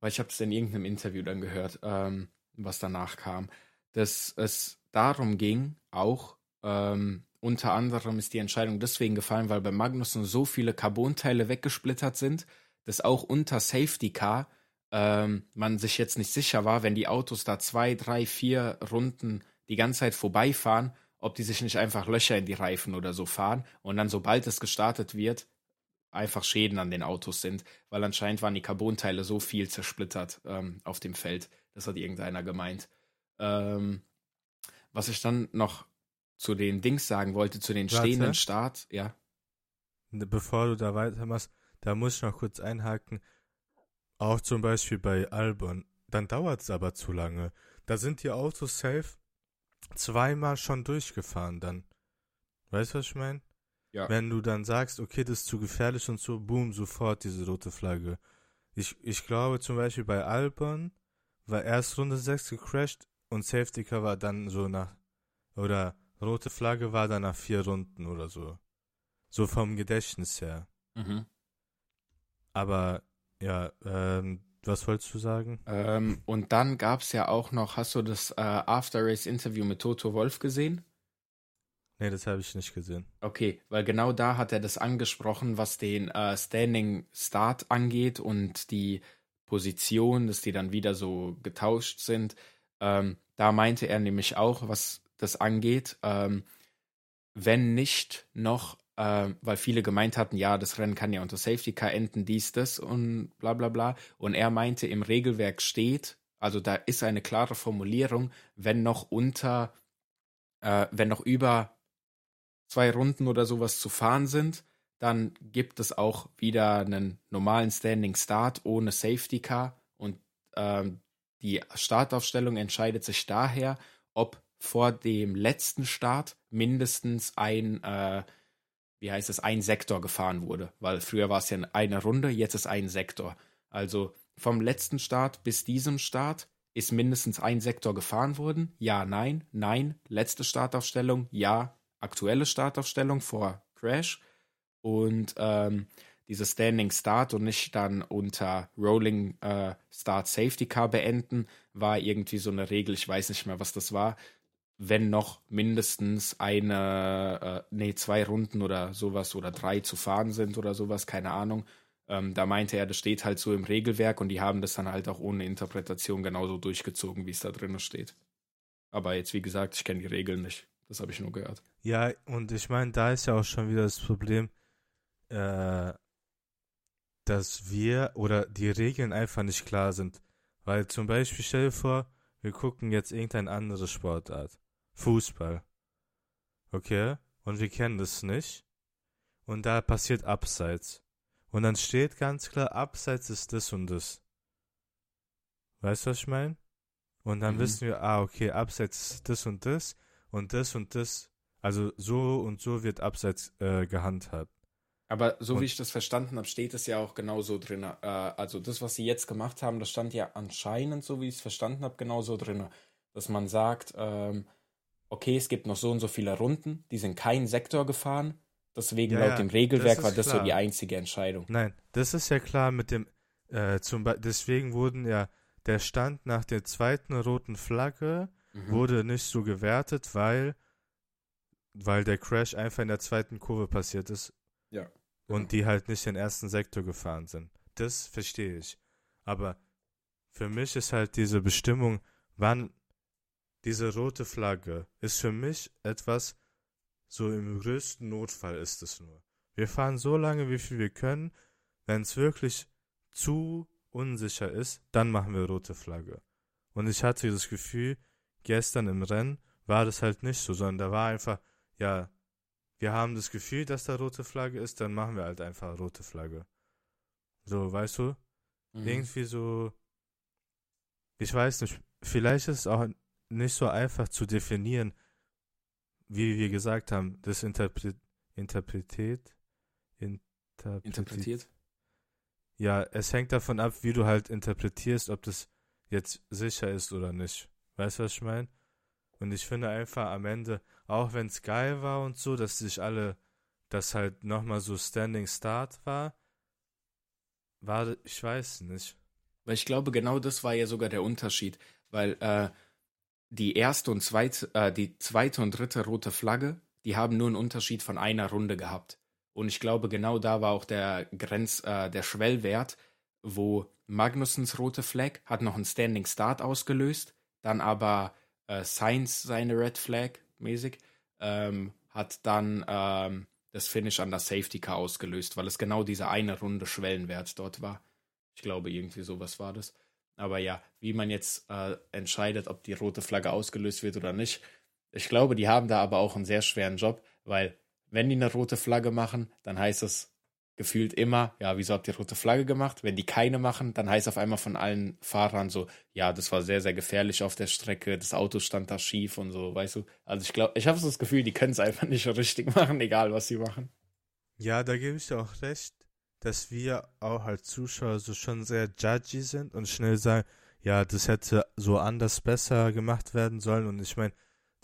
Weil 0.00 0.10
ich 0.10 0.18
habe 0.18 0.28
es 0.28 0.40
in 0.40 0.52
irgendeinem 0.52 0.84
Interview 0.84 1.22
dann 1.22 1.40
gehört, 1.40 1.78
ähm, 1.82 2.28
was 2.54 2.78
danach 2.78 3.16
kam, 3.16 3.48
dass 3.92 4.32
es 4.36 4.78
darum 4.92 5.38
ging, 5.38 5.76
auch 5.90 6.36
ähm, 6.62 7.24
unter 7.40 7.72
anderem 7.72 8.18
ist 8.18 8.32
die 8.34 8.38
Entscheidung 8.38 8.80
deswegen 8.80 9.14
gefallen, 9.14 9.48
weil 9.48 9.60
bei 9.60 9.70
Magnussen 9.70 10.24
so 10.24 10.44
viele 10.44 10.74
Carbonteile 10.74 11.48
weggesplittert 11.48 12.16
sind, 12.16 12.46
dass 12.84 13.00
auch 13.00 13.22
unter 13.22 13.60
Safety 13.60 14.10
Car 14.10 14.48
ähm, 14.92 15.48
man 15.54 15.78
sich 15.78 15.98
jetzt 15.98 16.18
nicht 16.18 16.32
sicher 16.32 16.64
war, 16.64 16.82
wenn 16.82 16.94
die 16.94 17.08
Autos 17.08 17.44
da 17.44 17.58
zwei, 17.58 17.94
drei, 17.94 18.26
vier 18.26 18.78
Runden 18.90 19.42
die 19.68 19.76
ganze 19.76 20.00
Zeit 20.00 20.14
vorbeifahren, 20.14 20.92
ob 21.18 21.34
die 21.34 21.42
sich 21.42 21.60
nicht 21.62 21.78
einfach 21.78 22.06
Löcher 22.06 22.36
in 22.36 22.46
die 22.46 22.52
Reifen 22.52 22.94
oder 22.94 23.12
so 23.12 23.26
fahren 23.26 23.64
und 23.82 23.96
dann, 23.96 24.08
sobald 24.08 24.46
es 24.46 24.60
gestartet 24.60 25.14
wird, 25.14 25.48
einfach 26.10 26.44
Schäden 26.44 26.78
an 26.78 26.90
den 26.90 27.02
Autos 27.02 27.40
sind, 27.40 27.64
weil 27.90 28.02
anscheinend 28.04 28.42
waren 28.42 28.54
die 28.54 28.62
Carbonteile 28.62 29.24
so 29.24 29.40
viel 29.40 29.68
zersplittert 29.68 30.40
ähm, 30.44 30.80
auf 30.84 31.00
dem 31.00 31.14
Feld. 31.14 31.50
Das 31.74 31.86
hat 31.86 31.96
irgendeiner 31.96 32.42
gemeint. 32.42 32.88
Ähm, 33.38 34.02
was 34.92 35.08
ich 35.08 35.20
dann 35.20 35.48
noch 35.52 35.86
zu 36.38 36.54
den 36.54 36.80
Dings 36.80 37.06
sagen 37.06 37.34
wollte, 37.34 37.60
zu 37.60 37.74
den 37.74 37.90
Warte. 37.90 38.06
stehenden 38.06 38.34
Start, 38.34 38.86
ja. 38.90 39.14
Bevor 40.10 40.66
du 40.66 40.76
da 40.76 40.94
weitermachst, 40.94 41.52
da 41.80 41.94
muss 41.94 42.16
ich 42.16 42.22
noch 42.22 42.38
kurz 42.38 42.60
einhaken. 42.60 43.20
Auch 44.18 44.40
zum 44.40 44.62
Beispiel 44.62 44.98
bei 44.98 45.30
Albon, 45.30 45.84
dann 46.08 46.28
dauert 46.28 46.62
es 46.62 46.70
aber 46.70 46.94
zu 46.94 47.12
lange. 47.12 47.52
Da 47.84 47.96
sind 47.96 48.22
die 48.22 48.30
Autos 48.30 48.78
safe 48.78 49.18
zweimal 49.94 50.56
schon 50.56 50.84
durchgefahren 50.84 51.60
dann. 51.60 51.84
Weißt 52.70 52.94
du, 52.94 52.98
was 52.98 53.06
ich 53.06 53.14
meine? 53.14 53.42
Ja. 53.92 54.08
Wenn 54.08 54.30
du 54.30 54.40
dann 54.40 54.64
sagst, 54.64 55.00
okay, 55.00 55.24
das 55.24 55.40
ist 55.40 55.46
zu 55.46 55.58
gefährlich 55.58 56.08
und 56.08 56.20
so, 56.20 56.40
boom, 56.40 56.72
sofort 56.72 57.24
diese 57.24 57.46
rote 57.46 57.70
Flagge. 57.70 58.18
Ich, 58.74 58.96
ich 59.02 59.26
glaube 59.26 59.60
zum 59.60 59.76
Beispiel 59.76 60.04
bei 60.04 60.24
Albon 60.24 60.92
war 61.46 61.62
erst 61.62 61.96
Runde 61.96 62.16
6 62.16 62.50
gecrashed 62.50 63.06
und 63.30 63.44
Safety 63.44 63.84
Car 63.84 64.02
war 64.02 64.16
dann 64.16 64.48
so 64.48 64.68
nach, 64.68 64.94
oder 65.54 65.96
rote 66.20 66.50
Flagge 66.50 66.92
war 66.92 67.08
dann 67.08 67.22
nach 67.22 67.36
vier 67.36 67.64
Runden 67.64 68.06
oder 68.06 68.28
so. 68.28 68.58
So 69.30 69.46
vom 69.46 69.76
Gedächtnis 69.76 70.40
her. 70.40 70.68
Mhm. 70.94 71.26
Aber 72.52 73.02
ja, 73.40 73.72
ähm, 73.84 74.40
was 74.64 74.86
wolltest 74.88 75.12
du 75.14 75.18
sagen? 75.18 75.60
Ähm, 75.66 76.22
und 76.26 76.52
dann 76.52 76.78
gab 76.78 77.00
es 77.00 77.12
ja 77.12 77.28
auch 77.28 77.52
noch, 77.52 77.76
hast 77.76 77.94
du 77.94 78.02
das 78.02 78.32
äh, 78.32 78.40
After-Race-Interview 78.40 79.64
mit 79.64 79.80
Toto 79.80 80.12
Wolf 80.12 80.38
gesehen? 80.38 80.84
Nee, 81.98 82.10
das 82.10 82.26
habe 82.26 82.40
ich 82.40 82.54
nicht 82.54 82.74
gesehen. 82.74 83.06
Okay, 83.20 83.60
weil 83.68 83.84
genau 83.84 84.12
da 84.12 84.36
hat 84.36 84.52
er 84.52 84.60
das 84.60 84.76
angesprochen, 84.76 85.56
was 85.56 85.78
den 85.78 86.08
äh, 86.08 86.36
Standing 86.36 87.06
Start 87.14 87.66
angeht 87.70 88.20
und 88.20 88.70
die 88.70 89.00
Position, 89.46 90.26
dass 90.26 90.42
die 90.42 90.52
dann 90.52 90.72
wieder 90.72 90.94
so 90.94 91.38
getauscht 91.42 92.00
sind. 92.00 92.34
Ähm, 92.80 93.16
da 93.36 93.52
meinte 93.52 93.86
er 93.86 93.98
nämlich 93.98 94.36
auch, 94.36 94.68
was 94.68 95.02
das 95.16 95.36
angeht, 95.36 95.96
ähm, 96.02 96.44
wenn 97.34 97.74
nicht 97.74 98.26
noch, 98.34 98.76
äh, 98.96 99.28
weil 99.40 99.56
viele 99.56 99.82
gemeint 99.82 100.16
hatten, 100.16 100.36
ja, 100.36 100.58
das 100.58 100.78
Rennen 100.78 100.94
kann 100.94 101.12
ja 101.12 101.22
unter 101.22 101.36
Safety 101.36 101.72
Car 101.72 101.92
enden, 101.92 102.24
dies, 102.24 102.52
das 102.52 102.78
und 102.78 103.32
bla 103.38 103.54
bla 103.54 103.68
bla. 103.68 103.96
Und 104.18 104.34
er 104.34 104.50
meinte, 104.50 104.86
im 104.86 105.02
Regelwerk 105.02 105.62
steht, 105.62 106.18
also 106.38 106.60
da 106.60 106.74
ist 106.74 107.02
eine 107.02 107.22
klare 107.22 107.54
Formulierung, 107.54 108.30
wenn 108.56 108.82
noch 108.82 109.10
unter, 109.10 109.72
äh, 110.60 110.86
wenn 110.90 111.08
noch 111.08 111.20
über 111.20 111.76
zwei 112.68 112.90
Runden 112.90 113.28
oder 113.28 113.46
sowas 113.46 113.80
zu 113.80 113.88
fahren 113.88 114.26
sind, 114.26 114.64
dann 114.98 115.34
gibt 115.40 115.78
es 115.78 115.96
auch 115.96 116.30
wieder 116.38 116.78
einen 116.78 117.18
normalen 117.30 117.70
Standing 117.70 118.14
Start 118.14 118.62
ohne 118.64 118.92
Safety 118.92 119.40
Car 119.40 119.80
und 119.98 120.18
ähm, 120.56 121.00
die 121.42 121.60
Startaufstellung 121.74 122.56
entscheidet 122.56 123.04
sich 123.04 123.26
daher, 123.26 123.78
ob 124.14 124.42
vor 124.58 124.90
dem 124.90 125.34
letzten 125.34 125.84
Start 125.84 126.36
mindestens 126.50 127.32
ein, 127.36 127.82
äh, 127.82 128.24
wie 129.00 129.12
heißt 129.12 129.30
es, 129.30 129.40
ein 129.40 129.62
Sektor 129.62 130.00
gefahren 130.00 130.46
wurde, 130.46 130.72
weil 130.80 131.00
früher 131.00 131.28
war 131.28 131.38
es 131.38 131.50
ja 131.50 131.58
eine 131.72 132.02
Runde, 132.02 132.28
jetzt 132.28 132.54
ist 132.54 132.66
ein 132.66 132.88
Sektor. 132.88 133.36
Also 133.70 134.14
vom 134.36 134.60
letzten 134.60 134.98
Start 134.98 135.44
bis 135.44 135.64
diesem 135.64 135.98
Start 135.98 136.48
ist 136.74 136.92
mindestens 136.92 137.40
ein 137.40 137.60
Sektor 137.60 137.94
gefahren 137.94 138.36
worden. 138.36 138.74
Ja, 138.78 139.04
nein, 139.04 139.44
nein, 139.52 139.98
letzte 140.08 140.44
Startaufstellung, 140.44 141.26
ja, 141.30 141.78
aktuelle 142.00 142.46
Startaufstellung 142.46 143.20
vor 143.20 143.62
Crash. 143.74 144.20
Und 144.82 145.34
ähm, 145.38 145.86
diese 146.28 146.44
Standing 146.44 146.90
Start 146.90 147.34
und 147.34 147.44
nicht 147.44 147.74
dann 147.74 148.02
unter 148.02 148.68
Rolling 148.76 149.38
äh, 149.40 149.74
Start 149.90 150.28
Safety 150.28 150.66
Car 150.66 150.88
beenden, 150.88 151.46
war 151.72 151.98
irgendwie 151.98 152.38
so 152.38 152.50
eine 152.50 152.68
Regel, 152.70 152.94
ich 152.94 153.08
weiß 153.08 153.28
nicht 153.28 153.46
mehr, 153.46 153.60
was 153.60 153.72
das 153.72 153.92
war, 153.92 154.16
wenn 154.78 155.10
noch 155.10 155.40
mindestens 155.48 156.38
eine, 156.38 157.64
äh, 157.70 157.74
nee, 157.74 157.94
zwei 157.94 158.24
Runden 158.24 158.62
oder 158.62 158.92
sowas 158.92 159.34
oder 159.34 159.50
drei 159.50 159.80
zu 159.80 159.96
fahren 159.96 160.32
sind 160.32 160.58
oder 160.58 160.74
sowas, 160.74 161.06
keine 161.06 161.30
Ahnung. 161.30 161.64
Ähm, 162.08 162.34
da 162.34 162.46
meinte 162.46 162.76
er, 162.76 162.86
das 162.86 162.98
steht 162.98 163.24
halt 163.24 163.38
so 163.38 163.54
im 163.54 163.64
Regelwerk 163.64 164.20
und 164.20 164.28
die 164.28 164.40
haben 164.40 164.60
das 164.60 164.74
dann 164.74 164.90
halt 164.90 165.08
auch 165.08 165.18
ohne 165.18 165.44
Interpretation 165.44 166.22
genauso 166.22 166.58
durchgezogen, 166.58 167.26
wie 167.26 167.30
es 167.30 167.40
da 167.40 167.50
drin 167.50 167.78
steht. 167.78 168.14
Aber 168.90 169.14
jetzt, 169.14 169.32
wie 169.34 169.42
gesagt, 169.42 169.74
ich 169.76 169.84
kenne 169.84 170.00
die 170.00 170.06
Regeln 170.06 170.42
nicht. 170.42 170.68
Das 170.88 171.00
habe 171.00 171.10
ich 171.10 171.20
nur 171.20 171.32
gehört. 171.32 171.62
Ja, 171.82 172.12
und 172.26 172.52
ich 172.52 172.68
meine, 172.68 172.92
da 172.92 173.12
ist 173.12 173.26
ja 173.26 173.34
auch 173.34 173.44
schon 173.44 173.68
wieder 173.70 173.82
das 173.82 173.98
Problem, 173.98 174.50
äh, 175.30 175.92
dass 177.24 177.70
wir 177.70 178.12
oder 178.14 178.46
die 178.46 178.70
Regeln 178.70 179.12
einfach 179.12 179.42
nicht 179.42 179.66
klar 179.66 179.92
sind. 179.92 180.22
Weil 180.64 180.86
zum 180.86 181.06
Beispiel, 181.06 181.44
stell 181.44 181.64
dir 181.66 181.72
vor, 181.72 182.06
wir 182.40 182.52
gucken 182.52 182.92
jetzt 182.92 183.10
irgendeine 183.10 183.50
andere 183.50 183.88
Sportart. 183.88 184.58
Fußball. 184.96 185.62
Okay? 186.72 187.16
Und 187.44 187.60
wir 187.60 187.68
kennen 187.68 187.98
das 187.98 188.22
nicht. 188.22 188.64
Und 189.44 189.64
da 189.64 189.80
passiert 189.80 190.24
Abseits. 190.24 191.02
Und 191.50 191.62
dann 191.62 191.76
steht 191.76 192.16
ganz 192.16 192.50
klar, 192.50 192.72
Abseits 192.72 193.30
ist 193.30 193.52
das 193.52 193.72
und 193.72 193.86
das. 193.86 194.20
Weißt 195.80 196.04
du, 196.06 196.10
was 196.10 196.18
ich 196.18 196.26
meine? 196.26 196.56
Und 197.22 197.40
dann 197.40 197.56
Mhm. 197.56 197.60
wissen 197.60 197.86
wir, 197.86 198.02
ah, 198.02 198.20
okay, 198.20 198.50
Abseits 198.50 199.12
ist 199.12 199.28
das 199.28 199.46
und 199.46 199.64
das 199.64 199.96
und 200.30 200.52
das 200.52 200.74
und 200.74 200.94
das. 200.94 201.30
Also 201.62 201.92
so 201.96 202.40
und 202.40 202.60
so 202.60 202.82
wird 202.82 203.00
Abseits 203.00 203.52
äh, 203.60 203.86
gehandhabt. 203.86 204.52
Aber 205.08 205.36
so 205.38 205.54
Und- 205.54 205.60
wie 205.60 205.66
ich 205.66 205.76
das 205.76 205.90
verstanden 205.92 206.36
habe, 206.36 206.48
steht 206.48 206.74
es 206.74 206.86
ja 206.86 206.98
auch 206.98 207.14
genauso 207.14 207.58
drin. 207.58 207.84
Äh, 207.84 207.94
also 208.06 208.58
das, 208.58 208.82
was 208.82 208.96
sie 208.96 209.04
jetzt 209.04 209.26
gemacht 209.28 209.62
haben, 209.62 209.78
das 209.78 209.90
stand 209.90 210.14
ja 210.14 210.32
anscheinend, 210.34 211.04
so 211.04 211.20
wie 211.20 211.28
ich 211.28 211.36
es 211.36 211.40
verstanden 211.40 211.84
habe, 211.84 211.96
genauso 211.96 212.36
drin. 212.36 212.68
Dass 213.12 213.28
man 213.28 213.46
sagt, 213.48 213.94
ähm, 213.96 214.46
okay, 215.08 215.36
es 215.36 215.48
gibt 215.48 215.66
noch 215.66 215.76
so 215.76 215.90
und 215.90 216.00
so 216.00 216.08
viele 216.08 216.36
Runden, 216.36 216.84
die 216.90 216.98
sind 216.98 217.16
kein 217.16 217.46
Sektor 217.46 217.86
gefahren. 217.86 218.34
Deswegen 218.76 219.14
Ja, 219.14 219.20
laut 219.20 219.38
dem 219.38 219.48
Regelwerk 219.48 219.96
das 219.96 220.04
war 220.04 220.12
das 220.12 220.26
so 220.26 220.32
klar. 220.32 220.44
die 220.44 220.52
einzige 220.52 220.96
Entscheidung. 220.96 221.46
Nein, 221.48 221.74
das 221.92 222.12
ist 222.14 222.28
ja 222.28 222.38
klar 222.40 222.72
mit 222.72 222.90
dem, 222.90 223.06
äh, 223.48 223.80
zum 223.80 224.04
Be 224.04 224.18
deswegen 224.18 224.72
wurden 224.72 225.06
ja, 225.06 225.28
der 225.66 225.78
Stand 225.78 226.26
nach 226.26 226.44
der 226.44 226.64
zweiten 226.64 227.14
roten 227.14 227.56
Flagge 227.56 228.28
Mhm. 228.52 228.70
wurde 228.70 229.04
nicht 229.04 229.24
so 229.24 229.42
gewertet, 229.42 230.14
weil, 230.14 230.56
weil 231.74 232.04
der 232.04 232.18
Crash 232.18 232.54
einfach 232.54 232.82
in 232.82 232.88
der 232.88 232.98
zweiten 232.98 233.38
Kurve 233.38 233.68
passiert 233.68 234.10
ist. 234.10 234.32
Ja, 234.70 234.90
Und 235.28 235.52
die 235.52 235.66
halt 235.66 235.88
nicht 235.88 236.06
den 236.06 236.16
ersten 236.16 236.48
Sektor 236.48 236.82
gefahren 236.82 237.26
sind. 237.26 237.50
Das 237.74 238.06
verstehe 238.06 238.58
ich. 238.58 238.78
Aber 239.24 239.56
für 240.30 240.48
mich 240.48 240.76
ist 240.76 240.92
halt 240.92 241.16
diese 241.16 241.40
Bestimmung, 241.40 242.00
wann 242.36 242.72
diese 243.64 243.94
rote 243.94 244.24
Flagge 244.24 244.86
ist 245.00 245.20
für 245.20 245.32
mich 245.32 245.70
etwas, 245.82 246.36
so 247.08 247.32
im 247.32 247.60
größten 247.60 248.08
Notfall 248.08 248.56
ist 248.56 248.82
es 248.82 249.00
nur. 249.00 249.22
Wir 249.54 249.68
fahren 249.68 249.98
so 249.98 250.16
lange, 250.16 250.50
wie 250.50 250.58
viel 250.58 250.78
wir 250.78 250.90
können. 250.90 251.32
Wenn 251.86 252.02
es 252.02 252.16
wirklich 252.16 252.68
zu 253.12 253.68
unsicher 253.90 254.50
ist, 254.50 254.82
dann 254.92 255.10
machen 255.10 255.34
wir 255.34 255.46
rote 255.46 255.74
Flagge. 255.74 256.20
Und 256.74 256.88
ich 256.88 257.02
hatte 257.02 257.30
das 257.30 257.48
Gefühl, 257.48 257.96
gestern 258.42 258.88
im 258.88 259.02
Rennen 259.02 259.38
war 259.64 259.84
das 259.84 260.02
halt 260.02 260.22
nicht 260.22 260.38
so, 260.38 260.52
sondern 260.52 260.78
da 260.78 260.90
war 260.90 261.08
einfach, 261.08 261.40
ja, 261.78 262.10
wir 262.78 262.92
haben 262.92 263.14
das 263.14 263.30
Gefühl, 263.30 263.64
dass 263.64 263.84
da 263.84 263.96
rote 263.96 264.24
Flagge 264.24 264.60
ist, 264.60 264.80
dann 264.80 264.92
machen 264.92 265.16
wir 265.16 265.24
halt 265.24 265.40
einfach 265.40 265.78
rote 265.78 266.02
Flagge. 266.02 266.46
So, 267.44 267.72
weißt 267.72 267.98
du? 267.98 268.16
Mhm. 268.72 268.86
Irgendwie 268.86 269.24
so, 269.24 269.72
ich 271.18 271.32
weiß 271.32 271.62
nicht, 271.62 271.80
vielleicht 272.02 272.48
ist 272.48 272.60
es 272.60 272.66
auch 272.66 272.86
nicht 273.28 273.54
so 273.54 273.68
einfach 273.68 274.08
zu 274.08 274.26
definieren, 274.26 274.92
wie 276.08 276.38
wir 276.38 276.48
gesagt 276.48 276.92
haben, 276.92 277.20
das 277.22 277.42
Interpret, 277.42 277.96
Interpretiert, 278.34 279.34
interpretiert. 279.98 280.84
Interpretiert? 280.84 281.48
Ja, 282.58 282.82
es 282.92 283.12
hängt 283.12 283.32
davon 283.32 283.60
ab, 283.60 283.74
wie 283.82 283.92
du 283.92 284.04
halt 284.04 284.28
interpretierst, 284.28 285.10
ob 285.10 285.22
das 285.22 285.48
jetzt 285.88 286.22
sicher 286.30 286.70
ist 286.70 286.92
oder 286.92 287.12
nicht. 287.12 287.48
Weißt 287.76 287.98
du, 287.98 288.04
was 288.04 288.12
ich 288.12 288.22
meine? 288.22 288.48
Und 289.18 289.32
ich 289.32 289.46
finde 289.46 289.68
einfach 289.68 290.10
am 290.10 290.24
Ende, 290.26 290.60
auch 290.86 291.12
wenn 291.12 291.26
es 291.26 291.42
geil 291.42 291.82
war 291.82 292.04
und 292.04 292.18
so, 292.18 292.36
dass 292.36 292.58
sich 292.58 292.80
alle, 292.80 293.16
dass 293.68 293.94
halt 293.94 294.22
nochmal 294.22 294.60
so 294.60 294.76
Standing 294.76 295.26
Start 295.26 295.84
war, 295.84 296.14
war, 297.60 297.96
ich 298.04 298.22
weiß 298.22 298.62
nicht. 298.62 298.96
Weil 299.44 299.54
ich 299.54 299.64
glaube, 299.64 299.90
genau 299.90 300.18
das 300.18 300.44
war 300.44 300.54
ja 300.54 300.66
sogar 300.66 300.88
der 300.88 301.02
Unterschied, 301.02 301.58
weil 301.90 302.16
äh, 302.20 302.50
die 303.30 303.54
erste 303.54 303.90
und 303.90 304.02
zweite, 304.02 304.50
äh, 304.54 304.72
die 304.72 304.98
zweite 304.98 305.42
und 305.42 305.52
dritte 305.52 305.84
rote 305.84 306.10
Flagge, 306.10 306.60
die 306.84 306.96
haben 306.96 307.16
nur 307.16 307.26
einen 307.26 307.36
Unterschied 307.36 307.82
von 307.82 307.98
einer 307.98 308.30
Runde 308.30 308.56
gehabt. 308.56 308.98
Und 309.32 309.48
ich 309.48 309.60
glaube, 309.60 309.88
genau 309.88 310.18
da 310.18 310.40
war 310.40 310.52
auch 310.52 310.64
der 310.64 311.06
Grenz, 311.16 311.62
äh, 311.64 311.90
der 311.90 312.02
Schwellwert, 312.02 312.76
wo 313.22 313.70
Magnussens 313.86 314.58
rote 314.58 314.82
Flag 314.82 315.20
hat 315.24 315.42
noch 315.42 315.54
einen 315.54 315.64
Standing 315.64 316.06
Start 316.06 316.42
ausgelöst, 316.42 317.14
dann 317.42 317.60
aber 317.60 318.14
äh, 318.46 318.64
Sainz 318.64 319.22
seine 319.22 319.58
Red 319.58 319.78
Flag 319.78 320.12
mäßig, 320.38 320.78
ähm, 321.20 321.72
hat 321.90 322.24
dann 322.26 322.64
ähm, 322.68 323.26
das 323.52 323.68
Finish 323.68 324.00
an 324.00 324.10
der 324.10 324.20
Safety 324.20 324.60
Car 324.60 324.76
ausgelöst, 324.76 325.36
weil 325.36 325.46
es 325.46 325.58
genau 325.58 325.82
diese 325.82 326.08
eine 326.08 326.38
Runde 326.38 326.66
Schwellenwert 326.66 327.38
dort 327.38 327.62
war. 327.62 327.82
Ich 328.34 328.42
glaube, 328.42 328.70
irgendwie 328.70 329.02
sowas 329.02 329.38
war 329.38 329.52
das. 329.52 329.72
Aber 330.16 330.38
ja, 330.38 330.62
wie 330.80 330.92
man 330.92 331.10
jetzt 331.10 331.48
äh, 331.50 331.76
entscheidet, 331.92 332.48
ob 332.48 332.64
die 332.64 332.72
rote 332.72 333.02
Flagge 333.02 333.32
ausgelöst 333.32 333.82
wird 333.82 333.96
oder 333.96 334.12
nicht. 334.12 334.42
Ich 334.92 335.08
glaube, 335.08 335.36
die 335.36 335.48
haben 335.48 335.68
da 335.68 335.82
aber 335.82 335.98
auch 335.98 336.16
einen 336.16 336.24
sehr 336.24 336.42
schweren 336.42 336.76
Job, 336.76 337.02
weil 337.24 337.56
wenn 337.90 338.08
die 338.08 338.16
eine 338.16 338.32
rote 338.32 338.56
Flagge 338.56 338.90
machen, 338.90 339.30
dann 339.42 339.58
heißt 339.58 339.82
es 339.82 340.16
gefühlt 340.56 340.94
immer, 340.94 341.36
ja, 341.38 341.58
wieso 341.58 341.74
habt 341.74 341.86
ihr 341.86 341.96
rote 341.96 342.14
Flagge 342.14 342.46
gemacht? 342.46 342.82
Wenn 342.82 342.96
die 342.96 343.04
keine 343.04 343.38
machen, 343.38 343.74
dann 343.74 343.90
heißt 343.90 344.08
auf 344.08 344.16
einmal 344.16 344.38
von 344.38 344.56
allen 344.56 344.96
Fahrern 345.02 345.50
so, 345.50 345.66
ja, 345.92 346.12
das 346.12 346.32
war 346.32 346.42
sehr, 346.42 346.62
sehr 346.62 346.72
gefährlich 346.72 347.22
auf 347.22 347.34
der 347.34 347.46
Strecke, 347.46 347.98
das 347.98 348.14
Auto 348.14 348.38
stand 348.38 348.70
da 348.70 348.78
schief 348.78 349.18
und 349.18 349.32
so, 349.32 349.54
weißt 349.54 349.76
du? 349.76 349.84
Also 350.06 350.24
ich 350.24 350.32
glaube, 350.32 350.54
ich 350.56 350.66
habe 350.66 350.78
so 350.78 350.86
das 350.86 350.98
Gefühl, 350.98 351.22
die 351.22 351.32
können 351.32 351.52
es 351.52 351.60
einfach 351.60 351.86
nicht 351.86 352.06
richtig 352.06 352.54
machen, 352.56 352.80
egal 352.80 353.12
was 353.12 353.28
sie 353.28 353.36
machen. 353.36 353.68
Ja, 354.38 354.62
da 354.62 354.76
gebe 354.76 354.96
ich 354.96 355.06
dir 355.06 355.18
auch 355.18 355.42
recht 355.42 355.75
dass 356.26 356.50
wir 356.50 356.88
auch 356.98 357.24
als 357.24 357.44
Zuschauer 357.44 358.00
so 358.00 358.12
schon 358.12 358.44
sehr 358.44 358.68
judgy 358.76 359.22
sind 359.22 359.54
und 359.54 359.68
schnell 359.68 359.96
sagen, 359.96 360.26
ja, 360.60 360.84
das 360.84 361.06
hätte 361.06 361.46
so 361.54 361.78
anders 361.78 362.20
besser 362.20 362.72
gemacht 362.72 363.14
werden 363.14 363.38
sollen. 363.38 363.68
Und 363.68 363.80
ich 363.80 363.96
meine, 363.96 364.12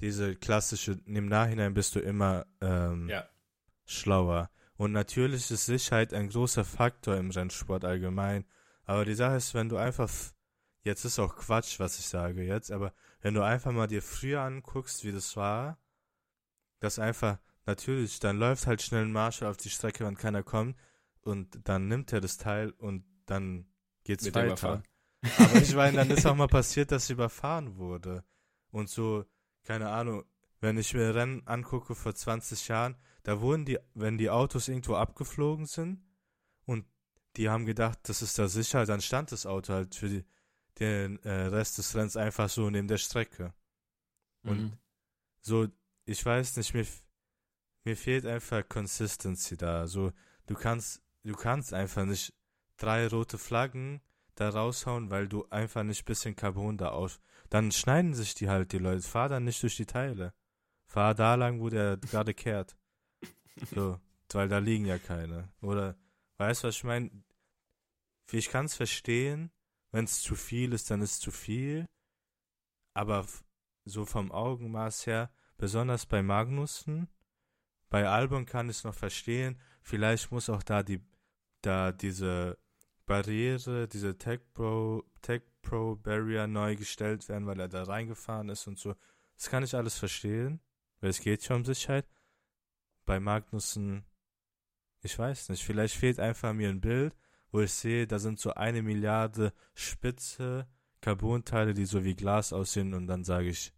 diese 0.01 0.35
klassische, 0.35 0.99
im 1.07 1.27
Nachhinein 1.27 1.73
bist 1.73 1.95
du 1.95 2.01
immer 2.01 2.47
ähm, 2.61 3.09
ja. 3.09 3.29
schlauer. 3.87 4.51
Und 4.77 4.91
natürlich 4.91 5.53
ist 5.53 5.67
Sicherheit 5.67 6.13
ein 6.13 6.31
großer 6.31 6.65
Faktor 6.65 7.17
im 7.17 7.31
Rennsport 7.31 7.85
allgemein. 7.85 8.45
Aber 8.85 9.05
die 9.05 9.15
Sache 9.15 9.37
ist, 9.37 9.55
wenn 9.55 9.69
du 9.69 9.77
einfach, 9.77 10.11
jetzt 10.83 11.05
ist 11.05 11.21
auch 11.21 11.37
Quatsch, 11.37 11.79
was 11.79 11.97
ich 12.01 12.09
sage 12.09 12.43
jetzt, 12.43 12.73
aber 12.73 12.93
wenn 13.21 13.35
du 13.35 13.43
einfach 13.43 13.71
mal 13.71 13.87
dir 13.87 14.03
früher 14.03 14.41
anguckst, 14.41 15.05
wie 15.05 15.13
das 15.13 15.37
war, 15.37 15.79
dass 16.81 16.99
einfach, 16.99 17.39
natürlich, 17.67 18.19
dann 18.19 18.39
läuft 18.39 18.67
halt 18.67 18.83
schnell 18.83 19.05
ein 19.05 19.13
Marshall 19.13 19.49
auf 19.49 19.59
die 19.59 19.71
Strecke, 19.71 20.05
wenn 20.05 20.17
keiner 20.17 20.43
kommt 20.43 20.75
und 21.23 21.69
dann 21.69 21.89
nimmt 21.89 22.13
er 22.13 22.21
das 22.21 22.37
Teil 22.37 22.71
und 22.71 23.05
dann 23.27 23.67
geht's 24.05 24.25
Wird 24.25 24.37
weiter. 24.37 24.83
Aber 25.39 25.55
ich 25.63 25.75
meine, 25.75 25.99
dann 25.99 26.11
ist 26.11 26.27
auch 26.27 26.35
mal 26.35 26.47
passiert, 26.49 26.91
dass 26.91 27.07
sie 27.07 27.13
überfahren 27.13 27.77
wurde. 27.77 28.25
Und 28.71 28.89
so, 28.89 29.25
keine 29.63 29.91
Ahnung, 29.91 30.25
wenn 30.61 30.79
ich 30.79 30.95
mir 30.95 31.15
Rennen 31.15 31.47
angucke 31.47 31.95
vor 31.95 32.15
20 32.15 32.69
Jahren, 32.69 32.97
da 33.23 33.41
wurden 33.41 33.65
die, 33.65 33.79
wenn 33.95 34.19
die 34.19 34.31
Autos 34.31 34.69
irgendwo 34.69 34.95
abgeflogen 34.95 35.67
sind 35.67 36.03
und 36.65 36.87
die 37.37 37.49
haben 37.49 37.67
gedacht, 37.67 37.99
das 38.05 38.23
ist 38.23 38.39
da 38.39 38.49
sicher, 38.49 38.85
dann 38.85 39.01
stand 39.01 39.33
das 39.33 39.47
Auto 39.47 39.73
halt 39.73 39.95
für 39.95 40.09
die, 40.09 40.25
den 40.79 41.19
äh, 41.23 41.47
Rest 41.47 41.79
des 41.79 41.95
Rennens 41.95 42.17
einfach 42.17 42.49
so 42.49 42.69
neben 42.71 42.89
der 42.89 42.99
Strecke. 42.99 43.55
Und 44.43 44.61
mhm. 44.61 44.73
so, 45.41 45.69
ich 46.05 46.25
weiß 46.25 46.57
nicht, 46.57 46.75
mir, 46.75 46.87
mir 47.85 47.97
fehlt 47.97 48.27
einfach 48.27 48.69
Consistency 48.69 49.57
da. 49.57 49.87
So, 49.87 50.13
du 50.47 50.55
kannst 50.55 51.03
du 51.25 51.35
kannst 51.35 51.73
einfach 51.73 52.05
nicht 52.05 52.33
drei 52.77 53.07
rote 53.07 53.39
Flaggen 53.39 54.01
da 54.35 54.49
raushauen, 54.49 55.11
weil 55.11 55.29
du 55.29 55.47
einfach 55.51 55.83
nicht 55.83 56.05
bisschen 56.05 56.37
Carbon 56.37 56.79
da 56.79 56.91
aus. 56.91 57.21
Dann 57.51 57.71
schneiden 57.71 58.15
sich 58.15 58.35
die 58.35 58.49
halt, 58.49 58.73
die 58.73 58.79
Leute. 58.79 59.03
Fahr 59.03 59.29
dann 59.29 59.45
nicht 59.45 59.63
durch 59.63 59.77
die 59.77 59.87
Teile. 59.87 60.33
Fahr 60.87 61.15
da 61.15 61.35
lang, 61.35 61.61
wo 61.61 61.69
der 61.69 61.97
gerade 61.99 62.35
kehrt. 62.35 62.77
So, 63.75 64.01
weil 64.33 64.49
da 64.49 64.59
liegen 64.59 64.87
ja 64.87 64.99
keine. 64.99 65.53
Oder, 65.61 65.97
weißt 66.39 66.63
du, 66.65 66.69
was 66.69 66.77
ich 66.77 66.85
meine? 66.85 67.11
Ich 68.31 68.49
kann 68.49 68.65
es 68.65 68.75
verstehen, 68.75 69.51
wenn 69.91 70.07
es 70.07 70.23
zu 70.23 70.35
viel 70.35 70.73
ist, 70.73 70.91
dann 70.91 71.03
ist 71.03 71.13
es 71.13 71.21
zu 71.21 71.31
viel. 71.31 71.87
Aber 72.95 73.27
so 73.85 74.07
vom 74.07 74.33
Augenmaß 74.33 75.07
her, 75.07 75.31
besonders 75.59 76.07
bei 76.07 76.23
Magnussen, 76.23 77.09
bei 77.91 78.09
Albon 78.09 78.47
kann 78.47 78.71
ich 78.71 78.79
es 78.79 78.85
noch 78.85 78.95
verstehen. 78.95 79.61
Vielleicht 79.83 80.33
muss 80.33 80.49
auch 80.49 80.63
da 80.63 80.83
die 80.83 81.03
da 81.63 81.93
diese 81.93 82.59
Barriere, 83.07 83.89
diese 83.89 84.17
Tech 84.19 84.41
Pro, 84.55 85.05
Tech 85.23 85.43
Pro 85.63 85.97
Barrier 85.97 86.47
neu 86.47 86.77
gestellt 86.77 87.29
werden, 87.29 87.47
weil 87.47 87.61
er 87.61 87.69
da 87.69 87.85
reingefahren 87.85 88.49
ist 88.49 88.67
und 88.67 88.79
so. 88.79 88.95
Das 89.37 89.49
kann 89.49 89.65
ich 89.65 89.75
alles 89.75 89.99
verstehen, 89.99 90.61
weil 91.01 91.11
es 91.11 91.21
geht 91.21 91.45
schon 91.45 91.57
um 91.59 91.65
Sicherheit. 91.65 92.07
Bei 93.05 93.19
Magnussen, 93.19 94.05
ich 95.01 95.19
weiß 95.19 95.49
nicht, 95.49 95.65
vielleicht 95.65 95.97
fehlt 95.97 96.21
einfach 96.21 96.53
mir 96.53 96.69
ein 96.69 96.81
Bild, 96.81 97.17
wo 97.51 97.61
ich 97.61 97.73
sehe, 97.73 98.07
da 98.07 98.19
sind 98.19 98.39
so 98.39 98.55
eine 98.55 98.83
Milliarde 98.83 99.53
spitze 99.75 100.69
Carbonteile, 101.01 101.75
die 101.75 101.85
so 101.85 102.05
wie 102.05 102.15
Glas 102.15 102.53
aussehen 102.53 102.95
und 102.95 103.09
dann 103.09 103.25
sage 103.25 103.49
ich, 103.49 103.73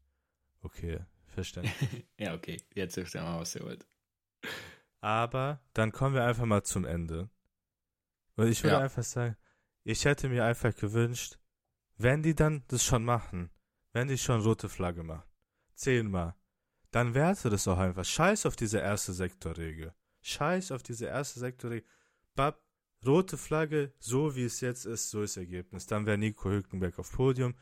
okay, 0.61 1.01
verständlich. 1.27 2.07
ja, 2.19 2.35
okay, 2.35 2.61
jetzt 2.75 2.97
wisst 2.97 3.15
ihr 3.15 3.23
mal, 3.23 3.41
was 3.41 3.55
ihr 3.57 3.65
wollt. 3.65 3.87
Aber 5.01 5.61
dann 5.73 5.91
kommen 5.91 6.15
wir 6.15 6.25
einfach 6.25 6.45
mal 6.45 6.63
zum 6.63 6.85
Ende. 6.85 7.31
Und 8.37 8.49
ich 8.49 8.63
würde 8.63 8.77
ja. 8.77 8.81
einfach 8.83 9.05
sagen, 9.05 9.37
ich 9.85 10.05
hätte 10.05 10.29
mir 10.29 10.45
einfach 10.45 10.75
gewünscht, 10.75 11.39
wenn 11.97 12.23
die 12.23 12.35
dann 12.35 12.65
das 12.69 12.85
schon 12.85 13.05
machen, 13.05 13.51
wenn 13.93 14.09
die 14.09 14.19
schon 14.19 14.41
rote 14.41 14.69
Flagge 14.69 15.03
machen, 15.03 15.29
zehnmal, 15.75 16.35
dann 16.91 17.15
werte 17.15 17.51
das 17.51 17.69
auch 17.69 17.79
einfach. 17.79 18.05
Scheiß 18.05 18.47
auf 18.47 18.57
diese 18.57 18.79
erste 18.79 19.13
Sektorregel. 19.13 19.93
Scheiß 20.23 20.73
auf 20.73 20.83
diese 20.83 21.07
erste 21.07 21.41
Sektorregel. 21.41 21.87
Bab, 22.35 22.63
rote 23.05 23.37
Flagge, 23.37 23.93
so 23.99 24.35
wie 24.37 24.45
es 24.45 24.61
jetzt 24.61 24.87
ist, 24.87 25.11
so 25.11 25.23
ist 25.23 25.37
Ergebnis. 25.37 25.87
Dann 25.87 26.07
wäre 26.07 26.19
Nico 26.19 26.49
Hülkenberg 26.49 26.99
auf 26.99 27.13
Podium, 27.13 27.55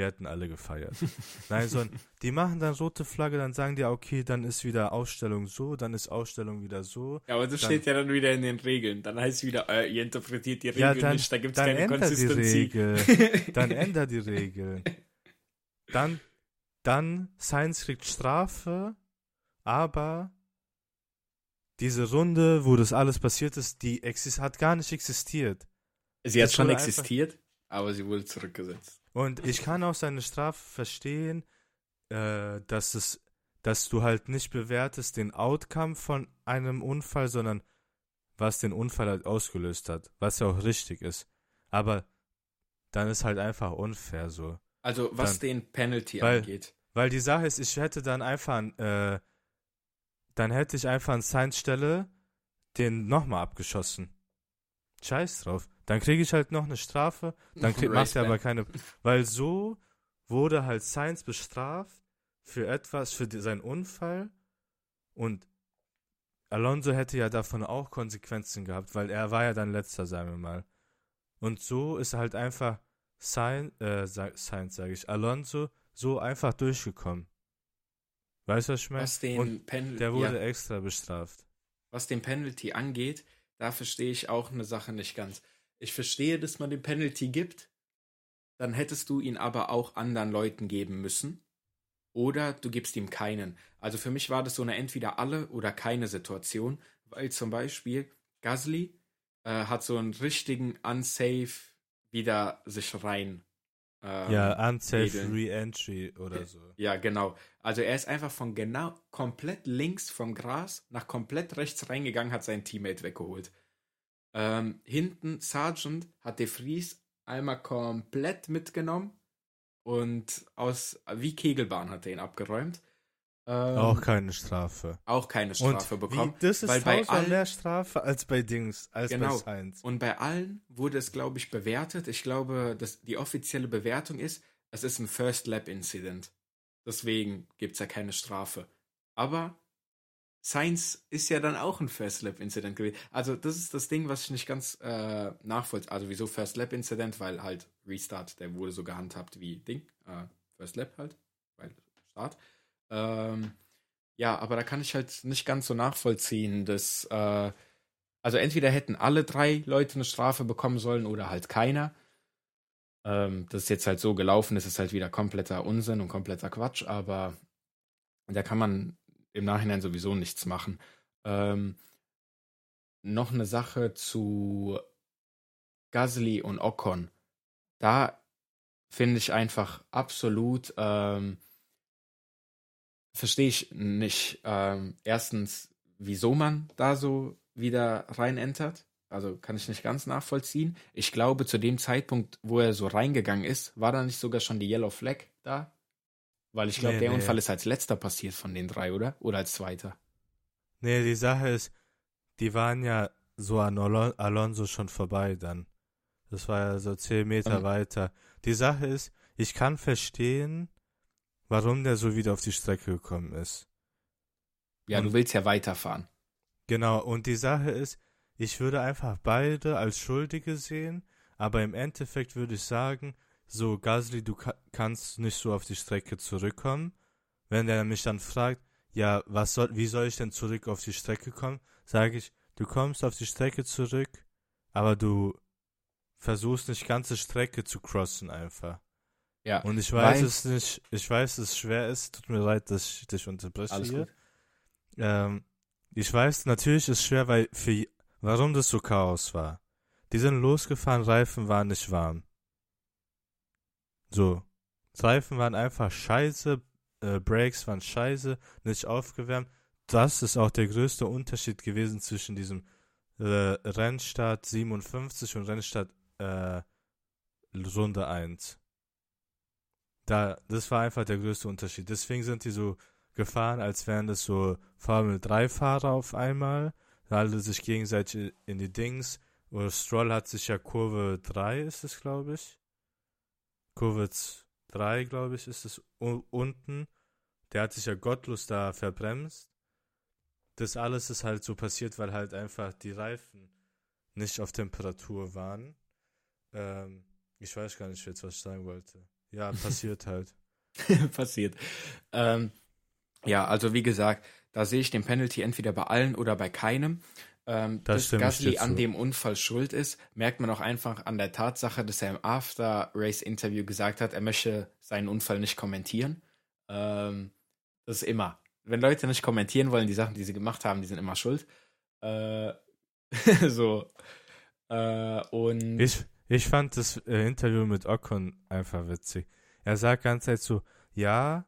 wir 0.00 0.06
hätten 0.06 0.26
alle 0.26 0.48
gefeiert. 0.48 0.94
Nein, 1.50 1.68
sondern 1.68 2.00
die 2.22 2.32
machen 2.32 2.58
dann 2.58 2.74
rote 2.74 3.04
Flagge, 3.04 3.36
dann 3.36 3.52
sagen 3.52 3.76
die, 3.76 3.84
okay, 3.84 4.24
dann 4.24 4.44
ist 4.44 4.64
wieder 4.64 4.92
Ausstellung 4.92 5.46
so, 5.46 5.76
dann 5.76 5.92
ist 5.92 6.08
Ausstellung 6.08 6.62
wieder 6.62 6.82
so. 6.84 7.20
Ja, 7.28 7.34
aber 7.34 7.46
das 7.46 7.60
dann, 7.60 7.70
steht 7.70 7.84
ja 7.84 7.92
dann 7.92 8.10
wieder 8.10 8.32
in 8.32 8.40
den 8.40 8.58
Regeln. 8.58 9.02
Dann 9.02 9.20
heißt 9.20 9.38
es 9.38 9.44
wieder, 9.44 9.68
äh, 9.68 9.92
ihr 9.92 10.02
interpretiert 10.02 10.62
die 10.62 10.70
Regeln 10.70 10.82
ja, 10.82 10.94
dann, 10.94 11.12
nicht, 11.12 11.30
da 11.30 11.36
gibt 11.36 11.56
es 11.56 11.62
keine 11.62 11.86
Konsistenz. 11.86 13.52
dann 13.52 13.70
ändert 13.70 14.10
die 14.10 14.18
Regeln. 14.18 14.82
Dann, 15.92 16.18
dann, 16.82 17.28
Science 17.38 17.84
kriegt 17.84 18.06
Strafe, 18.06 18.96
aber 19.64 20.32
diese 21.78 22.10
Runde, 22.10 22.64
wo 22.64 22.76
das 22.76 22.94
alles 22.94 23.18
passiert 23.18 23.58
ist, 23.58 23.82
die 23.82 24.00
hat 24.00 24.58
gar 24.58 24.76
nicht 24.76 24.92
existiert. 24.92 25.68
Sie 26.24 26.42
hat 26.42 26.52
schon 26.52 26.70
existiert, 26.70 27.38
aber 27.68 27.92
sie 27.92 28.06
wurde 28.06 28.24
zurückgesetzt. 28.24 28.99
Und 29.12 29.44
ich 29.46 29.62
kann 29.62 29.82
auch 29.82 29.94
seine 29.94 30.22
Strafe 30.22 30.58
verstehen, 30.58 31.44
äh, 32.10 32.60
dass 32.66 32.94
es, 32.94 33.22
dass 33.62 33.88
du 33.88 34.02
halt 34.02 34.28
nicht 34.28 34.50
bewertest 34.50 35.16
den 35.16 35.32
Outcome 35.32 35.94
von 35.94 36.28
einem 36.44 36.82
Unfall, 36.82 37.28
sondern 37.28 37.62
was 38.36 38.58
den 38.58 38.72
Unfall 38.72 39.08
halt 39.08 39.26
ausgelöst 39.26 39.88
hat, 39.88 40.10
was 40.18 40.38
ja 40.38 40.46
auch 40.46 40.62
richtig 40.64 41.02
ist. 41.02 41.28
Aber 41.70 42.04
dann 42.90 43.08
ist 43.08 43.24
halt 43.24 43.38
einfach 43.38 43.72
unfair 43.72 44.30
so. 44.30 44.58
Also 44.82 45.10
was 45.12 45.38
dann, 45.38 45.48
den 45.48 45.72
Penalty 45.72 46.22
weil, 46.22 46.38
angeht. 46.38 46.74
Weil 46.94 47.10
die 47.10 47.20
Sache 47.20 47.46
ist, 47.46 47.58
ich 47.58 47.76
hätte 47.76 48.02
dann 48.02 48.22
einfach, 48.22 48.62
äh, 48.78 49.20
dann 50.34 50.50
hätte 50.50 50.76
ich 50.76 50.88
einfach 50.88 51.14
an 51.14 51.22
Science 51.22 51.58
Stelle 51.58 52.08
den 52.78 53.06
nochmal 53.06 53.42
abgeschossen. 53.42 54.14
Scheiß 55.02 55.42
drauf. 55.42 55.68
Dann 55.86 56.00
kriege 56.00 56.22
ich 56.22 56.32
halt 56.32 56.52
noch 56.52 56.64
eine 56.64 56.76
Strafe. 56.76 57.34
Dann 57.54 57.74
krieg, 57.74 57.90
macht 57.92 58.14
er 58.16 58.24
aber 58.24 58.38
keine. 58.38 58.66
Weil 59.02 59.24
so 59.24 59.78
wurde 60.28 60.64
halt 60.64 60.82
Science 60.82 61.24
bestraft 61.24 62.02
für 62.42 62.66
etwas, 62.66 63.12
für 63.12 63.28
seinen 63.40 63.60
Unfall. 63.60 64.30
Und 65.14 65.46
Alonso 66.50 66.92
hätte 66.92 67.18
ja 67.18 67.28
davon 67.28 67.62
auch 67.64 67.90
Konsequenzen 67.90 68.64
gehabt, 68.64 68.94
weil 68.94 69.08
er 69.08 69.30
war 69.30 69.44
ja 69.44 69.54
dann 69.54 69.72
letzter, 69.72 70.06
sagen 70.06 70.30
wir 70.30 70.36
mal. 70.36 70.64
Und 71.38 71.60
so 71.60 71.96
ist 71.96 72.14
halt 72.14 72.34
einfach 72.34 72.80
Sainz, 73.18 73.72
äh, 73.80 74.06
Sainz 74.06 74.74
sage 74.74 74.92
ich, 74.92 75.08
Alonso 75.08 75.70
so 75.92 76.18
einfach 76.18 76.52
durchgekommen. 76.54 77.28
Weißt 78.46 78.68
du, 78.68 78.72
was 78.72 78.80
ich 78.80 78.90
meine? 78.90 79.02
Was 79.04 79.20
den 79.20 79.38
Und 79.38 79.66
Penalty, 79.66 79.96
der 79.98 80.12
wurde 80.12 80.34
ja, 80.34 80.42
extra 80.42 80.80
bestraft. 80.80 81.46
was 81.92 82.06
den 82.08 82.20
Penalty 82.20 82.72
angeht, 82.72 83.24
da 83.60 83.72
verstehe 83.72 84.10
ich 84.10 84.30
auch 84.30 84.50
eine 84.50 84.64
Sache 84.64 84.94
nicht 84.94 85.14
ganz. 85.14 85.42
Ich 85.78 85.92
verstehe, 85.92 86.38
dass 86.38 86.58
man 86.58 86.70
den 86.70 86.80
Penalty 86.80 87.28
gibt, 87.28 87.68
dann 88.56 88.72
hättest 88.72 89.10
du 89.10 89.20
ihn 89.20 89.36
aber 89.36 89.68
auch 89.68 89.96
anderen 89.96 90.32
Leuten 90.32 90.66
geben 90.66 91.02
müssen. 91.02 91.44
Oder 92.14 92.54
du 92.54 92.70
gibst 92.70 92.96
ihm 92.96 93.10
keinen. 93.10 93.58
Also 93.78 93.98
für 93.98 94.10
mich 94.10 94.30
war 94.30 94.42
das 94.42 94.54
so 94.54 94.62
eine 94.62 94.76
entweder 94.76 95.18
alle 95.18 95.48
oder 95.48 95.72
keine 95.72 96.08
Situation, 96.08 96.80
weil 97.04 97.30
zum 97.30 97.50
Beispiel 97.50 98.10
Gasly 98.40 98.98
äh, 99.44 99.66
hat 99.66 99.84
so 99.84 99.98
einen 99.98 100.14
richtigen 100.14 100.78
unsafe 100.82 101.70
wieder 102.10 102.62
sich 102.64 103.04
rein. 103.04 103.44
Ähm, 104.02 104.32
ja, 104.32 104.68
unsafe. 104.68 105.28
Re-Entry 105.30 106.14
oder 106.18 106.44
so. 106.44 106.60
Ja, 106.76 106.96
genau. 106.96 107.36
Also 107.60 107.82
er 107.82 107.94
ist 107.94 108.08
einfach 108.08 108.30
von 108.30 108.54
genau 108.54 108.94
komplett 109.10 109.66
links 109.66 110.10
vom 110.10 110.34
Gras 110.34 110.86
nach 110.90 111.06
komplett 111.06 111.56
rechts 111.56 111.90
reingegangen, 111.90 112.32
hat 112.32 112.44
seinen 112.44 112.64
Teammate 112.64 113.02
weggeholt. 113.02 113.52
Ähm, 114.32 114.80
hinten 114.84 115.40
Sargent 115.40 116.08
hat 116.20 116.38
De 116.38 116.46
Vries 116.46 117.02
einmal 117.26 117.60
komplett 117.62 118.48
mitgenommen 118.48 119.12
und 119.82 120.46
aus 120.56 121.02
wie 121.14 121.34
Kegelbahn 121.34 121.90
hat 121.90 122.06
er 122.06 122.12
ihn 122.12 122.20
abgeräumt. 122.20 122.80
Ähm, 123.52 123.78
Auch 123.78 124.00
keine 124.00 124.32
Strafe. 124.32 124.96
auch 125.06 125.26
keine 125.26 125.56
Strafe 125.56 125.94
Und 125.94 126.00
bekommen. 126.00 126.34
Wie, 126.38 126.46
das 126.46 126.62
ist 126.62 126.68
weil 126.68 126.82
bei 126.82 127.08
allen- 127.08 127.28
mehr 127.30 127.46
Strafe 127.46 128.02
als 128.04 128.24
bei 128.24 128.42
Dings, 128.42 128.88
als 128.92 129.10
Genau. 129.10 129.30
bei 129.30 129.36
Sainz. 129.56 129.80
Und 129.82 129.98
bei 129.98 130.18
allen 130.18 130.62
wurde 130.68 130.98
es, 130.98 131.10
glaube 131.10 131.38
ich, 131.38 131.50
bewertet. 131.50 132.06
Ich 132.06 132.22
glaube, 132.22 132.76
dass 132.78 133.00
die 133.00 133.16
offizielle 133.18 133.66
Bewertung 133.66 134.20
ist, 134.20 134.44
es 134.70 134.84
ist 134.84 135.00
ein 135.00 135.08
First 135.08 135.48
Lap 135.48 135.66
Incident. 135.66 136.30
Deswegen 136.86 137.48
gibt 137.58 137.72
es 137.72 137.80
ja 137.80 137.86
keine 137.86 138.12
Strafe. 138.12 138.68
Aber 139.16 139.56
Science 140.42 141.04
ist 141.10 141.28
ja 141.28 141.40
dann 141.40 141.56
auch 141.56 141.80
ein 141.80 141.88
First 141.88 142.22
Lap 142.22 142.40
Incident 142.40 142.76
gewesen. 142.76 142.96
Also, 143.10 143.36
das 143.36 143.56
ist 143.56 143.74
das 143.74 143.88
Ding, 143.88 144.08
was 144.08 144.22
ich 144.24 144.30
nicht 144.30 144.46
ganz 144.46 144.78
äh, 144.80 145.32
nachvollziehe. 145.42 145.90
Also, 145.92 146.08
wieso 146.08 146.26
First 146.26 146.56
Lap 146.56 146.72
Incident? 146.72 147.20
Weil 147.20 147.42
halt 147.42 147.68
Restart, 147.86 148.38
der 148.40 148.54
wurde 148.54 148.72
so 148.72 148.84
gehandhabt 148.84 149.40
wie 149.40 149.56
Ding. 149.56 149.82
Äh, 150.06 150.24
First 150.56 150.76
Lap 150.76 150.94
halt. 150.98 151.16
Weil 151.56 151.70
Start. 152.12 152.38
Ähm, 152.90 153.52
ja, 154.18 154.38
aber 154.38 154.56
da 154.56 154.62
kann 154.64 154.80
ich 154.80 154.94
halt 154.94 155.20
nicht 155.24 155.46
ganz 155.46 155.66
so 155.66 155.74
nachvollziehen, 155.74 156.64
dass. 156.64 157.04
Äh, 157.06 157.52
also 158.22 158.38
entweder 158.38 158.70
hätten 158.70 158.96
alle 158.96 159.24
drei 159.24 159.62
Leute 159.66 159.94
eine 159.96 160.04
Strafe 160.04 160.44
bekommen 160.44 160.78
sollen 160.78 161.06
oder 161.06 161.30
halt 161.30 161.48
keiner. 161.48 161.94
Ähm, 163.04 163.46
das 163.50 163.64
ist 163.64 163.68
jetzt 163.70 163.86
halt 163.86 164.00
so 164.00 164.14
gelaufen, 164.14 164.54
das 164.54 164.66
ist 164.66 164.78
halt 164.78 164.92
wieder 164.92 165.08
kompletter 165.08 165.64
Unsinn 165.64 166.00
und 166.00 166.08
kompletter 166.08 166.50
Quatsch, 166.50 166.82
aber 166.86 167.34
da 168.26 168.42
kann 168.42 168.58
man 168.58 168.98
im 169.32 169.44
Nachhinein 169.44 169.80
sowieso 169.80 170.14
nichts 170.14 170.46
machen. 170.46 170.78
Ähm, 171.24 171.76
noch 173.02 173.32
eine 173.32 173.46
Sache 173.46 173.94
zu 173.94 174.78
Gasly 175.92 176.42
und 176.42 176.58
Ocon. 176.58 177.10
Da 177.78 178.20
finde 178.90 179.18
ich 179.18 179.32
einfach 179.32 179.84
absolut, 179.90 180.74
ähm, 180.76 181.38
verstehe 183.12 183.48
ich 183.48 183.70
nicht. 183.72 184.40
Ähm, 184.44 184.96
erstens, 185.04 185.68
wieso 185.98 186.34
man 186.34 186.68
da 186.76 186.96
so 186.96 187.36
wieder 187.54 188.06
rein 188.08 188.38
entert. 188.38 188.86
Also 189.08 189.36
kann 189.36 189.56
ich 189.56 189.68
nicht 189.68 189.82
ganz 189.82 190.06
nachvollziehen. 190.06 190.76
Ich 190.92 191.10
glaube, 191.10 191.44
zu 191.44 191.58
dem 191.58 191.78
Zeitpunkt, 191.78 192.38
wo 192.42 192.60
er 192.60 192.72
so 192.72 192.86
reingegangen 192.86 193.44
ist, 193.44 193.72
war 193.78 193.90
da 193.90 194.04
nicht 194.04 194.18
sogar 194.18 194.40
schon 194.40 194.60
die 194.60 194.70
Yellow 194.70 194.90
Flag 194.90 195.24
da? 195.42 195.74
Weil 196.52 196.68
ich 196.68 196.78
glaube, 196.78 196.94
Nee, 196.94 197.00
der 197.00 197.10
nee. 197.10 197.16
Unfall 197.16 197.38
ist 197.38 197.50
als 197.50 197.64
letzter 197.64 197.96
passiert 197.96 198.34
von 198.34 198.54
den 198.54 198.68
drei, 198.68 198.92
oder? 198.92 199.16
Oder 199.20 199.38
als 199.38 199.52
zweiter? 199.52 199.96
Nee, 200.80 201.02
die 201.02 201.14
Sache 201.16 201.48
ist, 201.48 201.72
die 202.38 202.54
waren 202.54 202.84
ja 202.84 203.10
so 203.36 203.60
an 203.60 203.78
Alon 203.78 204.12
Alonso 204.16 204.66
schon 204.66 204.88
vorbei 204.88 205.34
dann. 205.34 205.66
Das 206.30 206.48
war 206.48 206.60
ja 206.60 206.78
so 206.78 206.94
zehn 206.94 207.26
Meter 207.26 207.58
Ähm. 207.58 207.62
weiter. 207.64 208.12
Die 208.44 208.54
Sache 208.54 208.86
ist, 208.86 209.12
ich 209.36 209.54
kann 209.54 209.76
verstehen, 209.76 210.68
warum 211.50 211.84
der 211.84 211.96
so 211.96 212.16
wieder 212.16 212.32
auf 212.32 212.40
die 212.40 212.52
Strecke 212.52 212.92
gekommen 212.92 213.34
ist. 213.34 213.68
Ja, 214.88 214.98
Und- 214.98 215.04
du 215.06 215.12
willst 215.12 215.34
ja 215.34 215.44
weiterfahren. 215.44 216.08
Genau, 216.68 217.02
und 217.02 217.26
die 217.26 217.36
Sache 217.36 217.70
ist, 217.70 217.98
ich 218.38 218.60
würde 218.60 218.80
einfach 218.80 219.18
beide 219.22 219.76
als 219.76 219.98
Schuldige 219.98 220.56
sehen, 220.56 221.02
aber 221.36 221.62
im 221.62 221.74
Endeffekt 221.74 222.36
würde 222.36 222.54
ich 222.54 222.62
sagen, 222.62 223.14
so 223.46 223.78
Gasly, 223.78 224.22
du 224.22 224.36
ka 224.36 224.54
kannst 224.72 225.18
nicht 225.18 225.36
so 225.36 225.52
auf 225.52 225.64
die 225.64 225.74
Strecke 225.74 226.16
zurückkommen. 226.16 226.92
Wenn 227.48 227.66
der 227.66 227.82
mich 227.84 228.04
dann 228.04 228.20
fragt, 228.20 228.62
ja, 228.92 229.22
was 229.26 229.54
soll, 229.54 229.74
wie 229.74 229.88
soll 229.88 230.06
ich 230.06 230.16
denn 230.16 230.30
zurück 230.30 230.68
auf 230.68 230.80
die 230.84 230.92
Strecke 230.92 231.32
kommen, 231.32 231.60
sage 231.84 232.16
ich, 232.18 232.32
du 232.54 232.64
kommst 232.64 233.04
auf 233.04 233.16
die 233.16 233.26
Strecke 233.26 233.64
zurück, 233.64 234.24
aber 234.72 234.94
du 234.94 235.36
versuchst 236.16 236.68
nicht 236.68 236.86
ganze 236.86 237.16
Strecke 237.16 237.64
zu 237.64 237.80
crossen 237.80 238.30
einfach. 238.30 238.78
Ja, 239.44 239.60
Und 239.62 239.78
ich 239.78 239.90
weiß 239.92 240.18
Weil- 240.18 240.24
es 240.26 240.44
nicht, 240.44 240.82
ich 240.90 241.08
weiß, 241.08 241.36
dass 241.36 241.48
es 241.50 241.56
schwer 241.56 241.88
ist, 241.88 242.14
tut 242.14 242.28
mir 242.28 242.38
leid, 242.40 242.70
dass 242.70 242.84
ich 243.00 243.06
dich 243.06 243.26
unterbreche 243.26 243.72
alles 243.72 243.88
hier. 243.88 243.98
gut. 244.00 244.08
Ähm, 244.98 245.44
ich 245.94 246.12
weiß, 246.12 246.44
natürlich 246.46 246.88
ist 246.88 246.98
es 247.00 247.04
schwer, 247.06 247.26
weil 247.26 247.48
für 247.52 247.86
warum 248.20 248.52
das 248.52 248.68
so 248.68 248.80
Chaos 248.80 249.32
war. 249.32 249.60
Die 250.12 250.18
sind 250.18 250.40
losgefahren, 250.42 251.02
Reifen 251.02 251.48
waren 251.48 251.68
nicht 251.68 251.90
warm. 251.90 252.22
So. 254.10 254.42
Reifen 254.98 255.38
waren 255.38 255.54
einfach 255.54 255.90
scheiße, 255.90 256.60
äh, 257.00 257.20
Brakes 257.20 257.66
waren 257.66 257.80
scheiße, 257.80 258.36
nicht 258.64 258.84
aufgewärmt. 258.86 259.48
Das 259.86 260.22
ist 260.22 260.36
auch 260.36 260.50
der 260.50 260.66
größte 260.68 261.06
Unterschied 261.06 261.62
gewesen 261.62 262.00
zwischen 262.00 262.36
diesem 262.36 262.66
äh, 263.18 263.24
Rennstart 263.24 264.44
57 264.46 265.36
und 265.36 265.44
Rennstart 265.46 265.90
äh, 266.18 266.62
Runde 267.54 268.06
1. 268.06 268.58
Da, 270.10 270.36
das 270.48 270.68
war 270.72 270.80
einfach 270.80 271.04
der 271.04 271.18
größte 271.18 271.46
Unterschied. 271.46 271.88
Deswegen 271.88 272.24
sind 272.24 272.44
die 272.44 272.50
so 272.50 272.76
gefahren, 273.14 273.60
als 273.60 273.86
wären 273.86 274.08
das 274.08 274.24
so 274.24 274.58
Formel-3-Fahrer 274.78 275.92
auf 275.92 276.16
einmal. 276.16 276.74
Alle 277.08 277.38
sich 277.38 277.62
gegenseitig 277.62 278.34
in 278.44 278.58
die 278.58 278.72
Dings. 278.72 279.20
Oder 279.52 279.70
Stroll 279.70 280.12
hat 280.12 280.26
sich 280.26 280.48
ja 280.48 280.58
Kurve 280.58 281.20
3 281.22 281.60
ist 281.60 281.84
es, 281.84 282.00
glaube 282.00 282.34
ich. 282.34 282.58
Kurve 283.76 284.10
3, 284.72 285.04
glaube 285.04 285.36
ich, 285.36 285.46
ist 285.46 285.64
es 285.64 285.80
unten. 285.98 286.88
Der 287.52 287.62
hat 287.62 287.72
sich 287.72 287.86
ja 287.86 287.94
gottlos 287.94 288.46
da 288.46 288.72
verbremst. 288.72 289.48
Das 290.56 290.76
alles 290.76 291.08
ist 291.10 291.22
halt 291.22 291.44
so 291.44 291.54
passiert, 291.54 292.00
weil 292.00 292.12
halt 292.12 292.34
einfach 292.34 292.72
die 292.72 292.90
Reifen 292.90 293.48
nicht 294.14 294.40
auf 294.40 294.50
Temperatur 294.50 295.36
waren. 295.36 295.76
Ähm, 296.52 297.04
ich 297.38 297.56
weiß 297.56 297.78
gar 297.78 297.86
nicht 297.86 298.04
jetzt, 298.04 298.24
was 298.24 298.34
ich 298.34 298.40
sagen 298.40 298.64
wollte. 298.64 299.08
Ja, 299.32 299.52
passiert 299.52 300.06
halt. 300.06 300.28
passiert. 301.16 301.54
Ähm, 302.12 302.52
ja, 303.24 303.46
also 303.46 303.72
wie 303.72 303.82
gesagt, 303.82 304.24
da 304.52 304.64
sehe 304.64 304.80
ich 304.80 304.90
den 304.90 305.04
Penalty 305.04 305.42
entweder 305.42 305.72
bei 305.72 305.84
allen 305.84 306.14
oder 306.14 306.36
bei 306.36 306.48
keinem. 306.48 307.00
Ähm, 307.46 307.82
Da 307.84 307.94
dass 307.94 308.10
Gasly 308.10 308.58
an 308.58 308.76
dem 308.76 308.94
Unfall 308.94 309.34
schuld 309.36 309.72
ist, 309.72 309.98
merkt 310.14 310.40
man 310.40 310.50
auch 310.50 310.60
einfach 310.60 311.06
an 311.06 311.18
der 311.18 311.32
Tatsache, 311.32 311.84
dass 311.84 312.02
er 312.02 312.10
im 312.10 312.18
After-Race-Interview 312.22 313.64
gesagt 313.64 314.00
hat, 314.00 314.12
er 314.12 314.20
möchte 314.20 314.70
seinen 314.80 315.08
Unfall 315.08 315.40
nicht 315.40 315.56
kommentieren. 315.56 316.22
Ähm, 316.68 317.32
das 317.86 318.02
ist 318.02 318.08
immer. 318.08 318.40
Wenn 318.64 318.80
Leute 318.80 319.06
nicht 319.06 319.22
kommentieren 319.22 319.70
wollen, 319.70 319.86
die 319.86 319.94
Sachen, 319.94 320.14
die 320.14 320.22
sie 320.24 320.32
gemacht 320.32 320.64
haben, 320.64 320.82
die 320.82 320.86
sind 320.86 320.98
immer 320.98 321.16
schuld. 321.16 321.46
Äh, 322.02 322.52
so. 323.48 323.90
Äh, 324.68 325.20
und 325.30 325.80
Ich, 325.80 326.04
ich 326.30 326.46
fand 326.46 326.76
das 326.76 326.96
äh, 327.08 327.26
Interview 327.26 327.66
mit 327.66 327.86
Ocon 327.86 328.38
einfach 328.48 328.86
witzig. 328.88 329.26
Er 329.64 329.76
sagt 329.76 330.04
ganz 330.04 330.26
Zeit 330.26 330.40
so, 330.40 330.62
ja, 330.94 331.44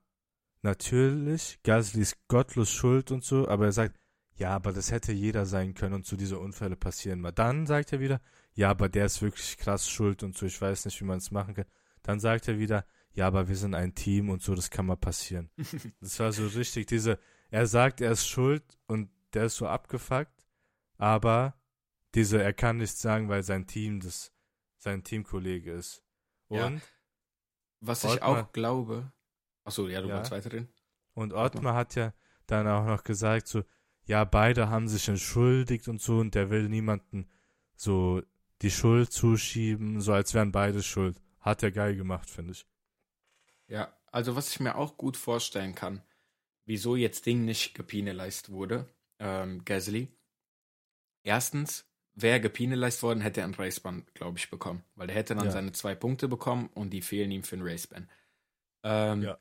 natürlich, 0.63 1.61
Gasly 1.63 2.03
ist 2.03 2.27
gottlos 2.27 2.71
schuld 2.71 3.13
und 3.13 3.23
so, 3.23 3.47
aber 3.47 3.67
er 3.67 3.73
sagt, 3.73 3.97
ja, 4.35 4.51
aber 4.51 4.73
das 4.73 4.91
hätte 4.91 5.13
jeder 5.13 5.47
sein 5.47 5.75
können 5.75 5.95
und 5.95 6.05
so 6.05 6.17
diese 6.17 6.37
Unfälle 6.37 6.75
passieren 6.75 7.21
mal. 7.21 7.31
Dann 7.31 7.65
sagt 7.65 7.93
er 7.93 8.01
wieder, 8.01 8.21
ja, 8.55 8.71
aber 8.71 8.89
der 8.89 9.07
ist 9.07 9.23
wirklich 9.23 9.57
krass 9.57 9.89
schuld 9.89 10.25
und 10.25 10.37
so, 10.37 10.47
ich 10.47 10.61
weiß 10.61 10.85
nicht, 10.85 11.01
wie 11.01 11.05
man 11.05 11.19
es 11.19 11.31
machen 11.31 11.55
kann. 11.55 11.67
Dann 12.03 12.19
sagt 12.19 12.49
er 12.49 12.59
wieder, 12.59 12.85
ja, 13.13 13.29
aber 13.29 13.47
wir 13.47 13.57
sind 13.57 13.75
ein 13.75 13.95
Team 13.95 14.31
und 14.31 14.43
so, 14.43 14.57
das 14.57 14.69
kann 14.69 14.87
mal 14.87 14.97
passieren. 14.97 15.49
Das 16.01 16.19
war 16.19 16.33
so 16.33 16.45
richtig, 16.45 16.89
diese, 16.89 17.21
er 17.51 17.67
sagt, 17.67 18.01
er 18.01 18.11
ist 18.11 18.27
schuld 18.27 18.65
und 18.89 19.11
der 19.33 19.45
ist 19.45 19.57
so 19.57 19.69
abgefuckt, 19.69 20.45
aber 20.99 21.55
diese, 22.17 22.43
er 22.43 22.53
kann 22.53 22.79
nichts 22.79 23.01
sagen, 23.01 23.29
weil 23.29 23.45
sein 23.45 23.69
Team 23.69 24.01
das, 24.01 24.32
sein 24.83 25.05
Teamkollege 25.05 25.73
ist. 25.73 26.03
Ja. 26.49 26.67
Und, 26.67 26.83
was 27.81 28.05
ich 28.05 28.11
Ottmar- 28.11 28.43
auch 28.43 28.53
glaube. 28.53 29.13
Achso, 29.65 29.87
ja, 29.89 30.01
du 30.03 30.09
Ja. 30.09 30.15
wolltest 30.15 30.33
weiterreden. 30.33 30.73
und 31.15 31.33
Ottmar. 31.33 31.45
Ottmar 31.47 31.75
hat 31.75 31.95
ja 31.95 32.13
dann 32.47 32.67
auch 32.67 32.85
noch 32.85 33.05
gesagt, 33.05 33.47
so, 33.47 33.63
ja, 34.05 34.25
beide 34.25 34.69
haben 34.69 34.89
sich 34.89 35.09
entschuldigt 35.09 35.87
und 35.89 36.01
so 36.01 36.19
und 36.19 36.35
der 36.35 36.51
will 36.51 36.69
niemanden 36.69 37.31
so 37.77 38.23
die 38.63 38.71
Schuld 38.71 39.13
zuschieben, 39.13 40.01
so 40.01 40.13
als 40.13 40.35
wären 40.35 40.51
beide 40.53 40.83
schuld. 40.83 41.21
Hat 41.41 41.63
er 41.63 41.71
geil 41.71 41.95
gemacht, 41.97 42.29
finde 42.31 42.53
ich. 42.53 42.67
Ja, 43.69 43.97
also 44.11 44.35
was 44.37 44.51
ich 44.51 44.59
mir 44.61 44.77
auch 44.77 44.97
gut 44.97 45.17
vorstellen 45.17 45.75
kann, 45.75 46.03
wieso 46.65 46.97
jetzt 46.97 47.27
Ding 47.27 47.45
nicht 47.45 47.75
gepenalized 47.75 48.51
wurde, 48.51 48.89
ähm, 49.19 49.65
Gasly. 49.65 50.09
Erstens, 51.23 51.85
wäre 52.15 52.41
gepenalized 52.41 53.03
worden, 53.03 53.21
hätte 53.21 53.41
er 53.41 53.47
ein 53.47 53.55
Raceban, 53.55 54.07
glaube 54.15 54.39
ich, 54.39 54.51
bekommen. 54.51 54.85
Weil 54.95 55.09
er 55.09 55.17
hätte 55.17 55.35
dann 55.35 55.47
ja. 55.47 55.51
seine 55.51 55.73
zwei 55.73 55.95
Punkte 55.95 56.29
bekommen 56.29 56.69
und 56.75 56.91
die 56.91 57.03
fehlen 57.03 57.31
ihm 57.31 57.43
für 57.43 57.57
ein 57.57 57.63
Raceban. 57.63 58.09
Ähm, 58.83 59.23
ja. 59.23 59.39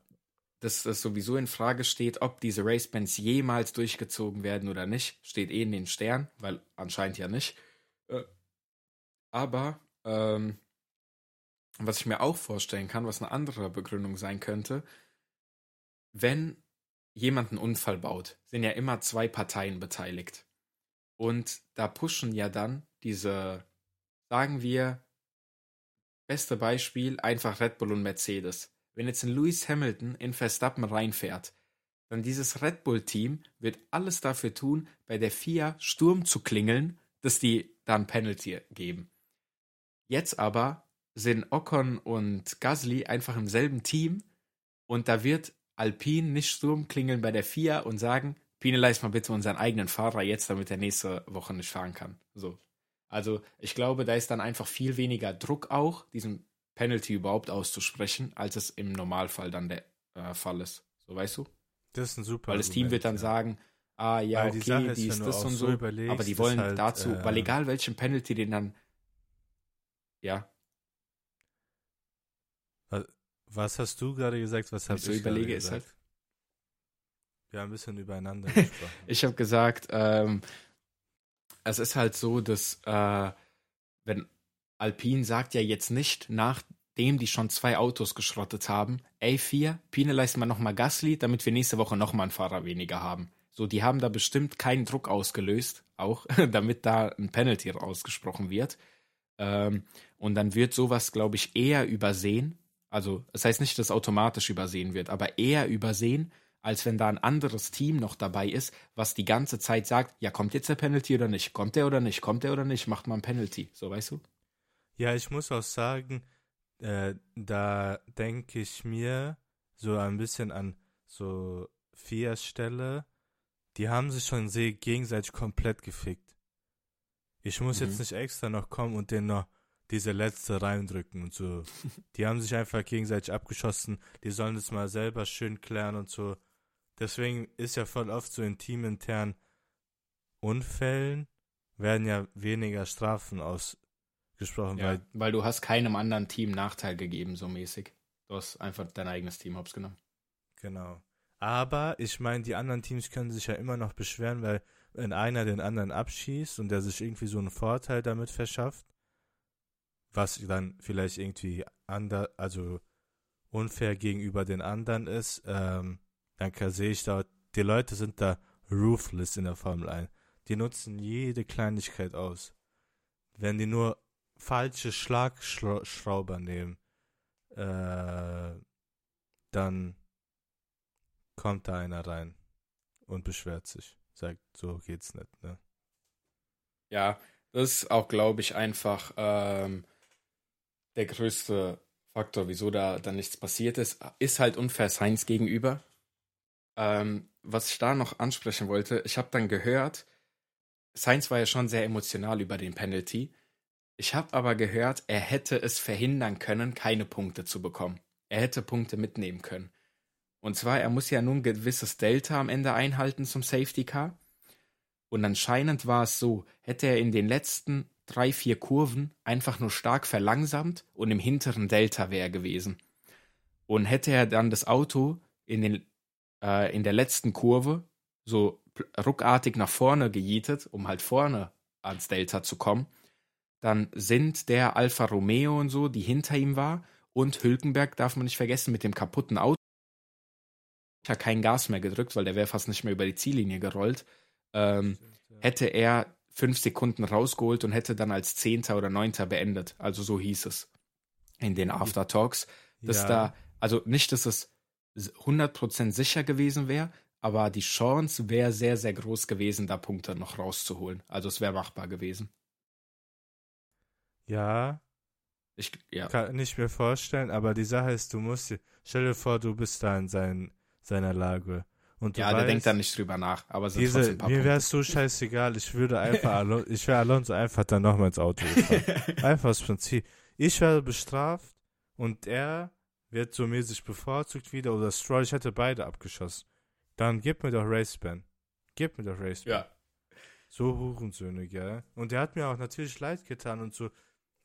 Dass 0.59 0.84
das 0.84 1.01
sowieso 1.01 1.38
in 1.38 1.47
Frage 1.47 1.84
steht, 1.84 2.22
ob 2.22 2.39
diese 2.39 2.63
Racebans 2.63 3.17
jemals 3.17 3.74
durchgezogen 3.74 4.43
werden 4.43 4.69
oder 4.69 4.86
nicht, 4.86 5.19
steht 5.26 5.49
eh 5.49 5.63
in 5.63 5.72
den 5.72 5.88
Sternen, 5.88 6.28
weil 6.38 6.61
anscheinend 6.76 7.17
ja 7.17 7.28
nicht. 7.28 7.57
Äh, 8.07 8.24
aber 9.32 9.80
ähm, 10.05 10.59
was 11.80 11.99
ich 11.99 12.05
mir 12.05 12.22
auch 12.22 12.38
vorstellen 12.38 12.88
kann, 12.88 13.05
was 13.05 13.22
eine 13.22 13.32
andere 13.32 13.69
Begründung 13.69 14.17
sein 14.17 14.39
könnte, 14.39 14.84
wenn 16.13 16.61
jemand 17.13 17.51
einen 17.51 17.57
Unfall 17.57 17.97
baut, 17.97 18.38
sind 18.45 18.63
ja 18.63 18.72
immer 18.72 19.01
zwei 19.01 19.28
Parteien 19.28 19.80
beteiligt. 19.80 20.45
Und 21.22 21.61
da 21.76 21.88
pushen 21.88 22.34
ja 22.34 22.49
dann 22.49 22.82
diese, 23.03 23.63
sagen 24.28 24.63
wir, 24.63 25.05
beste 26.26 26.57
Beispiel, 26.57 27.19
einfach 27.19 27.59
Red 27.59 27.78
Bull 27.78 27.91
und 27.91 28.01
Mercedes. 28.01 28.74
Wenn 28.95 29.05
jetzt 29.05 29.22
ein 29.22 29.30
Lewis 29.30 29.69
Hamilton 29.69 30.15
in 30.15 30.34
Verstappen 30.34 30.84
reinfährt, 30.84 31.53
dann 32.09 32.24
dieses 32.24 32.63
Red 32.63 32.84
Bull-Team 32.84 33.43
wird 33.59 33.78
alles 33.91 34.22
dafür 34.22 34.55
tun, 34.55 34.88
bei 35.05 35.19
der 35.19 35.30
FIA 35.30 35.76
Sturm 35.78 36.26
zu 36.26 36.39
klingeln, 36.39 36.99
dass 37.22 37.38
die 37.38 37.69
dann 37.86 38.07
Penalty 38.07 38.59
geben. 38.72 39.11
Jetzt 40.07 40.39
aber 40.39 40.89
sind 41.13 41.45
Ocon 41.51 41.99
und 41.99 42.59
Gasly 42.61 43.05
einfach 43.05 43.38
im 43.38 43.47
selben 43.47 43.84
Team 43.84 44.24
und 44.88 45.07
da 45.07 45.24
wird 45.24 45.53
Alpine 45.76 46.30
nicht 46.30 46.49
Sturm 46.49 46.88
klingeln 46.88 47.22
bei 47.22 47.32
der 47.32 47.43
FIA 47.43 47.82
und 47.82 47.99
sagen, 47.99 48.38
penalize 48.62 49.01
mal 49.01 49.09
bitte 49.09 49.34
unseren 49.34 49.57
eigenen 49.57 49.89
Fahrer 49.89 50.22
jetzt, 50.22 50.49
damit 50.49 50.72
er 50.72 50.78
nächste 50.78 51.26
Woche 51.28 51.53
nicht 51.53 51.70
fahren 51.70 51.93
kann. 51.93 52.18
So. 52.34 52.57
Also 53.09 53.41
ich 53.59 53.76
glaube, 53.76 54.05
da 54.05 54.16
ist 54.16 54.32
dann 54.32 54.39
einfach 54.39 54.68
viel 54.68 54.95
weniger 54.95 55.34
Druck 55.34 55.70
auch, 55.70 56.05
diesen 56.12 56.45
Penalty 56.76 57.14
überhaupt 57.14 57.49
auszusprechen, 57.49 58.32
als 58.36 58.55
es 58.55 58.70
im 58.70 58.93
Normalfall 58.93 59.51
dann 59.51 59.68
der 59.68 59.84
äh, 60.14 60.34
Fall 60.34 60.62
ist. 60.62 60.86
So 61.05 61.14
weißt 61.14 61.38
du? 61.38 61.45
Das 61.91 62.12
ist 62.12 62.18
ein 62.18 62.24
super. 62.24 62.53
Weil 62.53 62.59
das 62.59 62.70
Team 62.70 62.89
wird 62.89 63.03
dann 63.03 63.16
ja. 63.16 63.22
sagen, 63.22 63.57
ah 63.97 64.22
ja, 64.22 64.43
weil 64.43 64.51
okay, 64.51 64.59
die, 64.59 64.88
ist, 64.88 64.97
die 64.97 65.07
ist 65.07 65.26
das 65.26 65.43
und 65.43 65.51
so, 65.51 65.68
aber 65.68 65.91
die 65.91 66.38
wollen 66.38 66.62
halt, 66.62 66.80
dazu, 66.80 67.09
äh, 67.09 67.26
weil 67.26 67.36
egal 67.36 67.68
welchen 67.68 67.95
Penalty 67.95 68.34
den 68.34 68.51
dann, 68.51 68.76
ja, 70.22 70.47
was 73.53 73.80
hast 73.80 73.99
du 74.01 74.16
gerade 74.16 74.39
gesagt? 74.39 74.72
Was 74.72 74.89
habe 74.89 74.97
ich 74.97 75.05
so 75.05 75.12
überlege, 75.12 75.55
ist 75.55 75.72
halt. 75.72 75.84
Wir 77.52 77.60
haben 77.60 77.70
ein 77.70 77.72
bisschen 77.72 77.97
übereinander 77.97 78.47
gesprochen. 78.54 78.91
ich 79.08 79.24
habe 79.24 79.34
gesagt, 79.36 79.88
ähm, 79.91 80.41
es 81.64 81.80
ist 81.80 81.95
halt 81.95 82.16
so, 82.16 82.41
dass 82.41 82.80
äh, 82.86 83.32
wenn 84.06 84.26
Alpine 84.78 85.24
sagt 85.26 85.54
ja 85.54 85.62
jetzt 85.62 85.91
nicht, 85.91 86.30
nachdem 86.30 87.20
die 87.20 87.28
schon 87.28 87.49
zwei 87.49 87.78
Autos 87.78 88.16
geschrottet 88.16 88.70
haben, 88.70 88.97
ey, 89.20 89.38
vier, 89.38 89.80
Pine 89.91 90.14
leisten 90.14 90.39
wir 90.39 90.45
nochmal 90.45 90.74
Gasly, 90.74 91.18
damit 91.18 91.45
wir 91.45 91.54
nächste 91.54 91.78
Woche 91.78 91.97
nochmal 91.97 92.26
einen 92.26 92.32
Fahrer 92.32 92.66
weniger 92.66 93.04
haben. 93.04 93.32
So, 93.52 93.68
die 93.68 93.84
haben 93.84 93.99
da 93.99 94.10
bestimmt 94.10 94.58
keinen 94.58 94.86
Druck 94.86 95.08
ausgelöst, 95.10 95.84
auch 95.97 96.26
damit 96.52 96.86
da 96.86 97.10
ein 97.10 97.30
Penalty 97.30 97.72
ausgesprochen 97.74 98.49
wird. 98.49 98.78
Ähm, 99.38 99.84
und 100.18 100.36
dann 100.36 100.56
wird 100.56 100.74
sowas, 100.74 101.12
glaube 101.12 101.36
ich, 101.36 101.56
eher 101.56 101.88
übersehen, 101.88 102.58
also, 102.91 103.24
das 103.32 103.45
heißt 103.45 103.62
nicht, 103.62 103.80
dass 103.80 103.89
automatisch 103.89 104.49
übersehen 104.49 104.93
wird, 104.93 105.10
aber 105.10 105.39
eher 105.39 105.70
übersehen, 105.70 106.32
als 106.62 106.86
wenn 106.86 106.97
da 106.97 107.07
ein 107.07 107.18
anderes 107.18 107.72
Team 107.72 107.97
noch 107.97 108.16
dabei 108.16 108.47
ist, 108.47 108.74
was 108.95 109.14
die 109.14 109.26
ganze 109.26 109.59
Zeit 109.59 109.88
sagt, 109.88 110.16
ja, 110.20 110.32
kommt 110.32 110.53
jetzt 110.53 110.70
der 110.70 110.76
Penalty 110.76 111.16
oder 111.16 111.28
nicht? 111.28 111.53
Kommt 111.53 111.76
der 111.76 111.88
oder 111.88 111.99
nicht? 111.99 112.22
Kommt 112.22 112.43
der 112.43 112.53
oder 112.53 112.66
nicht? 112.66 112.88
Macht 112.88 113.07
man 113.07 113.20
ein 113.20 113.24
Penalty. 113.24 113.70
So, 113.74 113.89
weißt 113.89 114.12
du? 114.12 114.20
Ja, 114.97 115.16
ich 115.16 115.32
muss 115.32 115.51
auch 115.51 115.64
sagen, 115.64 116.24
äh, 116.80 117.16
da 117.36 117.99
denke 118.18 118.59
ich 118.59 118.84
mir 118.84 119.38
so 119.76 119.97
ein 119.97 120.18
bisschen 120.18 120.51
an 120.51 120.76
so 121.07 121.68
vier 121.93 122.36
Stelle, 122.36 123.05
die 123.78 123.89
haben 123.89 124.12
sich 124.12 124.26
schon 124.26 124.49
gegenseitig 124.49 125.32
komplett 125.32 125.82
gefickt. 125.82 126.36
Ich 127.41 127.59
muss 127.62 127.80
mhm. 127.80 127.88
jetzt 127.88 127.99
nicht 127.99 128.12
extra 128.12 128.49
noch 128.49 128.70
kommen 128.70 128.95
und 128.95 129.12
den 129.12 129.26
noch 129.26 129.47
diese 129.89 130.12
letzte 130.12 130.62
reindrücken 130.62 131.22
und 131.22 131.34
so. 131.34 131.64
Die 132.16 132.26
haben 132.26 132.41
sich 132.41 132.55
einfach 132.55 132.84
gegenseitig 132.86 133.34
abgeschossen. 133.34 133.99
Die 134.24 134.32
sollen 134.32 134.55
das 134.55 134.72
mal 134.72 134.88
selber 134.88 135.26
schön 135.26 135.59
klären 135.59 135.95
und 135.95 136.09
so. 136.09 136.38
Deswegen 137.02 137.47
ist 137.58 137.78
ja 137.78 137.88
voll 137.88 138.12
oft 138.12 138.32
so 138.32 138.43
in 138.43 138.60
teaminternen 138.60 139.34
Unfällen 140.39 141.28
werden 141.76 142.06
ja 142.06 142.28
weniger 142.36 142.86
Strafen 142.86 143.39
ausgesprochen. 143.39 144.78
Ja, 144.78 144.86
weil, 144.86 145.02
weil 145.14 145.32
du 145.32 145.43
hast 145.43 145.62
keinem 145.62 145.95
anderen 145.95 146.28
Team 146.28 146.52
Nachteil 146.52 146.95
gegeben, 146.95 147.36
so 147.36 147.47
mäßig. 147.47 147.91
Du 148.28 148.36
hast 148.36 148.58
einfach 148.58 148.91
dein 148.91 149.08
eigenes 149.08 149.39
Team 149.39 149.58
hops 149.58 149.74
genommen. 149.74 149.97
Genau. 150.62 151.02
Aber 151.39 151.95
ich 151.97 152.20
meine, 152.20 152.43
die 152.43 152.54
anderen 152.54 152.84
Teams 152.84 153.10
können 153.10 153.32
sich 153.32 153.47
ja 153.47 153.56
immer 153.56 153.78
noch 153.78 153.93
beschweren, 153.93 154.43
weil 154.43 154.62
wenn 154.93 155.12
einer 155.12 155.43
den 155.43 155.60
anderen 155.60 155.91
abschießt 155.91 156.60
und 156.60 156.70
der 156.70 156.84
sich 156.84 157.02
irgendwie 157.02 157.26
so 157.26 157.39
einen 157.39 157.49
Vorteil 157.49 158.04
damit 158.04 158.30
verschafft, 158.30 158.86
was 160.14 160.39
dann 160.45 160.78
vielleicht 160.80 161.18
irgendwie 161.18 161.66
ander, 161.88 162.30
also 162.38 162.80
unfair 163.49 163.95
gegenüber 163.95 164.45
den 164.45 164.62
anderen 164.62 165.08
ist, 165.08 165.41
ähm, 165.47 165.97
dann 166.42 166.72
sehe 166.72 166.89
ich 166.89 167.04
da, 167.04 167.24
die 167.56 167.62
Leute 167.62 167.96
sind 167.96 168.20
da 168.20 168.39
ruthless 168.72 169.38
in 169.38 169.44
der 169.44 169.56
Formel 169.56 169.89
1. 169.89 170.10
Die 170.48 170.56
nutzen 170.56 170.98
jede 170.98 171.46
Kleinigkeit 171.46 172.16
aus. 172.16 172.54
Wenn 173.34 173.60
die 173.60 173.68
nur 173.68 174.02
falsche 174.38 174.92
Schlagschrauber 174.92 176.39
nehmen, 176.39 176.78
äh, 177.50 178.56
dann 179.52 179.96
kommt 181.36 181.68
da 181.68 181.78
einer 181.78 182.06
rein 182.08 182.36
und 183.06 183.24
beschwert 183.24 183.68
sich. 183.68 183.98
Sagt, 184.14 184.39
so 184.56 184.80
geht's 184.80 185.14
nicht, 185.14 185.44
ne? 185.44 185.60
Ja, 186.89 187.20
das 187.52 187.84
ist 187.84 187.92
auch, 187.92 188.08
glaube 188.08 188.42
ich, 188.42 188.56
einfach 188.56 189.14
ähm, 189.16 189.86
der 190.96 191.06
größte 191.06 191.80
Faktor, 192.14 192.48
wieso 192.48 192.72
da 192.72 193.00
dann 193.00 193.16
nichts 193.16 193.38
passiert 193.38 193.78
ist, 193.78 194.04
ist 194.20 194.39
halt 194.39 194.58
unfair 194.58 194.89
Science 194.89 195.26
gegenüber. 195.26 195.84
Ähm, 196.76 197.30
was 197.43 197.69
ich 197.69 197.78
da 197.78 197.95
noch 197.95 198.19
ansprechen 198.19 198.67
wollte, 198.67 199.01
ich 199.05 199.17
habe 199.17 199.30
dann 199.32 199.47
gehört, 199.47 200.05
Science 200.95 201.32
war 201.32 201.39
ja 201.39 201.45
schon 201.45 201.67
sehr 201.67 201.84
emotional 201.84 202.41
über 202.41 202.57
den 202.57 202.74
Penalty. 202.74 203.34
Ich 203.97 204.15
habe 204.15 204.34
aber 204.34 204.55
gehört, 204.55 205.03
er 205.07 205.19
hätte 205.19 205.61
es 205.61 205.80
verhindern 205.80 206.39
können, 206.39 206.74
keine 206.74 207.05
Punkte 207.05 207.45
zu 207.45 207.61
bekommen. 207.61 207.99
Er 208.30 208.41
hätte 208.41 208.61
Punkte 208.61 208.97
mitnehmen 208.97 209.41
können. 209.41 209.72
Und 210.39 210.55
zwar, 210.55 210.80
er 210.80 210.89
muss 210.89 211.09
ja 211.09 211.22
nun 211.22 211.38
ein 211.38 211.43
gewisses 211.43 211.97
Delta 211.97 212.39
am 212.39 212.49
Ende 212.49 212.74
einhalten 212.74 213.26
zum 213.26 213.43
Safety 213.43 213.84
Car. 213.84 214.17
Und 215.09 215.24
anscheinend 215.24 215.86
war 215.86 216.03
es 216.03 216.19
so, 216.19 216.45
hätte 216.61 216.88
er 216.88 216.97
in 216.97 217.11
den 217.11 217.28
letzten 217.28 217.89
drei, 218.05 218.34
vier 218.34 218.59
Kurven 218.59 219.13
einfach 219.24 219.59
nur 219.59 219.69
stark 219.69 220.07
verlangsamt 220.07 220.86
und 220.93 221.11
im 221.11 221.19
hinteren 221.19 221.67
Delta 221.67 222.09
wäre 222.09 222.32
gewesen. 222.32 222.78
Und 223.67 223.86
hätte 223.86 224.11
er 224.11 224.26
dann 224.26 224.49
das 224.49 224.65
Auto 224.65 225.19
in, 225.45 225.61
den, 225.61 225.86
äh, 226.44 226.76
in 226.76 226.84
der 226.84 226.94
letzten 226.94 227.34
Kurve 227.34 227.84
so 228.26 228.62
ruckartig 229.04 229.56
nach 229.56 229.70
vorne 229.70 230.12
gejietet, 230.12 230.68
um 230.72 230.88
halt 230.88 231.02
vorne 231.02 231.52
ans 231.82 232.08
Delta 232.08 232.44
zu 232.44 232.56
kommen, 232.56 232.88
dann 233.62 233.89
sind 233.94 234.50
der 234.50 234.76
Alfa 234.76 235.06
Romeo 235.06 235.60
und 235.60 235.70
so, 235.70 235.88
die 235.88 236.02
hinter 236.02 236.38
ihm 236.38 236.56
war, 236.56 236.84
und 237.14 237.44
Hülkenberg 237.44 237.96
darf 237.96 238.16
man 238.16 238.24
nicht 238.24 238.38
vergessen 238.38 238.72
mit 238.72 238.84
dem 238.84 238.96
kaputten 238.96 239.38
Auto. 239.38 239.56
Ich 241.04 241.10
habe 241.10 241.20
kein 241.20 241.42
Gas 241.42 241.70
mehr 241.70 241.80
gedrückt, 241.80 242.16
weil 242.16 242.26
der 242.26 242.36
wäre 242.36 242.48
fast 242.48 242.68
nicht 242.68 242.84
mehr 242.84 242.94
über 242.94 243.06
die 243.06 243.16
Ziellinie 243.16 243.60
gerollt. 243.60 244.06
Ähm, 244.54 244.98
hätte 245.39 245.66
er 245.66 246.16
fünf 246.30 246.60
Sekunden 246.60 247.04
rausgeholt 247.04 247.64
und 247.64 247.72
hätte 247.72 247.96
dann 247.96 248.12
als 248.12 248.36
Zehnter 248.36 248.78
oder 248.78 248.89
Neunter 248.89 249.26
beendet. 249.26 249.76
Also 249.78 250.04
so 250.04 250.20
hieß 250.20 250.46
es 250.46 250.72
in 251.39 251.56
den 251.56 251.72
Aftertalks. 251.72 252.48
Dass 252.82 252.98
ja. 252.98 253.08
da, 253.08 253.36
also 253.60 253.82
nicht, 253.86 254.12
dass 254.12 254.26
es 254.26 254.54
100% 254.96 255.92
sicher 255.92 256.24
gewesen 256.24 256.68
wäre, 256.68 256.92
aber 257.22 257.50
die 257.50 257.62
Chance 257.62 258.30
wäre 258.30 258.52
sehr, 258.52 258.78
sehr 258.78 258.94
groß 258.94 259.28
gewesen, 259.28 259.68
da 259.68 259.78
Punkte 259.78 260.16
noch 260.16 260.39
rauszuholen. 260.39 261.04
Also 261.08 261.28
es 261.28 261.39
wäre 261.39 261.54
machbar 261.54 261.88
gewesen. 261.88 262.30
Ja. 264.26 264.82
Ich 265.56 265.72
ja. 265.92 266.08
kann 266.08 266.36
nicht 266.36 266.58
mir 266.58 266.70
vorstellen, 266.70 267.30
aber 267.30 267.54
die 267.54 267.66
Sache 267.66 267.92
ist, 267.92 268.14
du 268.14 268.20
musst, 268.20 268.56
stell 268.84 269.06
dir 269.06 269.14
vor, 269.14 269.39
du 269.39 269.56
bist 269.56 269.84
da 269.84 269.98
in 269.98 270.08
sein, 270.08 270.52
seiner 270.82 271.14
Lage 271.14 271.66
Und 272.00 272.18
du 272.18 272.22
ja, 272.22 272.28
weißt, 272.28 272.38
der 272.38 272.48
denkt 272.48 272.66
da 272.66 272.74
nicht 272.74 272.98
drüber 272.98 273.18
nach, 273.18 273.46
aber 273.50 273.70
sind 273.70 273.82
diese, 273.82 274.00
trotzdem 274.00 274.14
ein 274.14 274.18
paar 274.18 274.30
mir 274.30 274.44
wäre 274.44 274.58
es 274.58 274.70
so 274.70 274.82
scheißegal, 274.82 275.56
ich 275.58 275.74
würde 275.74 276.00
einfach, 276.00 276.32
Alon 276.32 276.66
ich 276.70 276.88
wäre 276.88 277.00
Alonso 277.00 277.34
einfach 277.34 277.66
dann 277.66 277.84
nochmal 277.84 278.08
ins 278.08 278.18
Auto 278.18 278.46
gefahren. 278.46 279.18
Einfach 279.24 279.50
das 279.50 279.62
Prinzip. 279.62 280.08
Ich 280.38 280.60
werde 280.62 280.82
bestraft 280.82 281.56
und 281.98 282.26
er 282.26 282.72
wird 283.12 283.34
so 283.34 283.47
mäßig 283.47 283.84
bevorzugt 283.84 284.51
wieder 284.53 284.74
oder 284.74 284.91
Stroll, 284.91 285.24
ich 285.24 285.32
hätte 285.32 285.51
beide 285.51 285.86
abgeschossen. 285.86 286.47
Dann 286.95 287.22
gib 287.22 287.43
mir 287.43 287.51
doch 287.51 287.66
Raceban. 287.66 288.24
Gib 288.76 288.97
mir 288.97 289.03
doch 289.05 289.20
Raceban. 289.20 289.51
Ja, 289.53 289.72
So 290.49 290.78
Hurensöhne, 290.78 291.47
gell? 291.47 291.84
Und 291.95 292.12
der 292.12 292.22
hat 292.22 292.36
mir 292.36 292.47
auch 292.47 292.57
natürlich 292.57 292.99
leid 292.99 293.26
getan 293.26 293.59
und 293.62 293.74
so, 293.74 293.89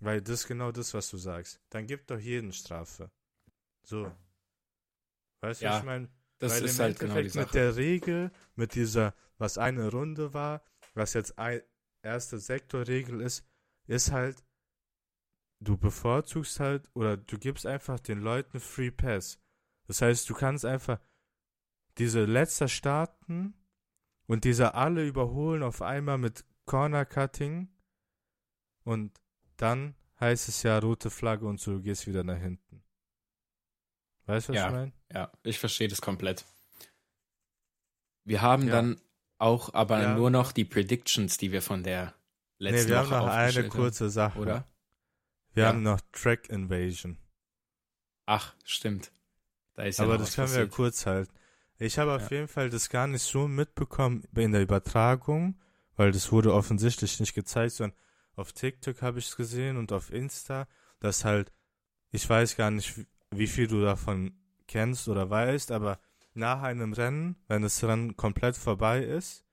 weil 0.01 0.21
das 0.23 0.41
ist 0.43 0.47
genau 0.49 0.73
das, 0.73 0.95
was 0.95 1.11
du 1.11 1.17
sagst. 1.17 1.61
Dann 1.71 1.87
gib 1.87 2.07
doch 2.07 2.19
jeden 2.19 2.53
Strafe. 2.53 3.11
So. 3.83 4.13
Weißt 5.41 5.63
du, 5.63 5.67
Ja, 5.67 5.73
was 5.73 5.79
ich 5.81 5.85
meine? 5.85 6.09
das 6.39 6.53
Weil 6.53 6.65
ist 6.65 6.79
im 6.79 6.85
halt 6.85 6.99
genau 6.99 7.21
die 7.21 7.21
Endeffekt 7.21 7.35
mit 7.35 7.49
Sache. 7.49 7.53
der 7.53 7.77
Regel, 7.77 8.31
mit 8.57 8.75
dieser, 8.75 9.15
was 9.39 9.59
eine 9.59 9.91
Runde 9.91 10.35
war, 10.35 10.63
was 10.95 11.15
jetzt 11.15 11.39
ein, 11.39 11.63
erste 12.03 12.39
Sektorregel 12.39 13.21
ist, 13.21 13.45
ist 13.87 14.13
halt, 14.13 14.45
du 15.61 15.77
bevorzugst 15.77 16.61
halt 16.61 16.89
oder 16.95 17.17
du 17.17 17.39
gibst 17.39 17.67
einfach 17.67 17.99
den 18.01 18.21
Leuten 18.21 18.61
Free 18.61 18.91
Pass. 18.91 19.39
Das 19.87 20.03
heißt, 20.03 20.29
du 20.29 20.35
kannst 20.35 20.65
einfach 20.65 21.01
diese 21.99 22.25
letzter 22.25 22.69
starten 22.69 23.55
und 24.27 24.45
diese 24.45 24.75
alle 24.75 25.07
überholen 25.07 25.63
auf 25.63 25.83
einmal 25.83 26.19
mit 26.19 26.45
Corner 26.67 27.05
Cutting 27.05 27.69
und 28.85 29.19
dann 29.57 29.95
heißt 30.21 30.49
es 30.49 30.63
ja 30.63 30.79
rote 30.79 31.11
Flagge 31.11 31.47
und 31.47 31.61
so, 31.61 31.73
du 31.75 31.83
gehst 31.83 32.07
wieder 32.07 32.25
nach 32.25 32.39
hinten. 32.39 32.83
Weißt 34.27 34.49
du, 34.49 34.53
was 34.53 34.61
Ja. 34.61 34.67
ich 34.67 34.73
meine? 34.73 34.93
Ja, 35.13 35.33
ich 35.45 35.59
verstehe 35.59 35.89
das 35.89 36.01
komplett. 36.01 36.45
Wir 38.25 38.43
haben 38.43 38.67
Ja. 38.67 38.73
dann 38.73 39.01
auch 39.39 39.73
aber 39.75 40.03
Ja. 40.03 40.15
nur 40.17 40.31
noch 40.31 40.53
die 40.53 40.65
Predictions, 40.65 41.39
die 41.39 41.53
wir 41.53 41.63
von 41.63 41.83
der 41.83 42.15
letzten 42.59 42.85
Nee, 42.85 42.89
wir 42.91 42.99
haben 42.99 43.11
Woche 43.11 43.19
noch 43.19 43.27
eine 43.29 43.69
kurze 43.69 44.11
Sache. 44.11 44.35
haben, 44.35 44.41
oder? 44.43 44.69
Wir 45.57 45.63
Ja. 45.63 45.69
haben 45.71 45.83
noch 45.83 46.03
Track 46.13 46.51
Invasion. 46.51 47.17
Ach, 48.27 48.55
stimmt. 48.65 49.11
Da 49.73 49.85
ist 49.85 49.99
ja 49.99 50.05
Aber 50.05 50.19
das 50.19 50.35
können 50.35 50.49
wir 50.49 50.57
ja 50.59 50.61
passiert. 50.67 50.75
kurz 50.75 51.07
halten. 51.07 51.33
Ich 51.79 51.99
habe 51.99 52.13
auf 52.15 52.31
Ja. 52.31 52.37
jeden 52.37 52.49
Fall 52.49 52.69
das 52.69 52.91
gar 52.91 53.07
nicht 53.07 53.23
so 53.23 53.49
mitbekommen 53.49 54.23
in 54.37 54.53
der 54.53 54.61
Übertragung, 54.61 55.59
weil 55.97 56.13
das 56.13 56.31
wurde 56.31 56.53
offensichtlich 56.53 57.21
nicht 57.21 57.33
gezeigt, 57.35 57.73
sondern 57.73 57.99
auf 58.35 58.53
TikTok 58.53 59.01
habe 59.01 59.19
ich 59.19 59.29
es 59.29 59.37
gesehen 59.37 59.79
und 59.79 59.93
auf 59.93 60.11
Insta, 60.11 60.69
dass 61.01 61.25
halt, 61.25 61.53
ich 62.11 62.29
weiß 62.29 62.57
gar 62.57 62.71
nicht, 62.71 63.07
wie 63.31 63.47
viel 63.47 63.67
du 63.67 63.81
davon 63.81 64.39
kennst 64.67 65.09
oder 65.09 65.31
weißt, 65.31 65.71
aber 65.73 65.99
nach 66.35 66.61
einem 66.63 66.93
Rennen, 66.93 67.37
wenn 67.49 67.63
das 67.63 67.83
Rennen 67.83 68.15
komplett 68.19 68.57
vorbei 68.59 69.03
ist 69.03 69.47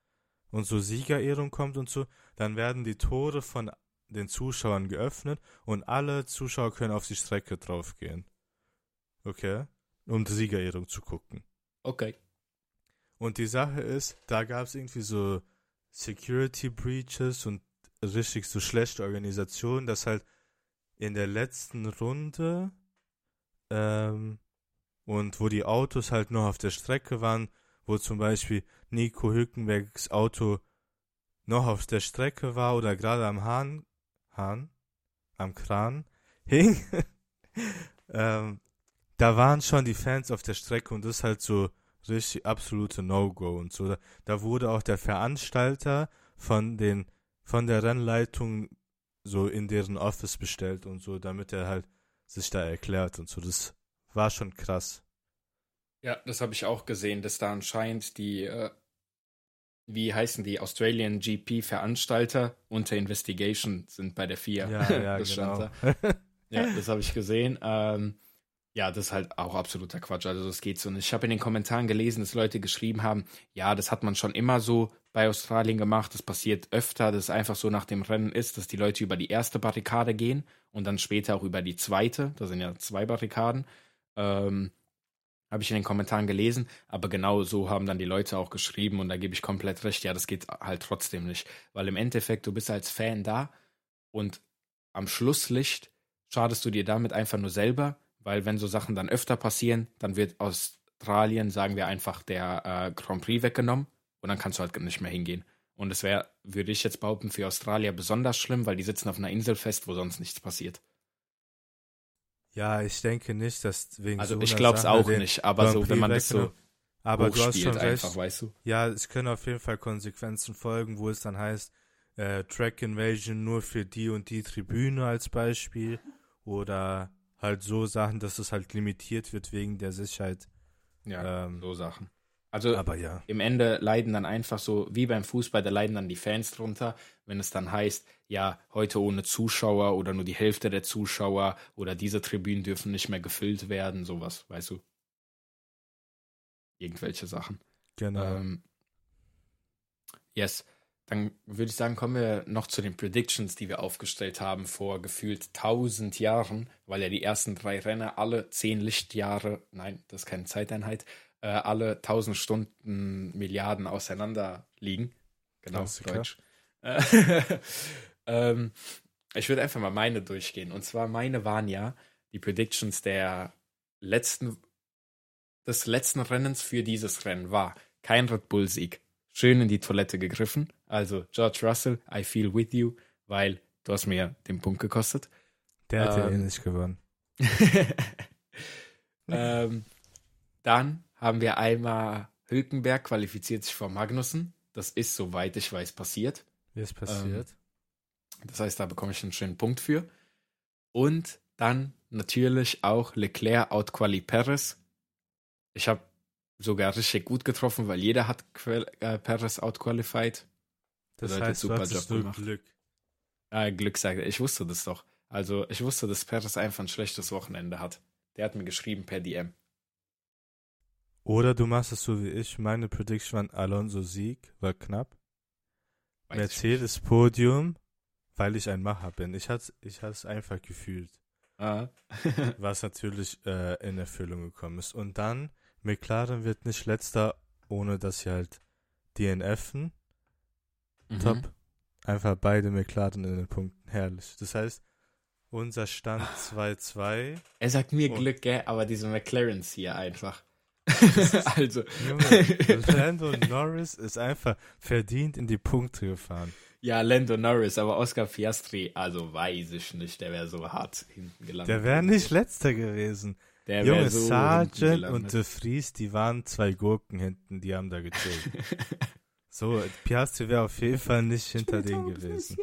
und 0.50 0.66
so 0.66 0.80
Siegerehrung 0.80 1.50
kommt 1.50 1.78
und 1.78 1.88
so, 1.88 2.06
dann 2.36 2.56
werden 2.56 2.84
die 2.84 2.96
Tore 2.98 3.40
von 3.40 3.70
den 4.14 4.28
Zuschauern 4.28 4.88
geöffnet 4.88 5.40
und 5.64 5.84
alle 5.84 6.24
Zuschauer 6.24 6.74
können 6.74 6.94
auf 6.94 7.06
die 7.06 7.16
Strecke 7.16 7.58
draufgehen. 7.58 8.26
Okay? 9.24 9.66
Um 10.06 10.24
die 10.24 10.32
Siegerehrung 10.32 10.88
zu 10.88 11.00
gucken. 11.00 11.44
Okay. 11.82 12.16
Und 13.18 13.38
die 13.38 13.46
Sache 13.46 13.80
ist, 13.80 14.18
da 14.26 14.44
gab 14.44 14.66
es 14.66 14.74
irgendwie 14.74 15.00
so 15.00 15.42
Security 15.90 16.68
Breaches 16.68 17.46
und 17.46 17.62
richtig 18.02 18.46
so 18.46 18.60
schlechte 18.60 19.02
Organisation, 19.02 19.86
dass 19.86 20.06
halt 20.06 20.24
in 20.96 21.14
der 21.14 21.26
letzten 21.26 21.86
Runde 21.86 22.72
ähm, 23.70 24.38
und 25.04 25.40
wo 25.40 25.48
die 25.48 25.64
Autos 25.64 26.12
halt 26.12 26.30
noch 26.30 26.46
auf 26.46 26.58
der 26.58 26.70
Strecke 26.70 27.20
waren, 27.20 27.48
wo 27.86 27.98
zum 27.98 28.18
Beispiel 28.18 28.64
Nico 28.90 29.32
Hülkenbergs 29.32 30.10
Auto 30.10 30.58
noch 31.46 31.66
auf 31.66 31.86
der 31.86 32.00
Strecke 32.00 32.54
war 32.56 32.76
oder 32.76 32.96
gerade 32.96 33.26
am 33.26 33.44
Hahn, 33.44 33.84
Hahn, 34.36 34.70
am 35.36 35.54
Kran 35.54 36.04
hing, 36.44 36.76
ähm, 38.08 38.60
da 39.16 39.36
waren 39.36 39.62
schon 39.62 39.84
die 39.84 39.94
Fans 39.94 40.30
auf 40.30 40.42
der 40.42 40.54
Strecke 40.54 40.94
und 40.94 41.04
das 41.04 41.18
ist 41.18 41.24
halt 41.24 41.40
so 41.40 41.70
richtig 42.08 42.44
absolute 42.44 43.02
No-Go 43.02 43.58
und 43.58 43.72
so. 43.72 43.96
Da, 44.24 44.42
wurde 44.42 44.70
auch 44.70 44.82
der 44.82 44.98
Veranstalter 44.98 46.08
von 46.36 46.76
den 46.76 47.06
von 47.42 47.66
der 47.66 47.82
Rennleitung 47.82 48.70
so 49.22 49.48
in 49.48 49.68
deren 49.68 49.96
Office 49.96 50.36
bestellt 50.38 50.86
und 50.86 51.00
so, 51.00 51.18
damit 51.18 51.52
er 51.52 51.66
halt 51.66 51.88
sich 52.26 52.50
da 52.50 52.62
erklärt 52.62 53.18
und 53.18 53.28
so. 53.28 53.40
Das 53.40 53.74
war 54.12 54.30
schon 54.30 54.54
krass. 54.54 55.02
Ja, 56.02 56.16
das 56.26 56.40
habe 56.40 56.52
ich 56.52 56.64
auch 56.64 56.84
gesehen, 56.86 57.22
dass 57.22 57.38
da 57.38 57.52
anscheinend 57.52 58.18
die, 58.18 58.44
äh, 58.44 58.70
wie 59.86 60.14
heißen 60.14 60.44
die, 60.44 60.60
Australian 60.60 61.20
GP-Veranstalter 61.20 62.56
unter 62.68 62.96
Investigation 62.96 63.84
sind 63.86 64.14
bei 64.14 64.26
der 64.26 64.36
FIA. 64.36 64.70
Ja, 64.70 65.02
ja, 65.02 65.18
das 65.18 65.34
genau. 65.34 65.58
da. 65.58 65.72
Ja, 66.50 66.66
das 66.74 66.88
habe 66.88 67.00
ich 67.00 67.12
gesehen. 67.12 67.58
Ähm, 67.62 68.14
ja, 68.76 68.90
das 68.90 69.06
ist 69.06 69.12
halt 69.12 69.38
auch 69.38 69.54
absoluter 69.54 70.00
Quatsch. 70.00 70.26
Also 70.26 70.44
das 70.46 70.60
geht 70.60 70.80
so 70.80 70.90
nicht. 70.90 71.06
Ich 71.06 71.12
habe 71.14 71.26
in 71.26 71.30
den 71.30 71.38
Kommentaren 71.38 71.86
gelesen, 71.86 72.20
dass 72.20 72.34
Leute 72.34 72.58
geschrieben 72.58 73.02
haben, 73.02 73.24
ja, 73.52 73.74
das 73.74 73.92
hat 73.92 74.02
man 74.02 74.16
schon 74.16 74.32
immer 74.32 74.58
so 74.58 74.92
bei 75.12 75.28
Australien 75.28 75.78
gemacht. 75.78 76.12
Das 76.12 76.22
passiert 76.22 76.68
öfter, 76.72 77.12
dass 77.12 77.24
es 77.24 77.30
einfach 77.30 77.54
so 77.54 77.70
nach 77.70 77.84
dem 77.84 78.02
Rennen 78.02 78.32
ist, 78.32 78.58
dass 78.58 78.66
die 78.66 78.76
Leute 78.76 79.04
über 79.04 79.16
die 79.16 79.28
erste 79.28 79.60
Barrikade 79.60 80.12
gehen 80.14 80.44
und 80.72 80.84
dann 80.84 80.98
später 80.98 81.36
auch 81.36 81.44
über 81.44 81.62
die 81.62 81.76
zweite. 81.76 82.32
Da 82.36 82.46
sind 82.46 82.60
ja 82.60 82.74
zwei 82.74 83.06
Barrikaden. 83.06 83.64
Ähm, 84.16 84.72
habe 85.54 85.62
ich 85.62 85.70
in 85.70 85.76
den 85.76 85.84
Kommentaren 85.84 86.26
gelesen, 86.26 86.68
aber 86.88 87.08
genau 87.08 87.44
so 87.44 87.70
haben 87.70 87.86
dann 87.86 87.98
die 87.98 88.04
Leute 88.04 88.36
auch 88.36 88.50
geschrieben 88.50 88.98
und 88.98 89.08
da 89.08 89.16
gebe 89.16 89.34
ich 89.34 89.40
komplett 89.40 89.84
recht. 89.84 90.02
Ja, 90.02 90.12
das 90.12 90.26
geht 90.26 90.48
halt 90.48 90.82
trotzdem 90.82 91.26
nicht, 91.26 91.48
weil 91.72 91.86
im 91.86 91.96
Endeffekt 91.96 92.46
du 92.48 92.52
bist 92.52 92.70
als 92.70 92.90
Fan 92.90 93.22
da 93.22 93.52
und 94.10 94.42
am 94.92 95.06
Schlusslicht 95.06 95.92
schadest 96.28 96.64
du 96.64 96.70
dir 96.70 96.84
damit 96.84 97.12
einfach 97.12 97.38
nur 97.38 97.50
selber, 97.50 98.00
weil 98.18 98.44
wenn 98.44 98.58
so 98.58 98.66
Sachen 98.66 98.96
dann 98.96 99.08
öfter 99.08 99.36
passieren, 99.36 99.86
dann 100.00 100.16
wird 100.16 100.40
Australien, 100.40 101.50
sagen 101.50 101.76
wir 101.76 101.86
einfach, 101.86 102.24
der 102.24 102.62
äh, 102.64 102.92
Grand 102.92 103.22
Prix 103.22 103.44
weggenommen 103.44 103.86
und 104.22 104.28
dann 104.28 104.38
kannst 104.38 104.58
du 104.58 104.62
halt 104.62 104.76
nicht 104.80 105.00
mehr 105.00 105.12
hingehen. 105.12 105.44
Und 105.76 105.92
es 105.92 106.02
wäre, 106.02 106.28
würde 106.42 106.72
ich 106.72 106.82
jetzt 106.82 106.98
behaupten, 106.98 107.30
für 107.30 107.46
Australier 107.46 107.92
besonders 107.92 108.38
schlimm, 108.38 108.66
weil 108.66 108.76
die 108.76 108.82
sitzen 108.82 109.08
auf 109.08 109.18
einer 109.18 109.30
Insel 109.30 109.54
fest, 109.54 109.86
wo 109.86 109.94
sonst 109.94 110.18
nichts 110.18 110.40
passiert. 110.40 110.80
Ja, 112.54 112.82
ich 112.82 113.00
denke 113.02 113.34
nicht, 113.34 113.64
dass 113.64 114.02
wegen 114.02 114.20
Also 114.20 114.36
so 114.36 114.42
ich 114.42 114.54
glaube 114.56 114.78
es 114.78 114.84
auch 114.84 115.08
nicht, 115.08 115.44
aber 115.44 115.72
so, 115.72 115.88
wenn 115.88 115.98
man 115.98 116.10
das 116.10 116.28
so 116.28 116.52
Aber 117.02 117.30
du 117.30 117.42
hast 117.42 117.58
schon 117.58 117.76
recht. 117.76 118.04
einfach, 118.04 118.16
weißt 118.16 118.42
du? 118.42 118.52
Ja, 118.64 118.88
es 118.88 119.08
können 119.08 119.28
auf 119.28 119.44
jeden 119.46 119.60
Fall 119.60 119.76
Konsequenzen 119.76 120.54
folgen, 120.54 120.98
wo 120.98 121.10
es 121.10 121.20
dann 121.20 121.36
heißt, 121.36 121.72
äh, 122.16 122.44
Track 122.44 122.80
Invasion 122.82 123.44
nur 123.44 123.60
für 123.60 123.84
die 123.84 124.08
und 124.08 124.30
die 124.30 124.42
Tribüne 124.42 125.04
als 125.04 125.28
Beispiel 125.28 125.98
oder 126.44 127.10
halt 127.38 127.62
so 127.62 127.86
Sachen, 127.86 128.20
dass 128.20 128.38
es 128.38 128.52
halt 128.52 128.72
limitiert 128.72 129.32
wird 129.32 129.52
wegen 129.52 129.76
der 129.78 129.92
Sicherheit. 129.92 130.48
Ja, 131.04 131.46
Ähm, 131.46 131.60
so 131.60 131.74
Sachen. 131.74 132.08
Also 132.54 132.76
aber 132.76 132.94
ja. 132.94 133.20
im 133.26 133.40
Ende 133.40 133.78
leiden 133.80 134.12
dann 134.12 134.24
einfach 134.24 134.60
so, 134.60 134.86
wie 134.88 135.06
beim 135.06 135.24
Fußball, 135.24 135.64
da 135.64 135.70
leiden 135.70 135.96
dann 135.96 136.08
die 136.08 136.14
Fans 136.14 136.52
drunter, 136.52 136.94
wenn 137.26 137.40
es 137.40 137.50
dann 137.50 137.72
heißt, 137.72 138.06
ja, 138.28 138.60
heute 138.72 139.02
ohne 139.02 139.24
Zuschauer 139.24 139.96
oder 139.96 140.14
nur 140.14 140.22
die 140.22 140.36
Hälfte 140.36 140.70
der 140.70 140.84
Zuschauer 140.84 141.56
oder 141.74 141.96
diese 141.96 142.20
Tribünen 142.20 142.62
dürfen 142.62 142.92
nicht 142.92 143.08
mehr 143.08 143.18
gefüllt 143.18 143.68
werden, 143.68 144.04
sowas, 144.04 144.44
weißt 144.50 144.70
du? 144.70 144.80
Irgendwelche 146.78 147.26
Sachen. 147.26 147.58
Genau. 147.96 148.22
Ähm, 148.36 148.62
yes. 150.34 150.64
Dann 151.06 151.32
würde 151.46 151.70
ich 151.70 151.76
sagen, 151.76 151.96
kommen 151.96 152.14
wir 152.14 152.44
noch 152.46 152.68
zu 152.68 152.82
den 152.82 152.96
Predictions, 152.96 153.56
die 153.56 153.68
wir 153.68 153.80
aufgestellt 153.80 154.40
haben 154.40 154.66
vor 154.66 155.02
gefühlt 155.02 155.48
1000 155.54 156.20
Jahren, 156.20 156.70
weil 156.86 157.02
ja 157.02 157.08
die 157.08 157.22
ersten 157.22 157.56
drei 157.56 157.80
Renner 157.80 158.16
alle 158.16 158.48
10 158.48 158.80
Lichtjahre, 158.80 159.60
nein, 159.72 160.04
das 160.06 160.22
ist 160.22 160.26
keine 160.26 160.44
Zeiteinheit, 160.44 161.04
äh, 161.44 161.48
alle 161.48 161.96
1000 161.96 162.36
Stunden 162.36 163.36
Milliarden 163.36 163.86
auseinander 163.86 164.66
liegen. 164.78 165.12
Genau, 165.60 165.80
Klassiker. 165.80 166.14
Deutsch. 166.14 166.38
Äh, 166.80 167.58
ähm, 168.26 168.72
ich 169.34 169.50
würde 169.50 169.60
einfach 169.60 169.80
mal 169.80 169.90
meine 169.90 170.22
durchgehen. 170.22 170.72
Und 170.72 170.84
zwar 170.84 171.06
meine 171.06 171.44
waren 171.44 171.68
ja 171.68 171.94
die 172.32 172.38
Predictions 172.38 173.02
der 173.02 173.52
letzten, 174.00 174.56
des 175.66 175.84
letzten 175.84 176.20
Rennens 176.20 176.62
für 176.62 176.82
dieses 176.82 177.26
Rennen 177.26 177.50
war 177.50 177.74
kein 178.00 178.26
Red 178.28 178.48
Bull-Sieg. 178.48 179.02
Schön 179.32 179.60
in 179.60 179.68
die 179.68 179.80
Toilette 179.80 180.18
gegriffen. 180.18 180.72
Also 180.86 181.26
George 181.32 181.60
Russell, 181.62 182.00
I 182.10 182.24
feel 182.24 182.54
with 182.54 182.72
you, 182.72 182.96
weil 183.26 183.60
du 183.84 183.92
hast 183.92 184.06
mir 184.06 184.34
den 184.48 184.60
Punkt 184.60 184.80
gekostet. 184.80 185.28
Der 185.90 186.04
hat 186.04 186.16
ja 186.16 186.28
eh 186.28 186.34
ähm, 186.34 186.44
nicht 186.44 186.62
gewonnen. 186.64 186.98
ähm, 189.28 189.84
dann 190.62 191.04
haben 191.24 191.40
wir 191.40 191.56
einmal 191.56 192.28
Hülkenberg 192.44 193.04
qualifiziert 193.04 193.64
sich 193.64 193.74
vor 193.74 193.88
Magnussen. 193.88 194.52
Das 194.74 194.90
ist, 194.90 195.16
soweit 195.16 195.56
ich 195.56 195.72
weiß, 195.72 195.92
passiert. 195.92 196.44
Ist 196.74 196.94
passiert? 196.94 197.54
Das 198.44 198.60
heißt, 198.60 198.78
da 198.78 198.84
bekomme 198.84 199.12
ich 199.12 199.22
einen 199.22 199.32
schönen 199.32 199.56
Punkt 199.56 199.80
für. 199.80 200.06
Und 200.92 201.40
dann 201.56 201.94
natürlich 202.10 202.84
auch 202.84 203.16
Leclerc 203.16 203.70
outquali 203.70 204.20
Perez. 204.20 204.76
Ich 205.72 205.88
habe 205.88 206.02
sogar 206.58 206.94
richtig 206.94 207.24
gut 207.24 207.46
getroffen, 207.46 207.88
weil 207.88 208.00
jeder 208.00 208.28
hat 208.28 208.52
Quel 208.52 208.86
äh, 209.00 209.18
Perez 209.18 209.58
outqualified. 209.58 210.46
Das 211.16 211.30
Leute, 211.30 211.46
heißt, 211.46 211.62
du 211.62 211.68
super 211.68 211.80
hattest 211.80 212.10
Job 212.10 212.18
gemacht. 212.18 212.36
Glück. 212.36 212.62
Ah, 213.48 213.70
Glück 213.70 213.96
sagt 213.96 214.18
er. 214.18 214.26
Ich 214.26 214.40
wusste 214.40 214.66
das 214.66 214.84
doch. 214.84 215.06
Also, 215.30 215.66
ich 215.70 215.82
wusste, 215.82 216.06
dass 216.06 216.26
Perez 216.26 216.58
einfach 216.58 216.84
ein 216.84 216.88
schlechtes 216.88 217.32
Wochenende 217.32 217.80
hat. 217.80 218.02
Der 218.36 218.44
hat 218.44 218.56
mir 218.56 218.64
geschrieben 218.64 219.06
per 219.06 219.20
DM. 219.20 219.54
Oder 221.24 221.54
du 221.54 221.66
machst 221.66 221.92
es 221.92 222.02
so 222.02 222.22
wie 222.22 222.28
ich. 222.28 222.58
Meine 222.58 222.88
Prediction 222.88 223.48
war 223.48 223.58
Alonso 223.58 224.02
Sieg, 224.02 224.54
war 224.60 224.74
knapp. 224.74 225.16
Weiß 226.28 226.38
Mercedes 226.38 227.00
Podium, 227.00 227.76
weil 228.36 228.56
ich 228.56 228.68
ein 228.68 228.82
Macher 228.82 229.10
bin. 229.10 229.34
Ich 229.34 229.48
hatte 229.48 229.72
ich 229.80 230.02
hatte 230.02 230.12
es 230.12 230.26
einfach 230.26 230.60
gefühlt. 230.60 231.10
Ah. 231.56 231.88
was 232.58 232.82
natürlich 232.82 233.38
äh, 233.46 233.74
in 233.86 233.98
Erfüllung 233.98 234.42
gekommen 234.42 234.78
ist. 234.78 234.94
Und 234.94 235.18
dann, 235.18 235.50
McLaren 235.82 236.44
wird 236.44 236.66
nicht 236.66 236.84
letzter, 236.86 237.36
ohne 237.68 237.98
dass 237.98 238.20
sie 238.20 238.30
halt 238.30 238.60
DNFen. 239.18 239.92
Mhm. 241.08 241.20
Top. 241.20 241.52
Einfach 242.04 242.36
beide 242.36 242.70
McLaren 242.70 243.24
in 243.24 243.36
den 243.36 243.48
Punkten. 243.48 243.88
Herrlich. 243.88 244.36
Das 244.38 244.54
heißt, 244.54 244.82
unser 245.50 245.86
Stand 245.86 246.24
2-2. 246.24 247.38
Er 247.60 247.70
sagt 247.70 247.92
mir. 247.92 248.10
Glück, 248.10 248.42
gell? 248.42 248.62
Aber 248.66 248.84
diese 248.84 249.06
McLarens 249.06 249.72
hier 249.72 249.94
einfach. 249.94 250.42
also, 251.56 251.82
Junge, 252.08 252.82
Lando 252.88 253.32
Norris 253.48 253.94
ist 253.94 254.18
einfach 254.18 254.56
verdient 254.78 255.36
in 255.36 255.46
die 255.46 255.58
Punkte 255.58 256.06
gefahren. 256.06 256.52
ja, 256.80 257.00
Lando 257.00 257.36
Norris, 257.36 257.78
aber 257.78 257.96
Oscar 257.96 258.26
Piastri, 258.26 258.90
also 258.94 259.32
weiß 259.32 259.72
ich 259.72 259.94
nicht, 259.94 260.20
der 260.20 260.32
wäre 260.32 260.48
so 260.48 260.70
hart 260.70 261.06
hinten 261.08 261.46
gelandet. 261.46 261.68
Der 261.68 261.84
wäre 261.84 262.02
nicht 262.02 262.30
letzter 262.30 262.74
gewesen. 262.74 263.36
Der 263.66 263.84
Junge, 263.84 264.10
so 264.10 264.26
Sargent 264.26 265.04
und 265.04 265.32
De 265.32 265.42
Vries, 265.42 265.94
die 265.94 266.12
waren 266.12 266.44
zwei 266.44 266.72
Gurken 266.72 267.18
hinten, 267.18 267.62
die 267.62 267.74
haben 267.74 267.88
da 267.88 268.00
gechillt. 268.00 268.50
so, 269.48 269.82
Piastri 270.04 270.50
wäre 270.50 270.62
auf 270.62 270.78
jeden 270.82 270.98
Fall 270.98 271.22
nicht 271.22 271.46
hinter 271.46 271.80
denen 271.80 272.12
gewesen. 272.12 272.58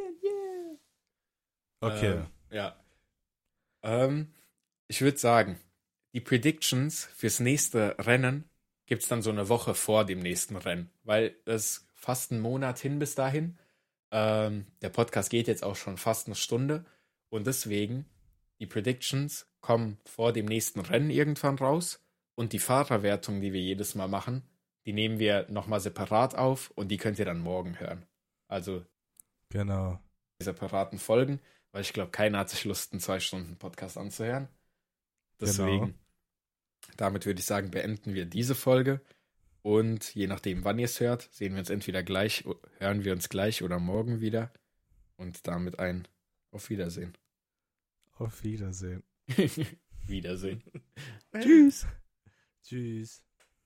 Okay. 1.79 2.17
Ähm, 2.17 2.25
ja. 2.51 2.75
Ähm, 3.81 4.31
ich 4.87 5.01
würde 5.01 5.17
sagen, 5.17 5.59
die 6.13 6.21
Predictions 6.21 7.05
fürs 7.15 7.39
nächste 7.39 7.95
Rennen 7.99 8.49
gibt's 8.85 9.07
dann 9.07 9.21
so 9.21 9.29
eine 9.29 9.47
Woche 9.49 9.73
vor 9.73 10.05
dem 10.05 10.19
nächsten 10.19 10.57
Rennen, 10.57 10.89
weil 11.03 11.35
es 11.45 11.87
fast 11.93 12.31
ein 12.31 12.41
Monat 12.41 12.79
hin 12.79 12.99
bis 12.99 13.15
dahin. 13.15 13.57
Ähm, 14.11 14.65
der 14.81 14.89
Podcast 14.89 15.29
geht 15.29 15.47
jetzt 15.47 15.63
auch 15.63 15.75
schon 15.77 15.97
fast 15.97 16.27
eine 16.27 16.35
Stunde 16.35 16.85
und 17.29 17.47
deswegen 17.47 18.05
die 18.59 18.65
Predictions 18.67 19.47
kommen 19.61 19.97
vor 20.05 20.33
dem 20.33 20.45
nächsten 20.45 20.81
Rennen 20.81 21.09
irgendwann 21.09 21.55
raus 21.57 22.03
und 22.35 22.51
die 22.53 22.59
Fahrerwertung, 22.59 23.39
die 23.39 23.53
wir 23.53 23.61
jedes 23.61 23.95
Mal 23.95 24.07
machen, 24.07 24.43
die 24.85 24.93
nehmen 24.93 25.19
wir 25.19 25.45
nochmal 25.49 25.79
separat 25.79 26.35
auf 26.35 26.71
und 26.71 26.89
die 26.89 26.97
könnt 26.97 27.19
ihr 27.19 27.25
dann 27.25 27.39
morgen 27.39 27.79
hören. 27.79 28.05
Also 28.47 28.83
Genau. 29.49 29.99
separaten 30.39 30.99
Folgen, 30.99 31.39
weil 31.71 31.81
ich 31.81 31.93
glaube, 31.93 32.11
keiner 32.11 32.39
hat 32.39 32.49
sich 32.49 32.65
Lust, 32.65 32.91
einen 32.91 32.99
zwei 32.99 33.19
Stunden 33.19 33.57
Podcast 33.57 33.97
anzuhören. 33.97 34.49
Deswegen, 35.39 35.85
Genau. 35.85 35.97
Damit 36.97 37.25
würde 37.25 37.39
ich 37.39 37.45
sagen, 37.45 37.71
beenden 37.71 38.13
wir 38.13 38.25
diese 38.25 38.55
Folge. 38.55 39.01
Und 39.63 40.15
je 40.15 40.27
nachdem, 40.27 40.63
wann 40.63 40.79
ihr 40.79 40.85
es 40.85 40.99
hört, 40.99 41.29
sehen 41.31 41.53
wir 41.53 41.59
uns 41.59 41.69
entweder 41.69 42.03
gleich, 42.03 42.43
hören 42.79 43.03
wir 43.05 43.13
uns 43.13 43.29
gleich 43.29 43.63
oder 43.63 43.79
morgen 43.79 44.21
wieder. 44.21 44.51
Und 45.17 45.47
damit 45.47 45.79
ein 45.79 46.07
Auf 46.51 46.69
Wiedersehen. 46.69 47.15
Auf 48.13 48.43
Wiedersehen. 48.43 49.03
Wiedersehen. 50.07 50.63
Tschüss. 51.39 51.85
Tschüss. 52.63 53.23